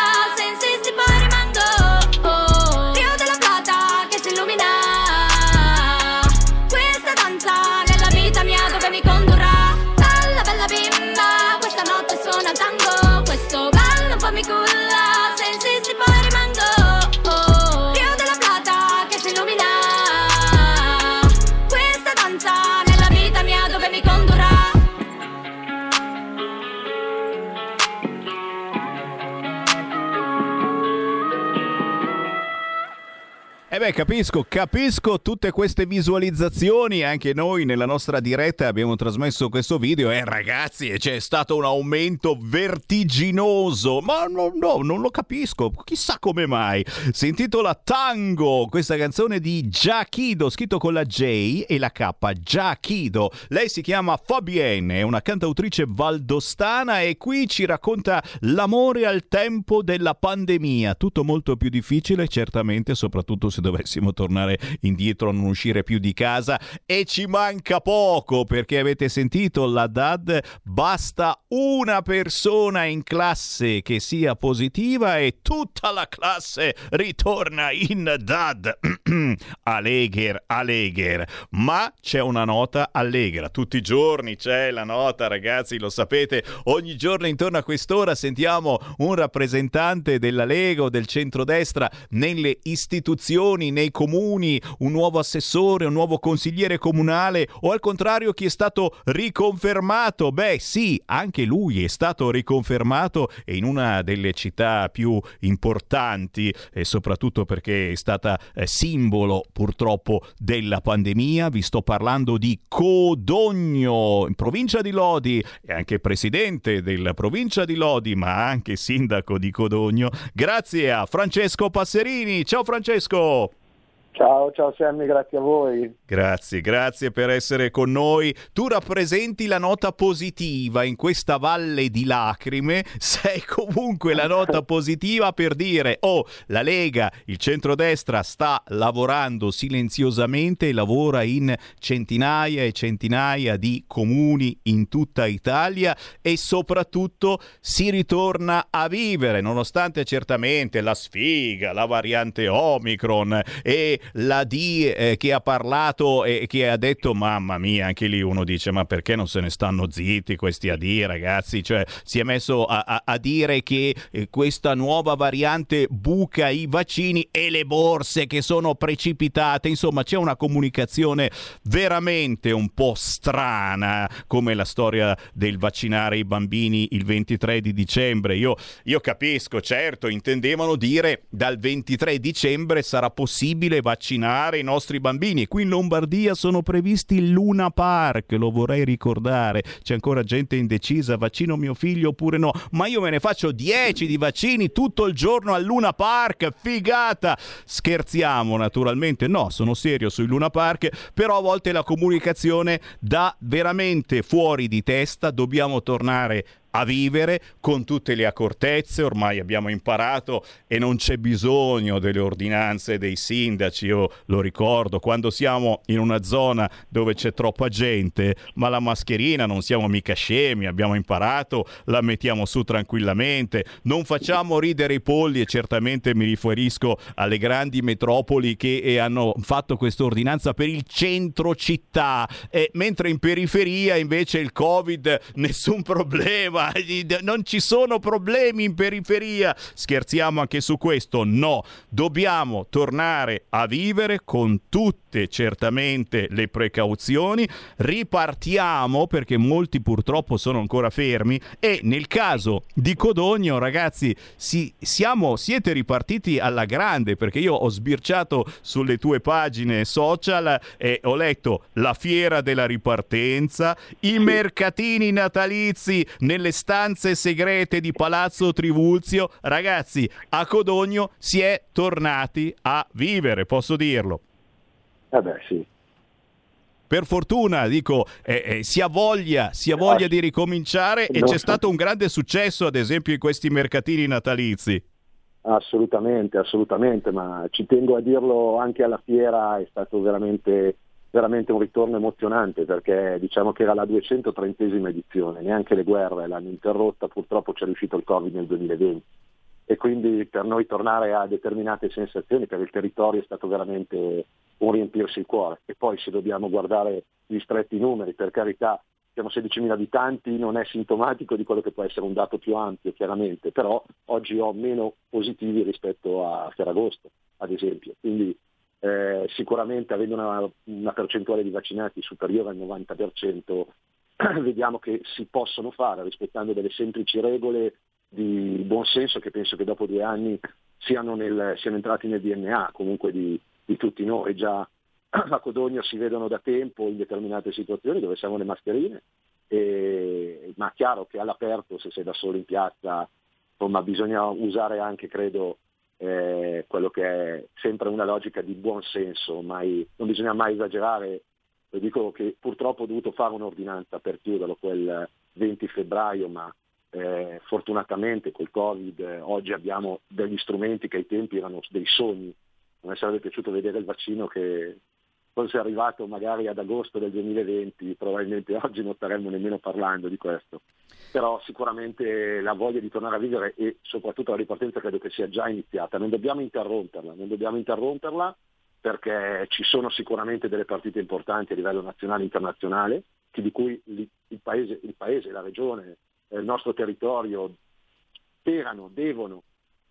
beh, 33.84 33.92
capisco, 33.92 34.46
capisco 34.48 35.20
tutte 35.20 35.50
queste 35.50 35.84
visualizzazioni, 35.84 37.02
anche 37.02 37.34
noi 37.34 37.66
nella 37.66 37.84
nostra 37.84 38.18
diretta 38.18 38.66
abbiamo 38.66 38.96
trasmesso 38.96 39.50
questo 39.50 39.76
video 39.76 40.10
e 40.10 40.16
eh, 40.16 40.24
ragazzi 40.24 40.88
c'è 40.96 41.18
stato 41.18 41.56
un 41.56 41.64
aumento 41.64 42.38
vertiginoso, 42.40 44.00
ma 44.00 44.24
no, 44.24 44.52
no, 44.54 44.78
non 44.78 45.02
lo 45.02 45.10
capisco, 45.10 45.70
chissà 45.84 46.18
come 46.18 46.46
mai. 46.46 46.82
Si 47.12 47.28
intitola 47.28 47.74
Tango, 47.74 48.68
questa 48.70 48.96
canzone 48.96 49.38
di 49.38 49.68
Giachido, 49.68 50.48
scritto 50.48 50.78
con 50.78 50.94
la 50.94 51.04
J 51.04 51.64
e 51.66 51.78
la 51.78 51.90
K, 51.90 52.08
Giachido. 52.40 53.32
Lei 53.48 53.68
si 53.68 53.82
chiama 53.82 54.16
Fabienne, 54.16 55.00
è 55.00 55.02
una 55.02 55.20
cantautrice 55.20 55.84
valdostana 55.86 57.02
e 57.02 57.18
qui 57.18 57.46
ci 57.46 57.66
racconta 57.66 58.22
l'amore 58.40 59.04
al 59.04 59.28
tempo 59.28 59.82
della 59.82 60.14
pandemia, 60.14 60.94
tutto 60.94 61.22
molto 61.22 61.56
più 61.56 61.68
difficile 61.68 62.28
certamente, 62.28 62.94
soprattutto 62.94 63.50
se 63.50 63.60
dovessimo 63.74 64.12
tornare 64.12 64.58
indietro, 64.82 65.32
non 65.32 65.46
uscire 65.46 65.82
più 65.82 65.98
di 65.98 66.12
casa. 66.12 66.60
E 66.86 67.04
ci 67.04 67.26
manca 67.26 67.80
poco 67.80 68.44
perché 68.44 68.78
avete 68.78 69.08
sentito 69.08 69.66
la 69.66 69.88
DAD, 69.88 70.40
basta 70.62 71.42
una 71.48 72.02
persona 72.02 72.84
in 72.84 73.02
classe 73.02 73.82
che 73.82 73.98
sia 73.98 74.36
positiva 74.36 75.18
e 75.18 75.38
tutta 75.42 75.90
la 75.90 76.06
classe 76.08 76.76
ritorna 76.90 77.72
in 77.72 78.14
DAD. 78.18 78.78
Allegher, 79.64 80.44
Allegher, 80.46 81.26
ma 81.50 81.92
c'è 82.00 82.20
una 82.20 82.44
nota 82.44 82.90
allegra, 82.92 83.48
tutti 83.48 83.78
i 83.78 83.80
giorni 83.82 84.36
c'è 84.36 84.70
la 84.70 84.84
nota 84.84 85.26
ragazzi, 85.26 85.78
lo 85.78 85.90
sapete, 85.90 86.44
ogni 86.64 86.96
giorno 86.96 87.26
intorno 87.26 87.58
a 87.58 87.62
quest'ora 87.62 88.14
sentiamo 88.14 88.78
un 88.98 89.14
rappresentante 89.14 90.18
della 90.18 90.44
Lega 90.44 90.82
o 90.82 90.90
del 90.90 91.06
centrodestra 91.06 91.90
nelle 92.10 92.58
istituzioni, 92.64 93.63
nei 93.70 93.90
comuni, 93.90 94.60
un 94.78 94.92
nuovo 94.92 95.18
assessore, 95.18 95.86
un 95.86 95.92
nuovo 95.92 96.18
consigliere 96.18 96.78
comunale 96.78 97.48
o 97.60 97.72
al 97.72 97.80
contrario 97.80 98.32
chi 98.32 98.46
è 98.46 98.48
stato 98.48 98.96
riconfermato? 99.04 100.32
Beh 100.32 100.58
sì, 100.58 101.00
anche 101.06 101.44
lui 101.44 101.84
è 101.84 101.88
stato 101.88 102.30
riconfermato 102.30 103.30
in 103.46 103.64
una 103.64 104.02
delle 104.02 104.32
città 104.32 104.88
più 104.88 105.20
importanti 105.40 106.54
e 106.72 106.84
soprattutto 106.84 107.44
perché 107.44 107.92
è 107.92 107.94
stata 107.94 108.38
eh, 108.54 108.66
simbolo 108.66 109.44
purtroppo 109.52 110.22
della 110.38 110.80
pandemia. 110.80 111.48
Vi 111.48 111.62
sto 111.62 111.82
parlando 111.82 112.38
di 112.38 112.60
Codogno, 112.68 114.26
in 114.26 114.34
provincia 114.34 114.80
di 114.80 114.90
Lodi 114.90 115.44
e 115.62 115.72
anche 115.72 115.98
presidente 115.98 116.82
della 116.82 117.14
provincia 117.14 117.64
di 117.64 117.74
Lodi, 117.74 118.14
ma 118.14 118.46
anche 118.46 118.76
sindaco 118.76 119.38
di 119.38 119.50
Codogno. 119.50 120.10
Grazie 120.32 120.92
a 120.92 121.06
Francesco 121.06 121.70
Passerini. 121.70 122.44
Ciao 122.44 122.64
Francesco! 122.64 123.53
Ciao, 124.14 124.52
ciao 124.52 124.72
Sammy, 124.78 125.06
grazie 125.06 125.38
a 125.38 125.40
voi. 125.40 125.92
Grazie, 126.06 126.60
grazie 126.60 127.10
per 127.10 127.30
essere 127.30 127.72
con 127.72 127.90
noi. 127.90 128.32
Tu 128.52 128.68
rappresenti 128.68 129.46
la 129.46 129.58
nota 129.58 129.90
positiva 129.90 130.84
in 130.84 130.94
questa 130.94 131.36
valle 131.36 131.88
di 131.88 132.04
lacrime, 132.04 132.84
sei 132.96 133.42
comunque 133.44 134.14
la 134.14 134.28
nota 134.28 134.62
positiva 134.62 135.32
per 135.32 135.56
dire, 135.56 135.96
oh, 136.02 136.26
la 136.46 136.62
Lega, 136.62 137.10
il 137.24 137.38
centrodestra 137.38 138.22
sta 138.22 138.62
lavorando 138.68 139.50
silenziosamente, 139.50 140.72
lavora 140.72 141.24
in 141.24 141.52
centinaia 141.80 142.62
e 142.62 142.70
centinaia 142.70 143.56
di 143.56 143.82
comuni 143.84 144.56
in 144.64 144.86
tutta 144.86 145.26
Italia 145.26 145.96
e 146.22 146.36
soprattutto 146.36 147.40
si 147.58 147.90
ritorna 147.90 148.68
a 148.70 148.86
vivere, 148.86 149.40
nonostante 149.40 150.04
certamente 150.04 150.80
la 150.82 150.94
sfiga, 150.94 151.72
la 151.72 151.86
variante 151.86 152.46
Omicron 152.46 153.42
e 153.60 153.98
la 154.12 154.44
D 154.44 154.92
eh, 154.94 155.16
che 155.16 155.32
ha 155.32 155.40
parlato 155.40 156.24
e 156.24 156.46
che 156.46 156.68
ha 156.68 156.76
detto 156.76 157.14
mamma 157.14 157.58
mia, 157.58 157.86
anche 157.86 158.06
lì 158.06 158.22
uno 158.22 158.44
dice 158.44 158.70
ma 158.70 158.84
perché 158.84 159.16
non 159.16 159.26
se 159.26 159.40
ne 159.40 159.50
stanno 159.50 159.90
zitti 159.90 160.36
questi 160.36 160.68
AD 160.68 160.84
ragazzi, 161.06 161.62
cioè 161.62 161.84
si 162.04 162.18
è 162.18 162.22
messo 162.22 162.64
a, 162.64 162.84
a, 162.86 163.02
a 163.04 163.18
dire 163.18 163.62
che 163.62 163.94
eh, 164.10 164.28
questa 164.30 164.74
nuova 164.74 165.14
variante 165.14 165.86
buca 165.88 166.48
i 166.48 166.66
vaccini 166.68 167.28
e 167.30 167.50
le 167.50 167.64
borse 167.64 168.26
che 168.26 168.42
sono 168.42 168.74
precipitate, 168.74 169.68
insomma 169.68 170.02
c'è 170.02 170.16
una 170.16 170.36
comunicazione 170.36 171.30
veramente 171.64 172.50
un 172.50 172.68
po' 172.70 172.94
strana 172.94 174.08
come 174.26 174.54
la 174.54 174.64
storia 174.64 175.16
del 175.32 175.58
vaccinare 175.58 176.18
i 176.18 176.24
bambini 176.24 176.88
il 176.92 177.04
23 177.04 177.60
di 177.60 177.72
dicembre, 177.72 178.36
io, 178.36 178.56
io 178.84 179.00
capisco, 179.00 179.60
certo, 179.60 180.08
intendevano 180.08 180.76
dire 180.76 181.24
dal 181.28 181.58
23 181.58 182.18
dicembre 182.18 182.82
sarà 182.82 183.10
possibile 183.10 183.80
vaccinare 183.80 183.93
vaccinare 183.94 184.58
i 184.58 184.62
nostri 184.64 184.98
bambini. 184.98 185.46
Qui 185.46 185.62
in 185.62 185.68
Lombardia 185.68 186.34
sono 186.34 186.62
previsti 186.62 187.30
Luna 187.30 187.70
Park, 187.70 188.32
lo 188.32 188.50
vorrei 188.50 188.84
ricordare. 188.84 189.62
C'è 189.82 189.94
ancora 189.94 190.24
gente 190.24 190.56
indecisa, 190.56 191.16
vaccino 191.16 191.56
mio 191.56 191.74
figlio 191.74 192.08
oppure 192.08 192.36
no. 192.36 192.50
Ma 192.72 192.88
io 192.88 193.00
me 193.00 193.10
ne 193.10 193.20
faccio 193.20 193.52
10 193.52 194.06
di 194.06 194.16
vaccini 194.16 194.72
tutto 194.72 195.06
il 195.06 195.14
giorno 195.14 195.54
al 195.54 195.62
Luna 195.62 195.92
Park, 195.92 196.50
figata! 196.60 197.38
Scherziamo 197.64 198.56
naturalmente, 198.56 199.28
no, 199.28 199.48
sono 199.50 199.74
serio 199.74 200.10
sui 200.10 200.26
Luna 200.26 200.50
Park, 200.50 201.12
però 201.14 201.38
a 201.38 201.42
volte 201.42 201.70
la 201.70 201.84
comunicazione 201.84 202.80
dà 202.98 203.34
veramente 203.40 204.22
fuori 204.22 204.66
di 204.66 204.82
testa, 204.82 205.30
dobbiamo 205.30 205.82
tornare 205.82 206.44
a 206.76 206.84
vivere 206.84 207.40
con 207.60 207.84
tutte 207.84 208.14
le 208.14 208.26
accortezze, 208.26 209.02
ormai 209.02 209.38
abbiamo 209.38 209.68
imparato 209.68 210.44
e 210.66 210.78
non 210.78 210.96
c'è 210.96 211.16
bisogno 211.16 211.98
delle 211.98 212.18
ordinanze 212.18 212.98
dei 212.98 213.16
sindaci, 213.16 213.86
io 213.86 214.10
lo 214.26 214.40
ricordo, 214.40 214.98
quando 214.98 215.30
siamo 215.30 215.82
in 215.86 215.98
una 216.00 216.22
zona 216.22 216.68
dove 216.88 217.14
c'è 217.14 217.32
troppa 217.32 217.68
gente, 217.68 218.34
ma 218.54 218.68
la 218.68 218.80
mascherina 218.80 219.46
non 219.46 219.62
siamo 219.62 219.86
mica 219.86 220.14
scemi, 220.14 220.66
abbiamo 220.66 220.94
imparato, 220.94 221.66
la 221.84 222.00
mettiamo 222.00 222.44
su 222.44 222.62
tranquillamente, 222.62 223.64
non 223.82 224.04
facciamo 224.04 224.58
ridere 224.58 224.94
i 224.94 225.00
polli 225.00 225.40
e 225.40 225.46
certamente 225.46 226.14
mi 226.14 226.24
riferisco 226.24 226.98
alle 227.14 227.38
grandi 227.38 227.82
metropoli 227.82 228.56
che 228.56 228.78
eh, 228.78 228.98
hanno 228.98 229.32
fatto 229.40 229.76
questa 229.76 230.04
ordinanza 230.04 230.54
per 230.54 230.68
il 230.68 230.82
centro 230.86 231.54
città, 231.54 232.28
e 232.50 232.70
mentre 232.74 233.10
in 233.10 233.18
periferia 233.20 233.96
invece 233.96 234.38
il 234.40 234.52
Covid 234.52 235.20
nessun 235.34 235.82
problema 235.82 236.63
non 237.22 237.44
ci 237.44 237.60
sono 237.60 237.98
problemi 237.98 238.64
in 238.64 238.74
periferia. 238.74 239.54
Scherziamo 239.74 240.40
anche 240.40 240.60
su 240.60 240.76
questo? 240.78 241.24
No, 241.24 241.62
dobbiamo 241.88 242.66
tornare 242.68 243.46
a 243.50 243.66
vivere 243.66 244.20
con 244.24 244.62
tutte 244.68 245.28
certamente 245.28 246.26
le 246.30 246.48
precauzioni, 246.48 247.48
ripartiamo 247.76 249.06
perché 249.06 249.36
molti 249.36 249.80
purtroppo 249.80 250.36
sono 250.36 250.58
ancora 250.58 250.90
fermi 250.90 251.40
e 251.60 251.80
nel 251.82 252.06
caso 252.06 252.64
di 252.74 252.94
Codogno 252.94 253.58
ragazzi 253.58 254.14
si, 254.36 254.72
siamo, 254.78 255.36
siete 255.36 255.72
ripartiti 255.72 256.38
alla 256.38 256.64
grande 256.64 257.16
perché 257.16 257.38
io 257.38 257.54
ho 257.54 257.68
sbirciato 257.68 258.44
sulle 258.60 258.98
tue 258.98 259.20
pagine 259.20 259.84
social 259.84 260.60
e 260.76 261.00
ho 261.04 261.14
letto 261.14 261.66
la 261.74 261.94
fiera 261.94 262.40
della 262.40 262.66
ripartenza, 262.66 263.76
i 264.00 264.18
mercatini 264.18 265.12
natalizi 265.12 266.06
nelle 266.20 266.52
stanze 266.54 267.14
segrete 267.16 267.80
di 267.80 267.92
Palazzo 267.92 268.52
Trivulzio, 268.52 269.30
ragazzi, 269.42 270.08
a 270.30 270.46
Codogno 270.46 271.10
si 271.18 271.40
è 271.40 271.64
tornati 271.72 272.54
a 272.62 272.86
vivere, 272.92 273.44
posso 273.44 273.76
dirlo. 273.76 274.20
Eh 275.10 275.20
beh, 275.20 275.40
sì. 275.48 275.66
Per 276.86 277.06
fortuna, 277.06 277.66
dico, 277.66 278.06
eh, 278.22 278.42
eh, 278.46 278.62
si 278.62 278.80
ha 278.80 278.86
voglia, 278.86 279.52
si 279.52 279.72
ha 279.72 279.76
voglia 279.76 280.06
di 280.06 280.20
ricominciare 280.20 281.08
e 281.08 281.22
c'è 281.22 281.38
stato 281.38 281.68
un 281.68 281.74
grande 281.74 282.08
successo, 282.08 282.66
ad 282.66 282.76
esempio, 282.76 283.12
in 283.12 283.18
questi 283.18 283.50
mercatini 283.50 284.06
natalizi. 284.06 284.80
Assolutamente, 285.42 286.38
assolutamente, 286.38 287.10
ma 287.10 287.46
ci 287.50 287.66
tengo 287.66 287.96
a 287.96 288.00
dirlo 288.00 288.58
anche 288.58 288.82
alla 288.82 289.00
fiera, 289.04 289.58
è 289.58 289.66
stato 289.68 290.00
veramente 290.00 290.76
veramente 291.14 291.52
un 291.52 291.60
ritorno 291.60 291.96
emozionante 291.96 292.64
perché 292.64 293.18
diciamo 293.20 293.52
che 293.52 293.62
era 293.62 293.72
la 293.72 293.84
230esima 293.84 294.88
edizione, 294.88 295.42
neanche 295.42 295.76
le 295.76 295.84
guerre 295.84 296.26
l'hanno 296.26 296.48
interrotta, 296.48 297.06
purtroppo 297.06 297.52
c'è 297.52 297.66
riuscito 297.66 297.96
il 297.96 298.02
Covid 298.02 298.34
nel 298.34 298.46
2020 298.46 299.04
e 299.66 299.76
quindi 299.76 300.26
per 300.26 300.42
noi 300.42 300.66
tornare 300.66 301.14
a 301.14 301.28
determinate 301.28 301.88
sensazioni 301.88 302.48
per 302.48 302.58
il 302.58 302.70
territorio 302.70 303.20
è 303.20 303.24
stato 303.24 303.46
veramente 303.46 304.26
un 304.58 304.72
riempirsi 304.72 305.20
il 305.20 305.26
cuore. 305.26 305.60
E 305.66 305.76
poi 305.76 305.96
se 305.98 306.10
dobbiamo 306.10 306.50
guardare 306.50 307.04
gli 307.26 307.38
stretti 307.38 307.78
numeri, 307.78 308.12
per 308.14 308.32
carità 308.32 308.82
siamo 309.12 309.28
16.000 309.28 309.70
abitanti, 309.70 310.36
non 310.36 310.56
è 310.56 310.64
sintomatico 310.64 311.36
di 311.36 311.44
quello 311.44 311.60
che 311.60 311.70
può 311.70 311.84
essere 311.84 312.04
un 312.04 312.12
dato 312.12 312.38
più 312.38 312.56
ampio 312.56 312.92
chiaramente, 312.92 313.52
però 313.52 313.80
oggi 314.06 314.36
ho 314.36 314.52
meno 314.52 314.94
positivi 315.08 315.62
rispetto 315.62 316.26
a 316.26 316.50
Ferragosto 316.52 317.08
ad 317.36 317.52
esempio, 317.52 317.94
quindi 318.00 318.36
eh, 318.84 319.26
sicuramente 319.30 319.94
avendo 319.94 320.14
una, 320.14 320.46
una, 320.64 320.92
percentuale 320.92 321.42
di 321.42 321.48
vaccinati 321.48 322.02
superiore 322.02 322.50
al 322.50 322.56
90%, 322.58 323.64
vediamo 324.42 324.78
che 324.78 325.00
si 325.16 325.24
possono 325.24 325.70
fare 325.70 326.02
rispettando 326.02 326.52
delle 326.52 326.68
semplici 326.68 327.18
regole 327.18 327.76
di 328.10 328.62
buon 328.66 328.84
senso 328.84 329.20
che 329.20 329.30
penso 329.30 329.56
che 329.56 329.64
dopo 329.64 329.86
due 329.86 330.02
anni 330.02 330.38
siano, 330.76 331.14
nel, 331.16 331.54
siano 331.56 331.76
entrati 331.76 332.08
nel 332.08 332.20
DNA 332.20 332.72
comunque 332.74 333.10
di, 333.10 333.40
di 333.64 333.78
tutti 333.78 334.04
noi. 334.04 334.34
Già 334.34 334.60
a 335.08 335.40
Codogno 335.40 335.82
si 335.82 335.96
vedono 335.96 336.28
da 336.28 336.38
tempo 336.38 336.86
in 336.86 336.98
determinate 336.98 337.52
situazioni 337.52 338.00
dove 338.00 338.16
siamo 338.16 338.36
le 338.36 338.44
mascherine, 338.44 339.02
e, 339.48 340.52
ma 340.56 340.70
chiaro 340.74 341.06
che 341.06 341.18
all'aperto 341.18 341.78
se 341.78 341.90
sei 341.90 342.04
da 342.04 342.12
solo 342.12 342.36
in 342.36 342.44
piazza 342.44 343.08
insomma, 343.52 343.80
bisogna 343.80 344.26
usare 344.26 344.78
anche, 344.78 345.08
credo, 345.08 345.56
eh, 345.96 346.64
quello 346.66 346.90
che 346.90 347.02
è 347.04 347.44
sempre 347.54 347.88
una 347.88 348.04
logica 348.04 348.40
di 348.42 348.54
buon 348.54 348.82
senso, 348.82 349.40
mai, 349.42 349.86
non 349.96 350.08
bisogna 350.08 350.32
mai 350.32 350.54
esagerare. 350.54 351.22
Lo 351.70 351.78
dico 351.78 352.12
che 352.12 352.36
purtroppo 352.38 352.82
ho 352.82 352.86
dovuto 352.86 353.12
fare 353.12 353.34
un'ordinanza 353.34 353.98
per 353.98 354.20
chiuderlo 354.20 354.56
quel 354.56 355.08
20 355.32 355.66
febbraio, 355.68 356.28
ma 356.28 356.54
eh, 356.90 357.40
fortunatamente 357.44 358.30
col 358.30 358.50
Covid 358.50 359.00
eh, 359.00 359.20
oggi 359.20 359.52
abbiamo 359.52 360.00
degli 360.06 360.38
strumenti 360.38 360.86
che 360.88 360.98
ai 360.98 361.06
tempi 361.06 361.38
erano 361.38 361.60
dei 361.70 361.86
sogni. 361.86 362.32
Non 362.80 362.92
mi 362.92 362.96
sarebbe 362.96 363.20
piaciuto 363.20 363.50
vedere 363.50 363.78
il 363.78 363.84
vaccino 363.84 364.26
che 364.26 364.76
fosse 365.34 365.58
arrivato 365.58 366.06
magari 366.06 366.46
ad 366.46 366.58
agosto 366.58 367.00
del 367.00 367.10
2020, 367.10 367.96
probabilmente 367.96 368.56
oggi 368.62 368.82
non 368.82 368.94
staremmo 368.94 369.28
nemmeno 369.28 369.58
parlando 369.58 370.08
di 370.08 370.16
questo. 370.16 370.62
Però 371.10 371.40
sicuramente 371.44 372.40
la 372.40 372.54
voglia 372.54 372.80
di 372.80 372.88
tornare 372.88 373.16
a 373.16 373.18
vivere 373.18 373.54
e 373.56 373.78
soprattutto 373.82 374.30
la 374.30 374.38
ripartenza 374.38 374.80
credo 374.80 374.98
che 374.98 375.10
sia 375.10 375.28
già 375.28 375.48
iniziata. 375.48 375.98
Non 375.98 376.08
dobbiamo 376.08 376.40
interromperla, 376.40 377.14
non 377.14 377.28
dobbiamo 377.28 377.56
interromperla 377.56 378.34
perché 378.80 379.46
ci 379.48 379.64
sono 379.64 379.90
sicuramente 379.90 380.48
delle 380.48 380.64
partite 380.64 381.00
importanti 381.00 381.52
a 381.52 381.56
livello 381.56 381.82
nazionale 381.82 382.22
e 382.22 382.24
internazionale, 382.24 383.02
di 383.32 383.50
cui 383.50 383.80
il 383.86 384.38
paese, 384.40 384.78
il 384.82 384.94
paese 384.96 385.30
la 385.30 385.40
regione, 385.40 385.96
eh, 386.28 386.38
il 386.38 386.44
nostro 386.44 386.72
territorio 386.74 387.50
sperano, 388.38 388.88
devono 388.92 389.42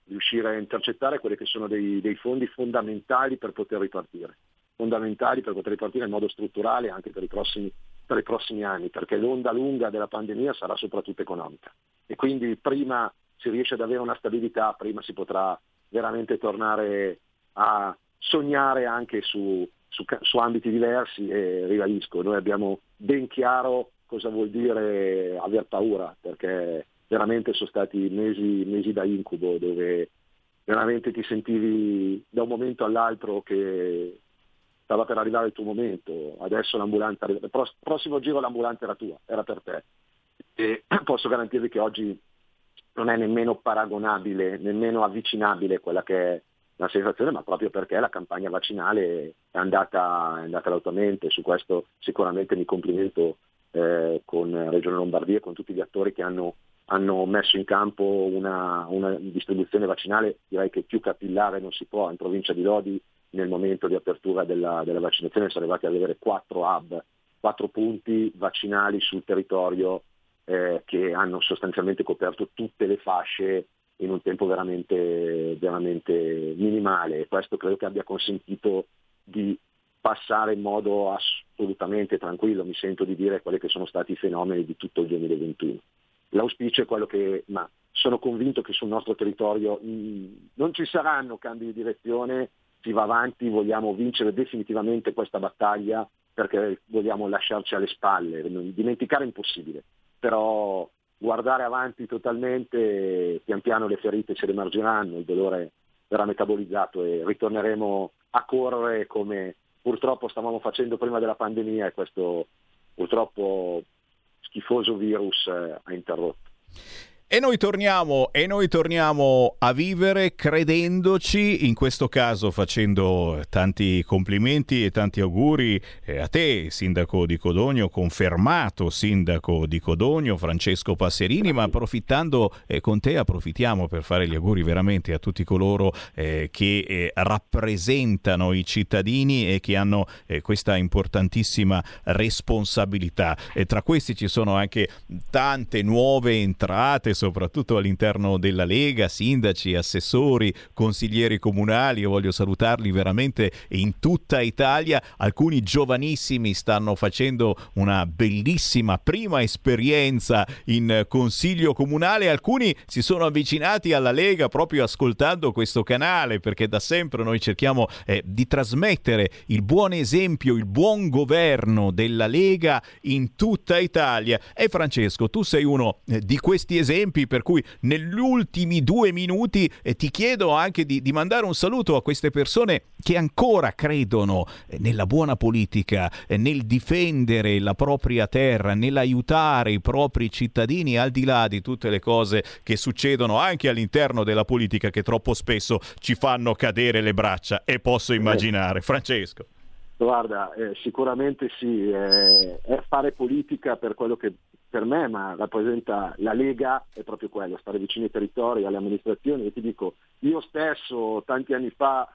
riuscire 0.06 0.50
a 0.50 0.58
intercettare 0.58 1.20
quelli 1.20 1.36
che 1.36 1.46
sono 1.46 1.68
dei, 1.68 2.00
dei 2.00 2.16
fondi 2.16 2.48
fondamentali 2.48 3.38
per 3.38 3.52
poter 3.52 3.80
ripartire 3.80 4.38
fondamentali 4.76 5.42
per 5.42 5.54
poter 5.54 5.72
ripartire 5.72 6.06
in 6.06 6.12
modo 6.12 6.28
strutturale 6.28 6.90
anche 6.90 7.12
per 7.12 7.24
i, 7.24 7.28
prossimi, 7.28 7.72
per 8.06 8.18
i 8.18 8.24
prossimi 8.24 8.64
anni, 8.64 8.90
perché 8.90 9.18
l'onda 9.18 9.52
lunga 9.52 9.90
della 9.90 10.08
pandemia 10.08 10.54
sarà 10.54 10.76
soprattutto 10.76 11.22
economica. 11.22 11.74
E 12.06 12.16
quindi 12.16 12.56
prima 12.56 13.12
si 13.38 13.50
riesce 13.50 13.74
ad 13.74 13.82
avere 13.82 14.00
una 14.00 14.16
stabilità, 14.16 14.74
prima 14.74 15.02
si 15.02 15.14
potrà 15.14 15.60
veramente 15.90 16.38
tornare 16.38 17.20
a 17.54 17.96
sognare 18.18 18.86
anche 18.86 19.22
su, 19.22 19.68
su, 19.90 20.04
su 20.22 20.38
ambiti 20.38 20.70
diversi 20.70 21.28
e 21.28 21.68
ribadisco, 21.68 22.22
noi 22.22 22.36
abbiamo 22.36 22.80
ben 22.96 23.28
chiaro 23.28 23.92
cosa 24.06 24.30
vuol 24.30 24.50
dire 24.50 25.38
aver 25.38 25.66
paura, 25.66 26.16
perché 26.20 26.86
veramente 27.08 27.54
sono 27.54 27.70
stati 27.70 28.10
mesi, 28.10 28.64
mesi 28.66 28.94
da 28.94 29.04
incubo 29.04 29.58
dove 29.58 30.10
veramente 30.64 31.12
ti 31.12 31.24
sentivi 31.24 32.24
da 32.30 32.44
un 32.44 32.48
momento 32.48 32.86
all'altro 32.86 33.42
che 33.42 34.20
stava 34.84 35.06
per 35.06 35.18
arrivare 35.18 35.48
il 35.48 35.54
tuo 35.54 35.64
momento, 35.64 36.36
adesso 36.40 36.78
l'ambulanza, 36.78 37.26
il 37.26 37.50
prossimo 37.80 38.20
giro 38.20 38.40
l'ambulanza 38.40 38.84
era 38.84 38.96
tua, 38.96 39.18
era 39.26 39.44
per 39.44 39.62
te. 39.64 39.84
E 40.54 40.84
posso 41.04 41.30
garantirvi 41.30 41.70
che 41.70 41.80
oggi 41.80 42.20
non 42.96 43.10
è 43.10 43.18
nemmeno 43.18 43.56
paragonabile, 43.56 44.58
nemmeno 44.58 45.04
avvicinabile 45.04 45.80
quella 45.80 46.04
che 46.04 46.16
è 46.16 46.42
la 46.78 46.88
sensazione, 46.90 47.32
ma 47.32 47.44
proprio 47.44 47.70
perché 47.70 48.00
la 48.00 48.10
campagna 48.10 48.50
vaccinale 48.50 49.34
è 49.52 49.58
andata, 49.58 50.40
è 50.40 50.44
andata 50.44 50.70
lautamente, 50.70 51.30
su 51.30 51.42
questo 51.42 51.86
sicuramente 52.00 52.56
mi 52.56 52.66
complimento 52.66 53.38
eh, 53.72 54.22
con 54.26 54.70
Regione 54.70 54.96
Lombardia 54.96 55.38
e 55.38 55.42
con 55.42 55.54
tutti 55.54 55.74
gli 55.74 55.80
attori 55.80 56.14
che 56.14 56.24
hanno, 56.24 56.56
hanno 56.86 57.26
messo 57.26 57.58
in 57.58 57.64
campo 57.64 58.04
una, 58.04 58.86
una, 58.90 59.12
distribuzione 59.12 59.86
vaccinale 59.86 60.40
direi 60.48 60.70
che 60.70 60.82
più 60.82 61.00
capillare 61.00 61.60
non 61.60 61.72
si 61.72 61.86
può, 61.86 62.10
in 62.10 62.18
provincia 62.18 62.54
di 62.54 62.62
Lodi 62.62 63.02
nel 63.34 63.48
momento 63.48 63.88
di 63.88 63.96
apertura 63.96 64.44
della, 64.44 64.84
della 64.84 65.00
vaccinazione 65.00 65.50
sono 65.50 65.64
arrivati 65.64 65.86
ad 65.86 65.96
avere 65.96 66.18
quattro 66.20 66.62
hub, 66.62 67.04
quattro 67.40 67.68
punti 67.68 68.32
vaccinali 68.36 69.00
sul 69.02 69.24
territorio 69.24 70.04
eh, 70.46 70.82
che 70.86 71.14
hanno 71.14 71.42
sostanzialmente 71.42 72.04
coperto 72.04 72.50
tutte 72.54 72.86
le 72.86 72.98
fasce 72.98 73.68
in 73.98 74.10
un 74.10 74.22
tempo 74.22 74.46
veramente, 74.46 75.56
veramente 75.60 76.14
minimale 76.58 77.28
questo 77.28 77.58
credo 77.58 77.78
che 77.78 77.86
abbia 77.86 78.04
consentito 78.04 78.88
di 79.24 79.58
passare 80.00 80.54
in 80.54 80.62
modo 80.62 81.14
assolutamente 81.14 82.18
tranquillo, 82.18 82.66
mi 82.66 82.74
sento 82.74 83.06
di 83.06 83.16
dire 83.16 83.42
quelli 83.42 83.58
che 83.58 83.70
sono 83.70 83.86
stati 83.86 84.12
i 84.12 84.18
fenomeni 84.18 84.66
di 84.66 84.76
tutto 84.76 85.02
il 85.02 85.08
2021. 85.08 85.78
L'auspicio 86.30 86.82
è 86.82 86.86
quello 86.86 87.06
che, 87.06 87.44
ma 87.48 87.68
sono 87.92 88.20
convinto 88.20 88.62
che 88.62 88.74
sul 88.74 88.90
nostro 88.90 89.16
territorio 89.16 89.80
mh, 89.82 90.50
non 90.56 90.74
ci 90.74 90.86
saranno 90.86 91.38
cambi 91.38 91.68
di 91.68 91.74
direzione 91.74 92.50
si 92.84 92.92
va 92.92 93.04
avanti, 93.04 93.48
vogliamo 93.48 93.94
vincere 93.94 94.34
definitivamente 94.34 95.14
questa 95.14 95.40
battaglia 95.40 96.08
perché 96.34 96.82
vogliamo 96.88 97.30
lasciarci 97.30 97.76
alle 97.76 97.88
spalle, 97.88 98.44
dimenticare 98.74 99.24
è 99.24 99.28
impossibile, 99.28 99.84
però 100.20 100.88
guardare 101.18 101.64
avanti 101.64 102.06
totalmente, 102.06 103.42
pian 103.46 103.62
piano 103.62 103.88
le 103.88 103.96
ferite 103.98 104.36
si 104.36 104.46
rimargineranno, 104.46 105.20
il 105.20 105.26
dolore 105.26 105.72
verrà 106.10 106.26
metabolizzato 106.26 107.04
e 107.04 107.24
ritorneremo 107.26 108.12
a 108.32 108.46
correre 108.46 109.08
come 109.08 109.56
purtroppo 109.82 110.28
stavamo 110.28 110.60
facendo 110.60 110.98
prima 110.98 111.20
della 111.20 111.36
pandemia 111.36 111.88
e 111.88 111.94
questo 111.94 112.48
purtroppo 112.94 113.84
schifoso 114.42 114.96
virus 114.98 115.48
eh, 115.48 115.80
ha 115.82 115.94
interrotto. 115.94 116.52
E 117.26 117.40
noi, 117.40 117.58
torniamo, 117.58 118.30
e 118.32 118.46
noi 118.46 118.68
torniamo 118.68 119.56
a 119.58 119.74
vivere 119.74 120.36
credendoci, 120.36 121.66
in 121.66 121.74
questo 121.74 122.08
caso 122.08 122.52
facendo 122.52 123.42
tanti 123.50 124.04
complimenti 124.04 124.86
e 124.86 124.92
tanti 124.92 125.20
auguri 125.20 125.82
eh, 126.06 126.20
a 126.20 126.28
te, 126.28 126.68
sindaco 126.70 127.26
di 127.26 127.40
Codogno, 127.40 127.90
confermato 127.90 128.92
sindaco 128.92 129.66
di 129.66 129.80
Codogno, 129.80 130.38
Francesco 130.38 130.96
Passerini, 130.96 131.52
ma 131.54 131.64
approfittando 131.64 132.54
eh, 132.68 132.82
con 132.82 133.00
te, 133.00 133.18
approfittiamo 133.18 133.88
per 133.88 134.04
fare 134.04 134.28
gli 134.28 134.36
auguri 134.36 134.62
veramente 134.62 135.12
a 135.12 135.18
tutti 135.18 135.44
coloro 135.44 135.92
eh, 136.14 136.50
che 136.52 136.86
eh, 136.88 137.12
rappresentano 137.16 138.54
i 138.54 138.64
cittadini 138.64 139.52
e 139.52 139.60
che 139.60 139.76
hanno 139.76 140.06
eh, 140.28 140.42
questa 140.42 140.78
importantissima 140.78 141.84
responsabilità. 142.04 143.36
E 143.56 143.66
tra 143.66 143.82
questi 143.82 144.16
ci 144.16 144.28
sono 144.28 144.56
anche 144.56 144.88
tante 145.32 145.82
nuove 145.82 146.40
entrate, 146.40 147.13
soprattutto 147.14 147.78
all'interno 147.78 148.38
della 148.38 148.66
Lega, 148.66 149.08
sindaci, 149.08 149.76
assessori, 149.76 150.54
consiglieri 150.74 151.40
comunali. 151.40 152.02
Io 152.02 152.10
voglio 152.10 152.32
salutarli 152.32 152.92
veramente 152.92 153.52
in 153.70 154.00
tutta 154.00 154.42
Italia. 154.42 155.02
Alcuni 155.18 155.62
giovanissimi 155.62 156.54
stanno 156.54 156.96
facendo 156.96 157.56
una 157.76 158.06
bellissima 158.06 158.98
prima 158.98 159.42
esperienza 159.42 160.46
in 160.66 161.06
consiglio 161.08 161.74
comunale. 161.74 162.30
Alcuni 162.30 162.76
si 162.86 163.02
sono 163.02 163.26
avvicinati 163.26 163.94
alla 163.94 164.12
Lega 164.12 164.48
proprio 164.48 164.84
ascoltando 164.84 165.52
questo 165.52 165.84
canale 165.84 166.40
perché 166.40 166.68
da 166.68 166.80
sempre 166.80 167.24
noi 167.24 167.40
cerchiamo 167.40 167.88
eh, 168.06 168.22
di 168.26 168.48
trasmettere 168.48 169.30
il 169.48 169.62
buon 169.62 169.94
esempio, 169.94 170.56
il 170.56 170.66
buon 170.66 171.10
governo 171.10 171.92
della 171.92 172.28
Lega 172.28 172.82
in 173.02 173.36
tutta 173.36 173.80
Italia. 173.80 174.40
E 174.54 174.68
Francesco, 174.68 175.30
tu 175.30 175.44
sei 175.44 175.64
uno 175.64 176.00
eh, 176.08 176.20
di 176.20 176.38
questi 176.38 176.78
esempi 176.78 177.03
tempi, 177.04 177.28
per 177.28 177.42
cui 177.42 177.64
negli 177.82 178.18
ultimi 178.18 178.82
due 178.84 179.12
minuti 179.12 179.70
eh, 179.82 179.96
ti 179.96 180.10
chiedo 180.10 180.52
anche 180.52 180.86
di, 180.86 181.02
di, 181.02 181.12
mandare 181.12 181.46
un 181.46 181.54
saluto 181.54 181.96
a 181.96 182.02
queste 182.02 182.30
persone 182.30 182.84
che 183.02 183.18
ancora 183.18 183.74
credono 183.74 184.46
eh, 184.68 184.78
nella 184.80 185.06
buona 185.06 185.36
politica, 185.36 186.12
eh, 186.28 186.38
nel 186.38 186.66
difendere 186.66 187.60
la 187.60 187.74
propria 187.74 188.28
terra, 188.28 188.74
nell'aiutare 188.74 189.72
i 189.72 189.82
propri 189.82 190.32
cittadini, 190.32 190.98
al 190.98 191.12
di 191.12 191.26
là 191.26 191.48
di 191.48 191.62
tutte 191.62 191.90
le 191.90 192.00
cose 192.00 192.44
che 192.64 192.78
succedono 192.78 193.38
anche 193.38 193.68
all'interno 193.68 194.24
della 194.24 194.46
politica 194.46 194.90
che 194.90 195.04
troppo 195.04 195.34
spesso 195.34 195.80
ci 196.00 196.16
fanno 196.16 196.54
cadere 196.54 197.02
le 197.02 197.14
braccia 197.14 197.64
e 197.66 197.80
posso 197.80 198.14
immaginare. 198.14 198.82
Francesco. 198.82 199.46
Guarda, 200.04 200.54
eh, 200.54 200.76
sicuramente 200.82 201.50
sì, 201.58 201.90
eh, 201.90 202.60
è 202.62 202.84
fare 202.90 203.14
politica 203.14 203.78
per 203.78 203.94
quello 203.96 204.18
che 204.18 204.34
per 204.70 204.84
me 204.86 205.08
ma 205.08 205.36
rappresenta 205.38 206.14
la 206.18 206.34
Lega, 206.34 206.86
è 206.94 207.04
proprio 207.04 207.30
quello, 207.30 207.58
stare 207.58 207.78
vicino 207.78 208.06
ai 208.06 208.12
territori, 208.12 208.66
alle 208.66 208.78
amministrazioni. 208.78 209.46
E 209.46 209.54
ti 209.54 209.62
dico, 209.62 209.96
io 210.20 210.42
stesso 210.42 211.24
tanti 211.26 211.54
anni 211.54 211.70
fa 211.70 212.12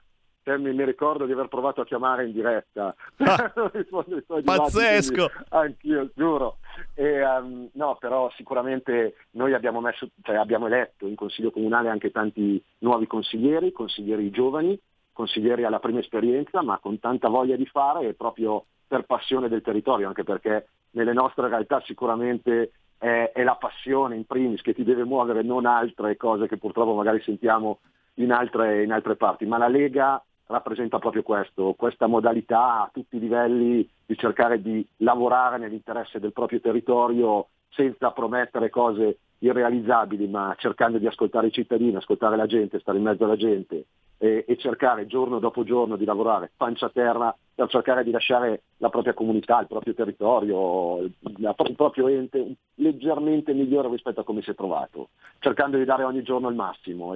mi, 0.57 0.73
mi 0.73 0.83
ricordo 0.83 1.25
di 1.25 1.31
aver 1.31 1.47
provato 1.47 1.81
a 1.81 1.85
chiamare 1.85 2.25
in 2.25 2.31
diretta. 2.31 2.95
Ah, 3.17 3.53
pazzesco! 4.43 5.29
Anch'io, 5.49 6.09
giuro. 6.15 6.57
E, 6.95 7.23
um, 7.23 7.69
no, 7.73 7.97
però 7.99 8.31
sicuramente 8.35 9.15
noi 9.31 9.53
abbiamo, 9.53 9.79
messo, 9.79 10.09
cioè, 10.21 10.35
abbiamo 10.35 10.67
eletto 10.67 11.07
in 11.07 11.15
Consiglio 11.15 11.51
Comunale 11.51 11.89
anche 11.89 12.11
tanti 12.11 12.63
nuovi 12.79 13.05
consiglieri, 13.07 13.71
consiglieri 13.71 14.31
giovani, 14.31 14.79
consiglieri 15.19 15.65
alla 15.65 15.79
prima 15.79 15.99
esperienza, 15.99 16.61
ma 16.61 16.77
con 16.77 16.97
tanta 16.97 17.27
voglia 17.27 17.57
di 17.57 17.65
fare 17.65 18.07
e 18.07 18.13
proprio 18.13 18.63
per 18.87 19.03
passione 19.03 19.49
del 19.49 19.61
territorio, 19.61 20.07
anche 20.07 20.23
perché 20.23 20.69
nelle 20.91 21.11
nostre 21.11 21.49
realtà 21.49 21.81
sicuramente 21.81 22.71
è, 22.97 23.31
è, 23.33 23.43
la 23.43 23.55
passione 23.55 24.15
in 24.15 24.23
primis 24.25 24.61
che 24.61 24.73
ti 24.73 24.85
deve 24.85 25.03
muovere, 25.03 25.41
non 25.41 25.65
altre 25.65 26.15
cose 26.15 26.47
che 26.47 26.55
purtroppo 26.55 26.93
magari 26.93 27.21
sentiamo 27.21 27.79
in 28.15 28.31
altre, 28.31 28.83
in 28.83 28.93
altre 28.93 29.17
parti, 29.17 29.45
ma 29.45 29.57
la 29.57 29.67
Lega 29.67 30.23
rappresenta 30.45 30.99
proprio 30.99 31.21
questo, 31.21 31.73
questa 31.77 32.07
modalità 32.07 32.83
a 32.83 32.89
tutti 32.91 33.17
i 33.17 33.19
livelli 33.19 33.85
di 34.05 34.17
cercare 34.17 34.61
di 34.61 34.87
lavorare 34.99 35.57
nell'interesse 35.57 36.21
del 36.21 36.31
proprio 36.31 36.61
territorio 36.61 37.47
senza 37.67 38.11
promettere 38.11 38.69
cose 38.69 39.17
irrealizzabili, 39.39 40.29
ma 40.29 40.55
cercando 40.57 40.97
di 40.97 41.07
ascoltare 41.07 41.47
i 41.47 41.51
cittadini, 41.51 41.97
ascoltare 41.97 42.37
la 42.37 42.47
gente, 42.47 42.79
stare 42.79 42.97
in 42.97 43.03
mezzo 43.03 43.25
alla 43.25 43.35
gente 43.35 43.83
e, 44.19 44.45
e 44.47 44.57
cercare 44.57 45.07
giorno 45.07 45.39
dopo 45.39 45.63
giorno 45.63 45.95
di 45.95 46.05
lavorare 46.05 46.51
pancia 46.55 46.85
a 46.87 46.91
terra 46.93 47.35
per 47.55 47.67
cercare 47.69 48.03
di 48.03 48.11
lasciare 48.11 48.61
la 48.77 48.89
propria 48.89 49.13
comunità, 49.13 49.59
il 49.59 49.67
proprio 49.67 49.93
territorio, 49.93 50.99
il 50.99 51.73
proprio 51.75 52.07
ente 52.07 52.55
leggermente 52.75 53.53
migliore 53.53 53.89
rispetto 53.89 54.21
a 54.21 54.23
come 54.23 54.41
si 54.41 54.51
è 54.51 54.55
trovato, 54.55 55.09
cercando 55.39 55.77
di 55.77 55.85
dare 55.85 56.03
ogni 56.03 56.21
giorno 56.21 56.49
il 56.49 56.55
massimo 56.55 57.15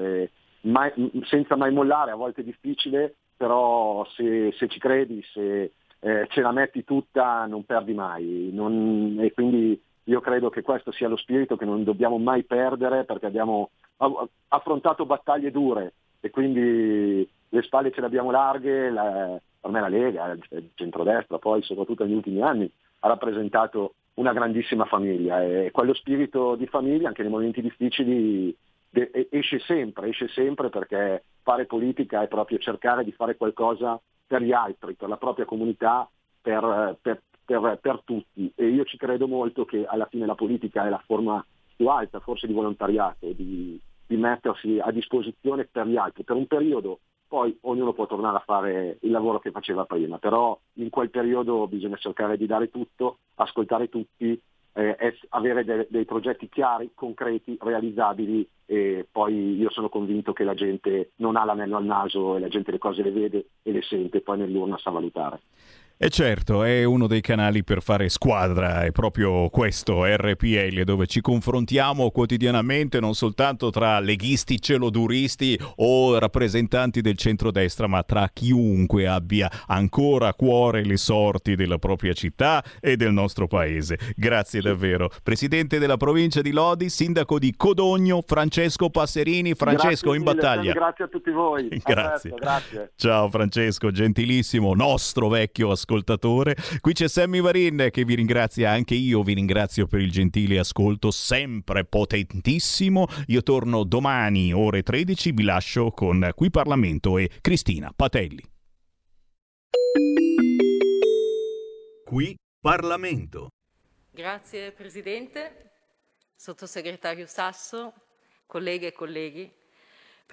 mai, 0.63 0.91
senza 1.23 1.55
mai 1.55 1.71
mollare, 1.71 2.11
a 2.11 2.15
volte 2.15 2.41
è 2.41 2.43
difficile, 2.43 3.15
però 3.35 4.05
se, 4.15 4.53
se 4.57 4.67
ci 4.67 4.79
credi, 4.79 5.23
se 5.33 5.71
eh, 5.99 6.27
ce 6.29 6.41
la 6.41 6.51
metti 6.51 6.83
tutta 6.83 7.45
non 7.45 7.65
perdi 7.65 7.93
mai. 7.93 8.49
Non, 8.51 9.17
e 9.19 9.31
quindi 9.33 9.81
io 10.05 10.19
credo 10.19 10.49
che 10.49 10.61
questo 10.61 10.91
sia 10.91 11.07
lo 11.07 11.15
spirito 11.15 11.55
che 11.55 11.65
non 11.65 11.83
dobbiamo 11.83 12.17
mai 12.17 12.43
perdere 12.43 13.05
perché 13.05 13.25
abbiamo 13.25 13.69
affrontato 14.49 15.05
battaglie 15.05 15.51
dure 15.51 15.93
e 16.25 16.29
quindi 16.29 17.29
le 17.49 17.61
spalle 17.63 17.91
ce 17.91 17.99
le 17.99 18.05
abbiamo 18.05 18.31
larghe, 18.31 18.89
la, 18.89 19.37
per 19.59 19.71
me 19.71 19.81
la 19.81 19.89
Lega, 19.89 20.31
il 20.31 20.69
centrodestra, 20.73 21.37
poi 21.37 21.61
soprattutto 21.63 22.05
negli 22.05 22.13
ultimi 22.13 22.41
anni, 22.41 22.71
ha 22.99 23.09
rappresentato 23.09 23.95
una 24.13 24.31
grandissima 24.31 24.85
famiglia. 24.85 25.43
E 25.43 25.71
quello 25.73 25.93
spirito 25.93 26.55
di 26.55 26.65
famiglia 26.65 27.09
anche 27.09 27.23
nei 27.23 27.31
momenti 27.31 27.59
difficili 27.59 28.55
esce 29.31 29.59
sempre, 29.59 30.07
esce 30.07 30.29
sempre 30.29 30.69
perché 30.69 31.25
fare 31.41 31.65
politica 31.65 32.21
è 32.21 32.27
proprio 32.29 32.57
cercare 32.57 33.03
di 33.03 33.11
fare 33.11 33.35
qualcosa 33.35 33.99
per 34.25 34.41
gli 34.43 34.53
altri, 34.53 34.93
per 34.93 35.09
la 35.09 35.17
propria 35.17 35.43
comunità, 35.43 36.09
per, 36.41 36.97
per, 37.01 37.21
per, 37.43 37.79
per 37.81 38.01
tutti. 38.05 38.49
E 38.55 38.65
io 38.67 38.85
ci 38.85 38.95
credo 38.95 39.27
molto 39.27 39.65
che 39.65 39.85
alla 39.85 40.05
fine 40.05 40.25
la 40.25 40.35
politica 40.35 40.85
è 40.85 40.89
la 40.89 41.03
forma 41.05 41.45
più 41.75 41.89
alta 41.89 42.21
forse 42.21 42.47
di 42.47 42.53
volontariato, 42.53 43.27
di, 43.33 43.77
di 44.05 44.17
mettersi 44.17 44.79
a 44.79 44.91
disposizione 44.91 45.67
per 45.71 45.87
gli 45.87 45.97
altri, 45.97 46.23
per 46.23 46.35
un 46.35 46.47
periodo 46.47 46.99
poi 47.33 47.57
ognuno 47.61 47.93
può 47.93 48.05
tornare 48.05 48.37
a 48.37 48.43
fare 48.45 48.97
il 49.01 49.09
lavoro 49.09 49.39
che 49.39 49.49
faceva 49.49 49.85
prima, 49.85 50.19
però 50.19 50.55
in 50.73 50.91
quel 50.91 51.09
periodo 51.09 51.67
bisogna 51.67 51.97
cercare 51.97 52.37
di 52.37 52.45
dare 52.45 52.69
tutto, 52.69 53.17
ascoltare 53.33 53.89
tutti, 53.89 54.39
eh, 54.73 55.15
avere 55.29 55.63
de- 55.63 55.87
dei 55.89 56.05
progetti 56.05 56.47
chiari, 56.47 56.91
concreti, 56.93 57.57
realizzabili 57.59 58.47
e 58.67 59.07
poi 59.11 59.57
io 59.57 59.71
sono 59.71 59.89
convinto 59.89 60.31
che 60.31 60.43
la 60.43 60.53
gente 60.53 61.13
non 61.15 61.35
ha 61.35 61.43
l'anello 61.43 61.77
al 61.77 61.85
naso 61.85 62.35
e 62.35 62.39
la 62.39 62.49
gente 62.49 62.69
le 62.69 62.77
cose 62.77 63.01
le 63.01 63.11
vede 63.11 63.45
e 63.63 63.71
le 63.71 63.81
sente, 63.81 64.21
poi 64.21 64.37
nell'urna 64.37 64.77
sa 64.77 64.91
valutare. 64.91 65.41
E 66.03 66.09
certo, 66.09 66.63
è 66.63 66.83
uno 66.83 67.07
dei 67.07 67.21
canali 67.21 67.63
per 67.63 67.81
fare 67.81 68.09
squadra, 68.09 68.83
è 68.83 68.91
proprio 68.91 69.47
questo 69.49 70.03
RPL 70.03 70.81
dove 70.83 71.07
ci 71.07 71.21
confrontiamo 71.21 72.11
quotidianamente 72.11 72.99
non 72.99 73.15
soltanto 73.15 73.69
tra 73.69 74.01
leghisti 74.01 74.59
celoduristi 74.59 75.57
o 75.77 76.19
rappresentanti 76.19 76.99
del 76.99 77.15
centrodestra, 77.15 77.87
ma 77.87 78.03
tra 78.03 78.29
chiunque 78.33 79.07
abbia 79.07 79.49
ancora 79.67 80.27
a 80.27 80.33
cuore 80.33 80.83
le 80.83 80.97
sorti 80.97 81.55
della 81.55 81.77
propria 81.77 82.11
città 82.11 82.61
e 82.81 82.97
del 82.97 83.13
nostro 83.13 83.47
paese. 83.47 83.97
Grazie 84.17 84.59
davvero. 84.59 85.09
Presidente 85.23 85.79
della 85.79 85.95
provincia 85.95 86.41
di 86.41 86.51
Lodi, 86.51 86.89
sindaco 86.89 87.39
di 87.39 87.53
Codogno, 87.55 88.21
Francesco 88.27 88.89
Passerini. 88.89 89.53
Francesco 89.53 90.09
grazie 90.09 90.15
in 90.17 90.21
mille, 90.23 90.33
battaglia. 90.33 90.73
Grazie 90.73 91.05
a 91.05 91.07
tutti 91.07 91.31
voi. 91.31 91.69
Grazie. 91.69 92.31
Presto, 92.31 92.35
grazie. 92.35 92.91
Ciao 92.97 93.29
Francesco, 93.29 93.89
gentilissimo, 93.89 94.73
nostro 94.73 95.29
vecchio 95.29 95.71
ascoltatore 95.71 95.91
ascoltatore. 95.93 96.55
Qui 96.79 96.93
c'è 96.93 97.07
Sammy 97.07 97.39
Varin 97.39 97.89
che 97.91 98.03
vi 98.03 98.15
ringrazia, 98.15 98.71
anche 98.71 98.95
io 98.95 99.21
vi 99.21 99.33
ringrazio 99.33 99.87
per 99.87 100.01
il 100.01 100.11
gentile 100.11 100.59
ascolto, 100.59 101.11
sempre 101.11 101.85
potentissimo. 101.85 103.07
Io 103.27 103.43
torno 103.43 103.83
domani 103.83 104.51
ore 104.53 104.81
13, 104.81 105.31
vi 105.31 105.43
lascio 105.43 105.91
con 105.91 106.31
Qui 106.35 106.49
Parlamento 106.49 107.17
e 107.17 107.29
Cristina 107.41 107.91
Patelli. 107.95 108.41
Qui 112.05 112.35
Parlamento. 112.59 113.49
Grazie 114.11 114.71
Presidente, 114.71 115.71
Sottosegretario 116.35 117.25
Sasso, 117.25 117.93
colleghe 118.45 118.87
e 118.87 118.91
colleghi. 118.93 119.61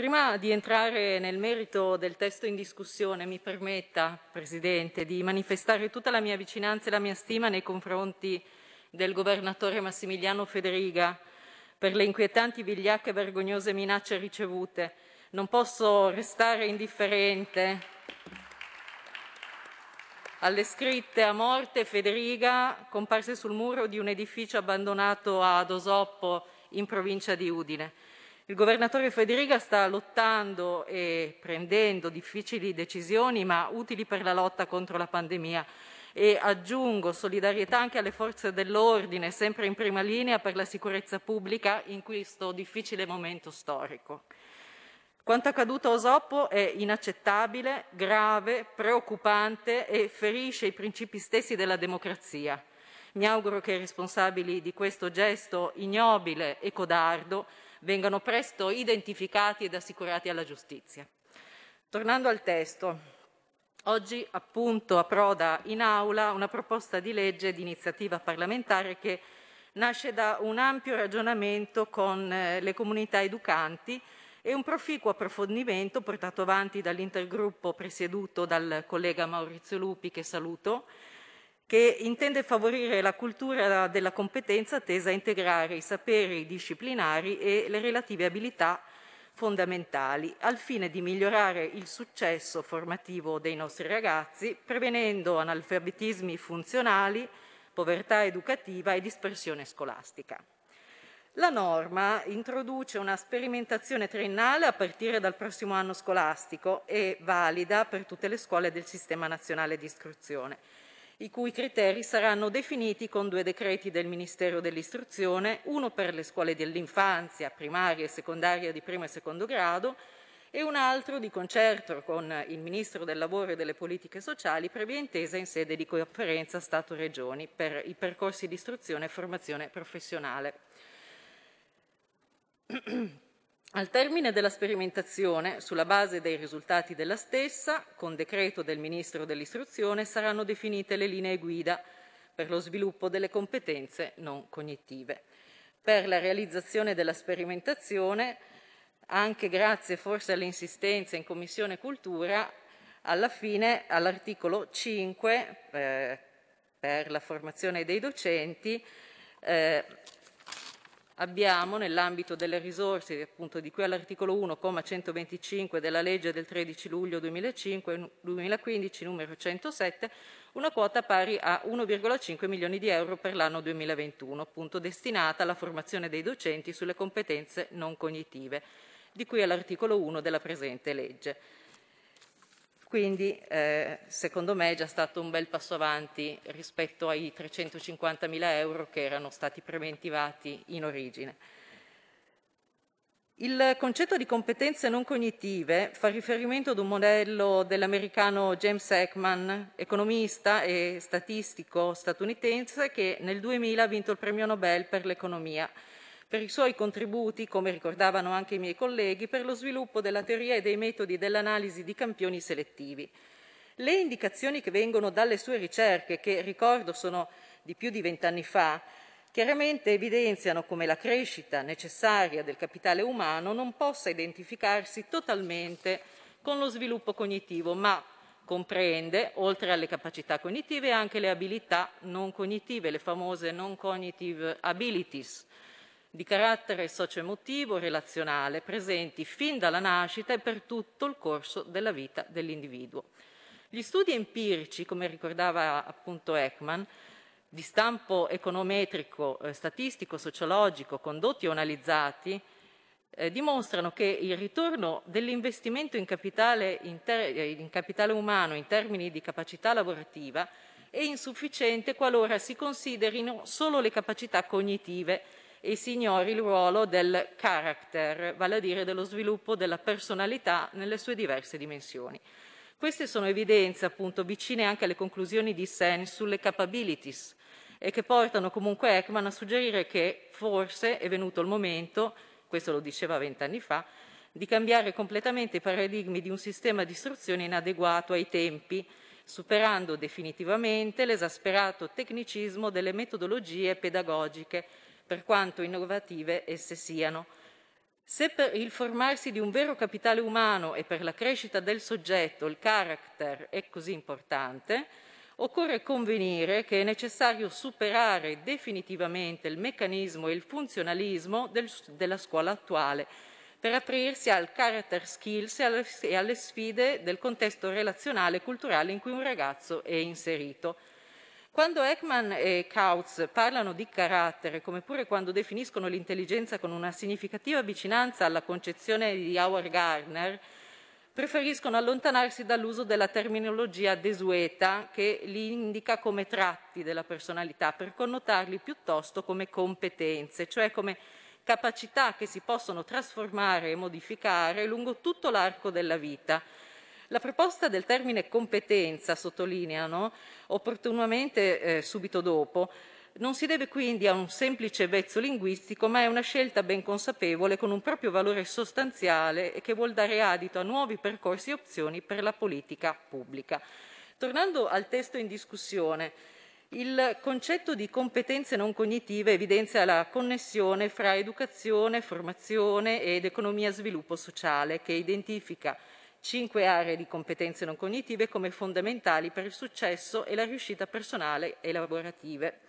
Prima 0.00 0.38
di 0.38 0.50
entrare 0.50 1.18
nel 1.18 1.36
merito 1.36 1.98
del 1.98 2.16
testo 2.16 2.46
in 2.46 2.56
discussione, 2.56 3.26
mi 3.26 3.38
permetta, 3.38 4.18
Presidente, 4.32 5.04
di 5.04 5.22
manifestare 5.22 5.90
tutta 5.90 6.10
la 6.10 6.22
mia 6.22 6.38
vicinanza 6.38 6.88
e 6.88 6.92
la 6.92 6.98
mia 6.98 7.12
stima 7.12 7.50
nei 7.50 7.62
confronti 7.62 8.42
del 8.88 9.12
governatore 9.12 9.78
Massimiliano 9.82 10.46
Federiga 10.46 11.20
per 11.76 11.94
le 11.94 12.04
inquietanti, 12.04 12.62
vigliacche 12.62 13.10
e 13.10 13.12
vergognose 13.12 13.74
minacce 13.74 14.16
ricevute. 14.16 14.94
Non 15.32 15.48
posso 15.48 16.08
restare 16.08 16.64
indifferente 16.64 17.78
alle 20.38 20.64
scritte 20.64 21.22
a 21.22 21.34
morte 21.34 21.84
Federiga 21.84 22.86
comparse 22.88 23.36
sul 23.36 23.52
muro 23.52 23.86
di 23.86 23.98
un 23.98 24.08
edificio 24.08 24.56
abbandonato 24.56 25.42
ad 25.42 25.70
Osoppo 25.70 26.46
in 26.70 26.86
provincia 26.86 27.34
di 27.34 27.50
Udine. 27.50 27.92
Il 28.50 28.56
governatore 28.56 29.12
Federica 29.12 29.60
sta 29.60 29.86
lottando 29.86 30.84
e 30.86 31.38
prendendo 31.40 32.08
difficili 32.08 32.74
decisioni, 32.74 33.44
ma 33.44 33.68
utili 33.70 34.04
per 34.04 34.24
la 34.24 34.32
lotta 34.32 34.66
contro 34.66 34.98
la 34.98 35.06
pandemia. 35.06 35.64
E 36.12 36.36
aggiungo 36.36 37.12
solidarietà 37.12 37.78
anche 37.78 37.98
alle 37.98 38.10
forze 38.10 38.52
dell'ordine, 38.52 39.30
sempre 39.30 39.66
in 39.66 39.74
prima 39.76 40.00
linea 40.00 40.40
per 40.40 40.56
la 40.56 40.64
sicurezza 40.64 41.20
pubblica 41.20 41.84
in 41.86 42.02
questo 42.02 42.50
difficile 42.50 43.06
momento 43.06 43.52
storico. 43.52 44.24
Quanto 45.22 45.48
accaduto 45.48 45.88
a 45.88 45.92
Osoppo 45.92 46.50
è 46.50 46.72
inaccettabile, 46.74 47.84
grave, 47.90 48.66
preoccupante 48.74 49.86
e 49.86 50.08
ferisce 50.08 50.66
i 50.66 50.72
principi 50.72 51.20
stessi 51.20 51.54
della 51.54 51.76
democrazia. 51.76 52.60
Mi 53.12 53.28
auguro 53.28 53.60
che 53.60 53.74
i 53.74 53.78
responsabili 53.78 54.60
di 54.60 54.72
questo 54.72 55.08
gesto 55.12 55.70
ignobile 55.76 56.58
e 56.58 56.72
codardo 56.72 57.46
vengano 57.80 58.20
presto 58.20 58.70
identificati 58.70 59.64
ed 59.64 59.74
assicurati 59.74 60.28
alla 60.28 60.44
giustizia. 60.44 61.06
Tornando 61.88 62.28
al 62.28 62.42
testo, 62.42 62.98
oggi 63.84 64.26
appunto 64.30 64.98
approda 64.98 65.60
in 65.64 65.80
aula 65.80 66.32
una 66.32 66.48
proposta 66.48 67.00
di 67.00 67.12
legge 67.12 67.52
di 67.52 67.62
iniziativa 67.62 68.18
parlamentare 68.18 68.98
che 68.98 69.20
nasce 69.72 70.12
da 70.12 70.38
un 70.40 70.58
ampio 70.58 70.96
ragionamento 70.96 71.86
con 71.86 72.30
eh, 72.32 72.60
le 72.60 72.74
comunità 72.74 73.22
educanti 73.22 74.00
e 74.42 74.54
un 74.54 74.62
proficuo 74.62 75.10
approfondimento 75.10 76.00
portato 76.00 76.42
avanti 76.42 76.80
dall'intergruppo 76.80 77.74
presieduto 77.74 78.46
dal 78.46 78.84
collega 78.86 79.26
Maurizio 79.26 79.78
Lupi, 79.78 80.10
che 80.10 80.22
saluto, 80.22 80.86
che 81.70 81.98
intende 82.00 82.42
favorire 82.42 83.00
la 83.00 83.14
cultura 83.14 83.86
della 83.86 84.10
competenza 84.10 84.80
tesa 84.80 85.10
a 85.10 85.12
integrare 85.12 85.76
i 85.76 85.80
saperi 85.80 86.44
disciplinari 86.44 87.38
e 87.38 87.66
le 87.68 87.78
relative 87.78 88.24
abilità 88.24 88.82
fondamentali 89.34 90.34
al 90.40 90.56
fine 90.56 90.90
di 90.90 91.00
migliorare 91.00 91.62
il 91.62 91.86
successo 91.86 92.60
formativo 92.62 93.38
dei 93.38 93.54
nostri 93.54 93.86
ragazzi, 93.86 94.56
prevenendo 94.64 95.38
analfabetismi 95.38 96.36
funzionali, 96.36 97.28
povertà 97.72 98.24
educativa 98.24 98.94
e 98.94 99.00
dispersione 99.00 99.64
scolastica. 99.64 100.42
La 101.34 101.50
norma 101.50 102.20
introduce 102.24 102.98
una 102.98 103.14
sperimentazione 103.14 104.08
triennale 104.08 104.66
a 104.66 104.72
partire 104.72 105.20
dal 105.20 105.36
prossimo 105.36 105.74
anno 105.74 105.92
scolastico 105.92 106.84
e 106.88 107.16
valida 107.20 107.84
per 107.84 108.06
tutte 108.06 108.26
le 108.26 108.38
scuole 108.38 108.72
del 108.72 108.86
Sistema 108.86 109.28
Nazionale 109.28 109.78
di 109.78 109.84
Istruzione 109.84 110.58
i 111.20 111.28
cui 111.28 111.52
criteri 111.52 112.02
saranno 112.02 112.48
definiti 112.48 113.06
con 113.08 113.28
due 113.28 113.42
decreti 113.42 113.90
del 113.90 114.06
Ministero 114.06 114.60
dell'Istruzione, 114.60 115.60
uno 115.64 115.90
per 115.90 116.14
le 116.14 116.22
scuole 116.22 116.54
dell'infanzia, 116.54 117.50
primaria 117.50 118.06
e 118.06 118.08
secondaria 118.08 118.72
di 118.72 118.80
primo 118.80 119.04
e 119.04 119.08
secondo 119.08 119.44
grado, 119.44 119.96
e 120.50 120.62
un 120.62 120.76
altro 120.76 121.18
di 121.18 121.30
concerto 121.30 122.02
con 122.02 122.44
il 122.48 122.58
Ministro 122.58 123.04
del 123.04 123.18
Lavoro 123.18 123.52
e 123.52 123.56
delle 123.56 123.74
Politiche 123.74 124.22
Sociali, 124.22 124.70
previa 124.70 124.96
intesa 124.96 125.36
in 125.36 125.46
sede 125.46 125.76
di 125.76 125.84
conferenza 125.86 126.58
Stato-Regioni 126.58 127.48
per 127.54 127.82
i 127.84 127.94
percorsi 127.94 128.48
di 128.48 128.54
istruzione 128.54 129.04
e 129.04 129.08
formazione 129.08 129.68
professionale. 129.68 130.54
Al 133.74 133.88
termine 133.88 134.32
della 134.32 134.48
sperimentazione, 134.48 135.60
sulla 135.60 135.84
base 135.84 136.20
dei 136.20 136.34
risultati 136.34 136.96
della 136.96 137.14
stessa, 137.14 137.84
con 137.94 138.16
decreto 138.16 138.62
del 138.62 138.80
Ministro 138.80 139.24
dell'Istruzione 139.24 140.04
saranno 140.04 140.42
definite 140.42 140.96
le 140.96 141.06
linee 141.06 141.38
guida 141.38 141.80
per 142.34 142.50
lo 142.50 142.58
sviluppo 142.58 143.08
delle 143.08 143.30
competenze 143.30 144.14
non 144.16 144.48
cognitive. 144.48 145.22
Per 145.80 146.08
la 146.08 146.18
realizzazione 146.18 146.96
della 146.96 147.12
sperimentazione, 147.12 148.38
anche 149.06 149.48
grazie 149.48 149.96
forse 149.96 150.32
alle 150.32 150.46
insistenze 150.46 151.16
in 151.16 151.22
Commissione 151.22 151.78
Cultura, 151.78 152.52
Alla 153.02 153.28
fine, 153.28 153.84
all'articolo 153.86 154.68
5, 154.68 155.56
eh, 155.70 156.18
per 156.78 157.10
la 157.10 157.20
formazione 157.20 157.84
dei 157.84 158.00
docenti, 158.00 158.84
eh, 159.40 159.84
abbiamo 161.20 161.76
nell'ambito 161.76 162.34
delle 162.34 162.58
risorse 162.58 163.20
appunto, 163.22 163.60
di 163.60 163.70
cui 163.70 163.84
all'articolo 163.84 164.34
1,125 164.34 165.80
della 165.80 166.02
legge 166.02 166.32
del 166.32 166.46
13 166.46 166.88
luglio 166.88 167.20
2005, 167.20 168.10
2015 168.20 169.04
numero 169.04 169.36
107 169.36 170.10
una 170.52 170.70
quota 170.70 171.02
pari 171.02 171.38
a 171.40 171.62
1,5 171.66 172.48
milioni 172.48 172.78
di 172.78 172.88
euro 172.88 173.16
per 173.16 173.36
l'anno 173.36 173.60
2021, 173.60 174.42
appunto 174.42 174.78
destinata 174.78 175.42
alla 175.44 175.54
formazione 175.54 176.08
dei 176.08 176.22
docenti 176.22 176.72
sulle 176.72 176.94
competenze 176.94 177.68
non 177.70 177.96
cognitive, 177.96 178.62
di 179.12 179.24
cui 179.26 179.42
all'articolo 179.42 180.00
1 180.00 180.20
della 180.20 180.40
presente 180.40 180.92
legge. 180.92 181.36
Quindi, 182.90 183.40
eh, 183.46 184.00
secondo 184.08 184.56
me, 184.56 184.72
è 184.72 184.74
già 184.74 184.88
stato 184.88 185.20
un 185.20 185.30
bel 185.30 185.46
passo 185.46 185.74
avanti 185.74 186.36
rispetto 186.46 187.08
ai 187.08 187.32
350 187.32 188.26
mila 188.26 188.58
euro 188.58 188.88
che 188.90 189.04
erano 189.04 189.30
stati 189.30 189.60
preventivati 189.60 190.60
in 190.70 190.84
origine. 190.84 191.36
Il 193.36 193.76
concetto 193.78 194.16
di 194.16 194.26
competenze 194.26 194.88
non 194.88 195.04
cognitive 195.04 195.90
fa 195.92 196.08
riferimento 196.08 196.72
ad 196.72 196.78
un 196.78 196.88
modello 196.88 197.62
dell'americano 197.62 198.56
James 198.56 198.90
Ekman, 198.90 199.74
economista 199.76 200.62
e 200.62 200.96
statistico 200.98 201.94
statunitense, 201.94 202.90
che 202.90 203.18
nel 203.20 203.38
2000 203.38 203.84
ha 203.84 203.86
vinto 203.86 204.10
il 204.10 204.18
premio 204.18 204.46
Nobel 204.46 204.86
per 204.86 205.06
l'economia 205.06 205.70
per 206.30 206.42
i 206.42 206.48
suoi 206.48 206.76
contributi, 206.76 207.48
come 207.48 207.72
ricordavano 207.72 208.30
anche 208.30 208.54
i 208.54 208.60
miei 208.60 208.76
colleghi, 208.76 209.26
per 209.26 209.44
lo 209.44 209.52
sviluppo 209.52 210.00
della 210.00 210.22
teoria 210.22 210.54
e 210.54 210.62
dei 210.62 210.76
metodi 210.76 211.18
dell'analisi 211.18 211.82
di 211.82 211.92
campioni 211.92 212.40
selettivi. 212.40 213.10
Le 213.74 213.92
indicazioni 213.94 214.60
che 214.60 214.70
vengono 214.70 215.10
dalle 215.10 215.36
sue 215.36 215.56
ricerche, 215.56 216.20
che 216.20 216.40
ricordo 216.42 216.92
sono 216.92 217.28
di 217.62 217.74
più 217.74 217.90
di 217.90 218.00
vent'anni 218.00 218.44
fa, 218.44 218.80
chiaramente 219.32 219.90
evidenziano 219.90 220.62
come 220.62 220.86
la 220.86 220.96
crescita 220.96 221.62
necessaria 221.62 222.44
del 222.44 222.56
capitale 222.56 223.02
umano 223.02 223.52
non 223.52 223.76
possa 223.76 224.08
identificarsi 224.08 225.06
totalmente 225.08 226.00
con 226.42 226.60
lo 226.60 226.68
sviluppo 226.68 227.12
cognitivo, 227.12 227.74
ma 227.74 228.00
comprende, 228.44 229.32
oltre 229.34 229.72
alle 229.72 229.88
capacità 229.88 230.38
cognitive, 230.38 230.92
anche 230.92 231.18
le 231.18 231.28
abilità 231.28 231.90
non 232.02 232.30
cognitive, 232.30 232.90
le 232.90 233.00
famose 233.00 233.50
non 233.50 233.74
cognitive 233.74 234.58
abilities, 234.60 235.48
di 236.10 236.24
carattere 236.24 236.88
socio-emotivo 236.88 237.76
e 237.76 237.80
relazionale, 237.80 238.62
presenti 238.62 239.24
fin 239.24 239.58
dalla 239.58 239.78
nascita 239.78 240.32
e 240.32 240.40
per 240.40 240.62
tutto 240.62 241.06
il 241.06 241.16
corso 241.16 241.62
della 241.62 241.92
vita 241.92 242.26
dell'individuo. 242.28 243.04
Gli 243.68 243.82
studi 243.82 244.12
empirici, 244.12 244.84
come 244.84 245.06
ricordava 245.06 245.86
appunto 245.86 246.34
Ekman, 246.34 246.84
di 247.48 247.62
stampo 247.62 248.28
econometrico, 248.28 249.38
eh, 249.40 249.52
statistico, 249.52 250.18
sociologico, 250.18 250.98
condotti 250.98 251.46
o 251.46 251.52
analizzati, 251.52 252.40
eh, 253.10 253.30
dimostrano 253.30 253.92
che 253.92 254.04
il 254.04 254.36
ritorno 254.36 255.02
dell'investimento 255.04 255.96
in 255.96 256.04
capitale, 256.04 256.80
in, 256.82 257.02
ter- 257.04 257.36
in 257.36 257.70
capitale 257.70 258.12
umano 258.12 258.54
in 258.54 258.66
termini 258.66 259.10
di 259.10 259.20
capacità 259.20 259.72
lavorativa 259.72 260.48
è 260.90 261.00
insufficiente 261.00 261.94
qualora 261.94 262.38
si 262.38 262.56
considerino 262.56 263.42
solo 263.44 263.78
le 263.78 263.90
capacità 263.90 264.44
cognitive 264.44 265.22
e 265.60 265.76
si 265.76 265.92
ignori 265.92 266.32
il 266.32 266.38
ruolo 266.38 266.86
del 266.86 267.34
character, 267.36 268.34
vale 268.34 268.56
a 268.56 268.60
dire 268.60 268.84
dello 268.84 269.04
sviluppo 269.04 269.56
della 269.56 269.78
personalità 269.78 270.70
nelle 270.72 270.96
sue 270.96 271.14
diverse 271.14 271.58
dimensioni. 271.58 272.18
Queste 272.78 273.06
sono 273.06 273.26
evidenze 273.26 273.84
appunto 273.84 274.24
vicine 274.24 274.64
anche 274.64 274.84
alle 274.84 274.96
conclusioni 274.96 275.52
di 275.52 275.66
Sen 275.66 276.06
sulle 276.06 276.38
capabilities 276.38 277.36
e 277.78 277.90
che 277.90 278.02
portano 278.02 278.50
comunque 278.50 278.96
Ekman 278.96 279.26
a 279.26 279.30
suggerire 279.30 279.86
che 279.86 280.28
forse 280.32 280.96
è 280.98 281.08
venuto 281.08 281.42
il 281.42 281.46
momento, 281.46 282.14
questo 282.46 282.72
lo 282.72 282.80
diceva 282.80 283.18
vent'anni 283.18 283.60
fa, 283.60 283.84
di 284.32 284.46
cambiare 284.46 284.94
completamente 284.94 285.58
i 285.58 285.60
paradigmi 285.60 286.22
di 286.22 286.30
un 286.30 286.38
sistema 286.38 286.84
di 286.84 286.92
istruzione 286.92 287.44
inadeguato 287.44 288.14
ai 288.14 288.28
tempi, 288.28 288.86
superando 289.24 289.96
definitivamente 289.96 291.04
l'esasperato 291.04 291.90
tecnicismo 291.90 292.70
delle 292.70 292.92
metodologie 292.92 293.76
pedagogiche 293.76 294.66
per 295.10 295.24
quanto 295.24 295.62
innovative 295.62 296.44
esse 296.46 296.76
siano. 296.76 297.26
Se 298.04 298.28
per 298.28 298.54
il 298.54 298.70
formarsi 298.70 299.32
di 299.32 299.40
un 299.40 299.50
vero 299.50 299.74
capitale 299.74 300.20
umano 300.20 300.76
e 300.76 300.84
per 300.84 301.02
la 301.02 301.12
crescita 301.12 301.58
del 301.58 301.80
soggetto 301.80 302.46
il 302.46 302.60
character 302.60 303.48
è 303.50 303.68
così 303.68 303.90
importante, 303.90 304.86
occorre 305.36 305.82
convenire 305.82 306.64
che 306.64 306.82
è 306.82 306.84
necessario 306.84 307.48
superare 307.48 308.44
definitivamente 308.44 309.48
il 309.48 309.58
meccanismo 309.58 310.28
e 310.28 310.32
il 310.32 310.42
funzionalismo 310.42 311.48
del, 311.48 311.68
della 311.88 312.16
scuola 312.16 312.52
attuale 312.52 313.08
per 313.58 313.74
aprirsi 313.74 314.30
al 314.30 314.52
character 314.52 315.04
skills 315.08 315.58
e 315.58 315.64
alle, 315.64 315.86
e 316.02 316.14
alle 316.14 316.36
sfide 316.36 317.02
del 317.02 317.18
contesto 317.18 317.68
relazionale 317.68 318.36
e 318.36 318.42
culturale 318.42 318.92
in 318.92 319.00
cui 319.00 319.10
un 319.10 319.24
ragazzo 319.24 319.82
è 319.82 319.94
inserito. 319.94 320.76
Quando 321.52 321.82
Ekman 321.82 322.30
e 322.30 322.66
Kautz 322.68 323.28
parlano 323.32 323.72
di 323.72 323.88
carattere, 323.88 324.62
come 324.62 324.82
pure 324.82 325.06
quando 325.06 325.32
definiscono 325.32 325.88
l'intelligenza 325.88 326.60
con 326.60 326.70
una 326.70 326.92
significativa 326.92 327.60
vicinanza 327.60 328.24
alla 328.24 328.42
concezione 328.42 329.16
di 329.16 329.36
Howard 329.36 329.68
Gardner, 329.68 330.40
preferiscono 331.12 331.76
allontanarsi 331.76 332.46
dall'uso 332.46 332.84
della 332.84 333.08
terminologia 333.08 333.96
desueta 333.96 334.88
che 334.92 335.22
li 335.24 335.50
indica 335.50 335.98
come 335.98 336.28
tratti 336.28 336.84
della 336.84 337.02
personalità 337.02 337.72
per 337.72 337.94
connotarli 337.94 338.58
piuttosto 338.58 339.24
come 339.24 339.50
competenze, 339.50 340.46
cioè 340.46 340.70
come 340.70 340.96
capacità 341.42 342.14
che 342.14 342.26
si 342.26 342.40
possono 342.40 342.84
trasformare 342.84 343.72
e 343.72 343.74
modificare 343.74 344.66
lungo 344.66 345.00
tutto 345.00 345.30
l'arco 345.30 345.70
della 345.70 345.96
vita 345.96 346.40
la 347.10 347.18
proposta 347.18 347.68
del 347.68 347.84
termine 347.84 348.28
competenza, 348.28 349.16
sottolineano 349.16 350.12
opportunamente 350.48 351.60
eh, 351.60 351.82
subito 351.82 352.20
dopo, 352.20 352.70
non 353.14 353.34
si 353.34 353.46
deve 353.46 353.66
quindi 353.66 354.06
a 354.06 354.12
un 354.12 354.28
semplice 354.28 354.86
vezzo 354.86 355.18
linguistico, 355.18 355.88
ma 355.88 356.02
è 356.02 356.06
una 356.06 356.20
scelta 356.20 356.62
ben 356.62 356.84
consapevole 356.84 357.58
con 357.58 357.72
un 357.72 357.80
proprio 357.80 358.12
valore 358.12 358.44
sostanziale 358.44 359.52
e 359.52 359.60
che 359.60 359.74
vuol 359.74 359.92
dare 359.92 360.22
adito 360.22 360.60
a 360.60 360.62
nuovi 360.62 360.98
percorsi 360.98 361.50
e 361.50 361.54
opzioni 361.54 362.00
per 362.00 362.22
la 362.22 362.32
politica 362.32 362.96
pubblica. 363.08 363.60
Tornando 364.16 364.68
al 364.68 364.88
testo 364.88 365.18
in 365.18 365.26
discussione, 365.26 366.12
il 366.74 367.18
concetto 367.20 367.74
di 367.74 367.90
competenze 367.90 368.54
non 368.54 368.72
cognitive 368.72 369.32
evidenzia 369.32 369.84
la 369.84 370.06
connessione 370.08 370.88
fra 370.88 371.16
educazione, 371.16 372.00
formazione 372.00 373.02
ed 373.02 373.24
economia 373.24 373.72
sviluppo 373.72 374.14
sociale, 374.14 374.80
che 374.80 374.92
identifica 374.92 375.76
cinque 376.20 376.66
aree 376.66 376.96
di 376.96 377.06
competenze 377.06 377.64
non 377.64 377.76
cognitive 377.76 378.28
come 378.28 378.50
fondamentali 378.50 379.30
per 379.30 379.44
il 379.44 379.52
successo 379.52 380.24
e 380.24 380.34
la 380.34 380.44
riuscita 380.44 380.86
personale 380.86 381.56
e 381.60 381.72
lavorative. 381.72 382.60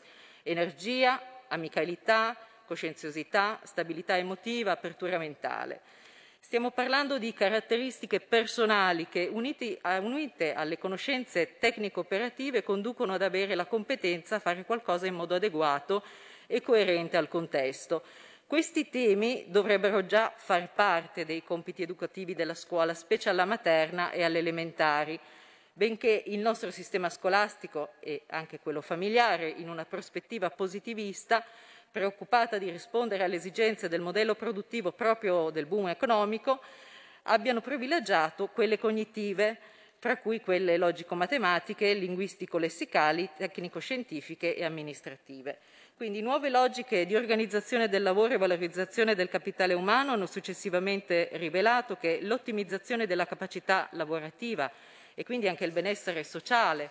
Energia, 0.43 1.21
amicalità, 1.49 2.35
coscienziosità, 2.65 3.59
stabilità 3.63 4.17
emotiva, 4.17 4.71
apertura 4.71 5.17
mentale. 5.17 5.81
Stiamo 6.39 6.71
parlando 6.71 7.17
di 7.17 7.33
caratteristiche 7.33 8.19
personali 8.19 9.07
che, 9.07 9.29
uniti, 9.31 9.79
unite 9.83 10.53
alle 10.53 10.77
conoscenze 10.77 11.57
tecnico-operative, 11.59 12.63
conducono 12.63 13.13
ad 13.13 13.21
avere 13.21 13.55
la 13.55 13.65
competenza 13.65 14.35
a 14.35 14.39
fare 14.39 14.65
qualcosa 14.65 15.05
in 15.05 15.13
modo 15.13 15.35
adeguato 15.35 16.03
e 16.47 16.61
coerente 16.61 17.15
al 17.15 17.27
contesto. 17.27 18.03
Questi 18.51 18.89
temi 18.89 19.45
dovrebbero 19.47 20.05
già 20.05 20.33
far 20.35 20.73
parte 20.73 21.23
dei 21.23 21.41
compiti 21.41 21.83
educativi 21.83 22.35
della 22.35 22.53
scuola, 22.53 22.93
specie 22.93 23.29
alla 23.29 23.45
materna 23.45 24.11
e 24.11 24.23
alle 24.23 24.39
elementari, 24.39 25.17
benché 25.71 26.23
il 26.25 26.39
nostro 26.39 26.69
sistema 26.69 27.07
scolastico 27.09 27.93
e 28.01 28.23
anche 28.27 28.59
quello 28.59 28.81
familiare, 28.81 29.47
in 29.47 29.69
una 29.69 29.85
prospettiva 29.85 30.49
positivista, 30.49 31.41
preoccupata 31.89 32.57
di 32.57 32.69
rispondere 32.69 33.23
alle 33.23 33.37
esigenze 33.37 33.87
del 33.87 34.01
modello 34.01 34.35
produttivo 34.35 34.91
proprio 34.91 35.49
del 35.49 35.65
boom 35.65 35.87
economico, 35.87 36.59
abbiano 37.23 37.61
privilegiato 37.61 38.47
quelle 38.47 38.77
cognitive, 38.77 39.59
tra 39.97 40.17
cui 40.17 40.41
quelle 40.41 40.75
logico-matematiche, 40.75 41.93
linguistico-lessicali, 41.93 43.29
tecnico-scientifiche 43.37 44.57
e 44.57 44.65
amministrative. 44.65 45.59
Quindi 46.01 46.21
nuove 46.21 46.49
logiche 46.49 47.05
di 47.05 47.15
organizzazione 47.15 47.87
del 47.87 48.01
lavoro 48.01 48.33
e 48.33 48.37
valorizzazione 48.39 49.13
del 49.13 49.29
capitale 49.29 49.75
umano 49.75 50.13
hanno 50.13 50.25
successivamente 50.25 51.29
rivelato 51.33 51.95
che 51.95 52.21
l'ottimizzazione 52.23 53.05
della 53.05 53.27
capacità 53.27 53.87
lavorativa 53.91 54.71
e 55.13 55.23
quindi 55.23 55.47
anche 55.47 55.63
il 55.63 55.71
benessere 55.71 56.23
sociale 56.23 56.89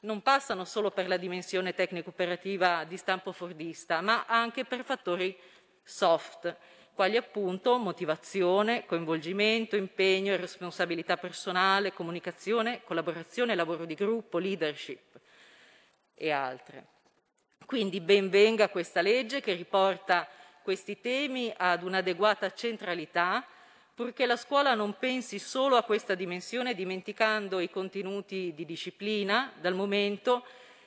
non 0.00 0.22
passano 0.22 0.64
solo 0.64 0.90
per 0.90 1.08
la 1.08 1.18
dimensione 1.18 1.74
tecnico-operativa 1.74 2.84
di 2.84 2.96
stampo 2.96 3.32
fordista, 3.32 4.00
ma 4.00 4.24
anche 4.24 4.64
per 4.64 4.82
fattori 4.82 5.38
soft, 5.82 6.56
quali 6.94 7.18
appunto 7.18 7.76
motivazione, 7.76 8.86
coinvolgimento, 8.86 9.76
impegno, 9.76 10.34
responsabilità 10.36 11.18
personale, 11.18 11.92
comunicazione, 11.92 12.80
collaborazione, 12.84 13.54
lavoro 13.54 13.84
di 13.84 13.92
gruppo, 13.92 14.38
leadership 14.38 15.20
e 16.14 16.30
altre. 16.30 16.96
Quindi 17.68 18.00
ben 18.00 18.30
venga 18.30 18.70
questa 18.70 19.02
legge 19.02 19.42
che 19.42 19.52
riporta 19.52 20.26
questi 20.62 21.02
temi 21.02 21.52
ad 21.54 21.82
un'adeguata 21.82 22.54
centralità, 22.54 23.44
purché 23.94 24.24
la 24.24 24.38
scuola 24.38 24.72
non 24.72 24.96
pensi 24.98 25.38
solo 25.38 25.76
a 25.76 25.82
questa 25.82 26.14
dimensione 26.14 26.74
dimenticando 26.74 27.60
i 27.60 27.68
contenuti 27.68 28.54
di 28.54 28.64
disciplina, 28.64 29.52
dal 29.60 29.74
momento 29.74 30.46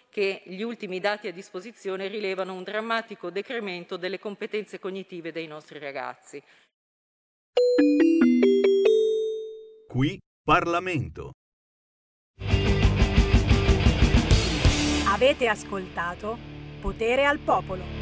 che 0.09 0.41
gli 0.45 0.63
ultimi 0.63 0.99
dati 0.99 1.27
a 1.27 1.31
disposizione 1.31 2.07
rilevano 2.07 2.55
un 2.55 2.63
drammatico 2.63 3.29
decremento 3.29 3.95
delle 3.95 4.17
competenze 4.17 4.79
cognitive 4.79 5.31
dei 5.31 5.45
nostri 5.45 5.77
ragazzi. 5.77 6.41
Qui 9.87 10.17
Parlamento. 10.43 11.33
Avete 15.05 15.47
ascoltato 15.47 16.51
Potere 16.81 17.25
al 17.25 17.37
Popolo. 17.37 18.01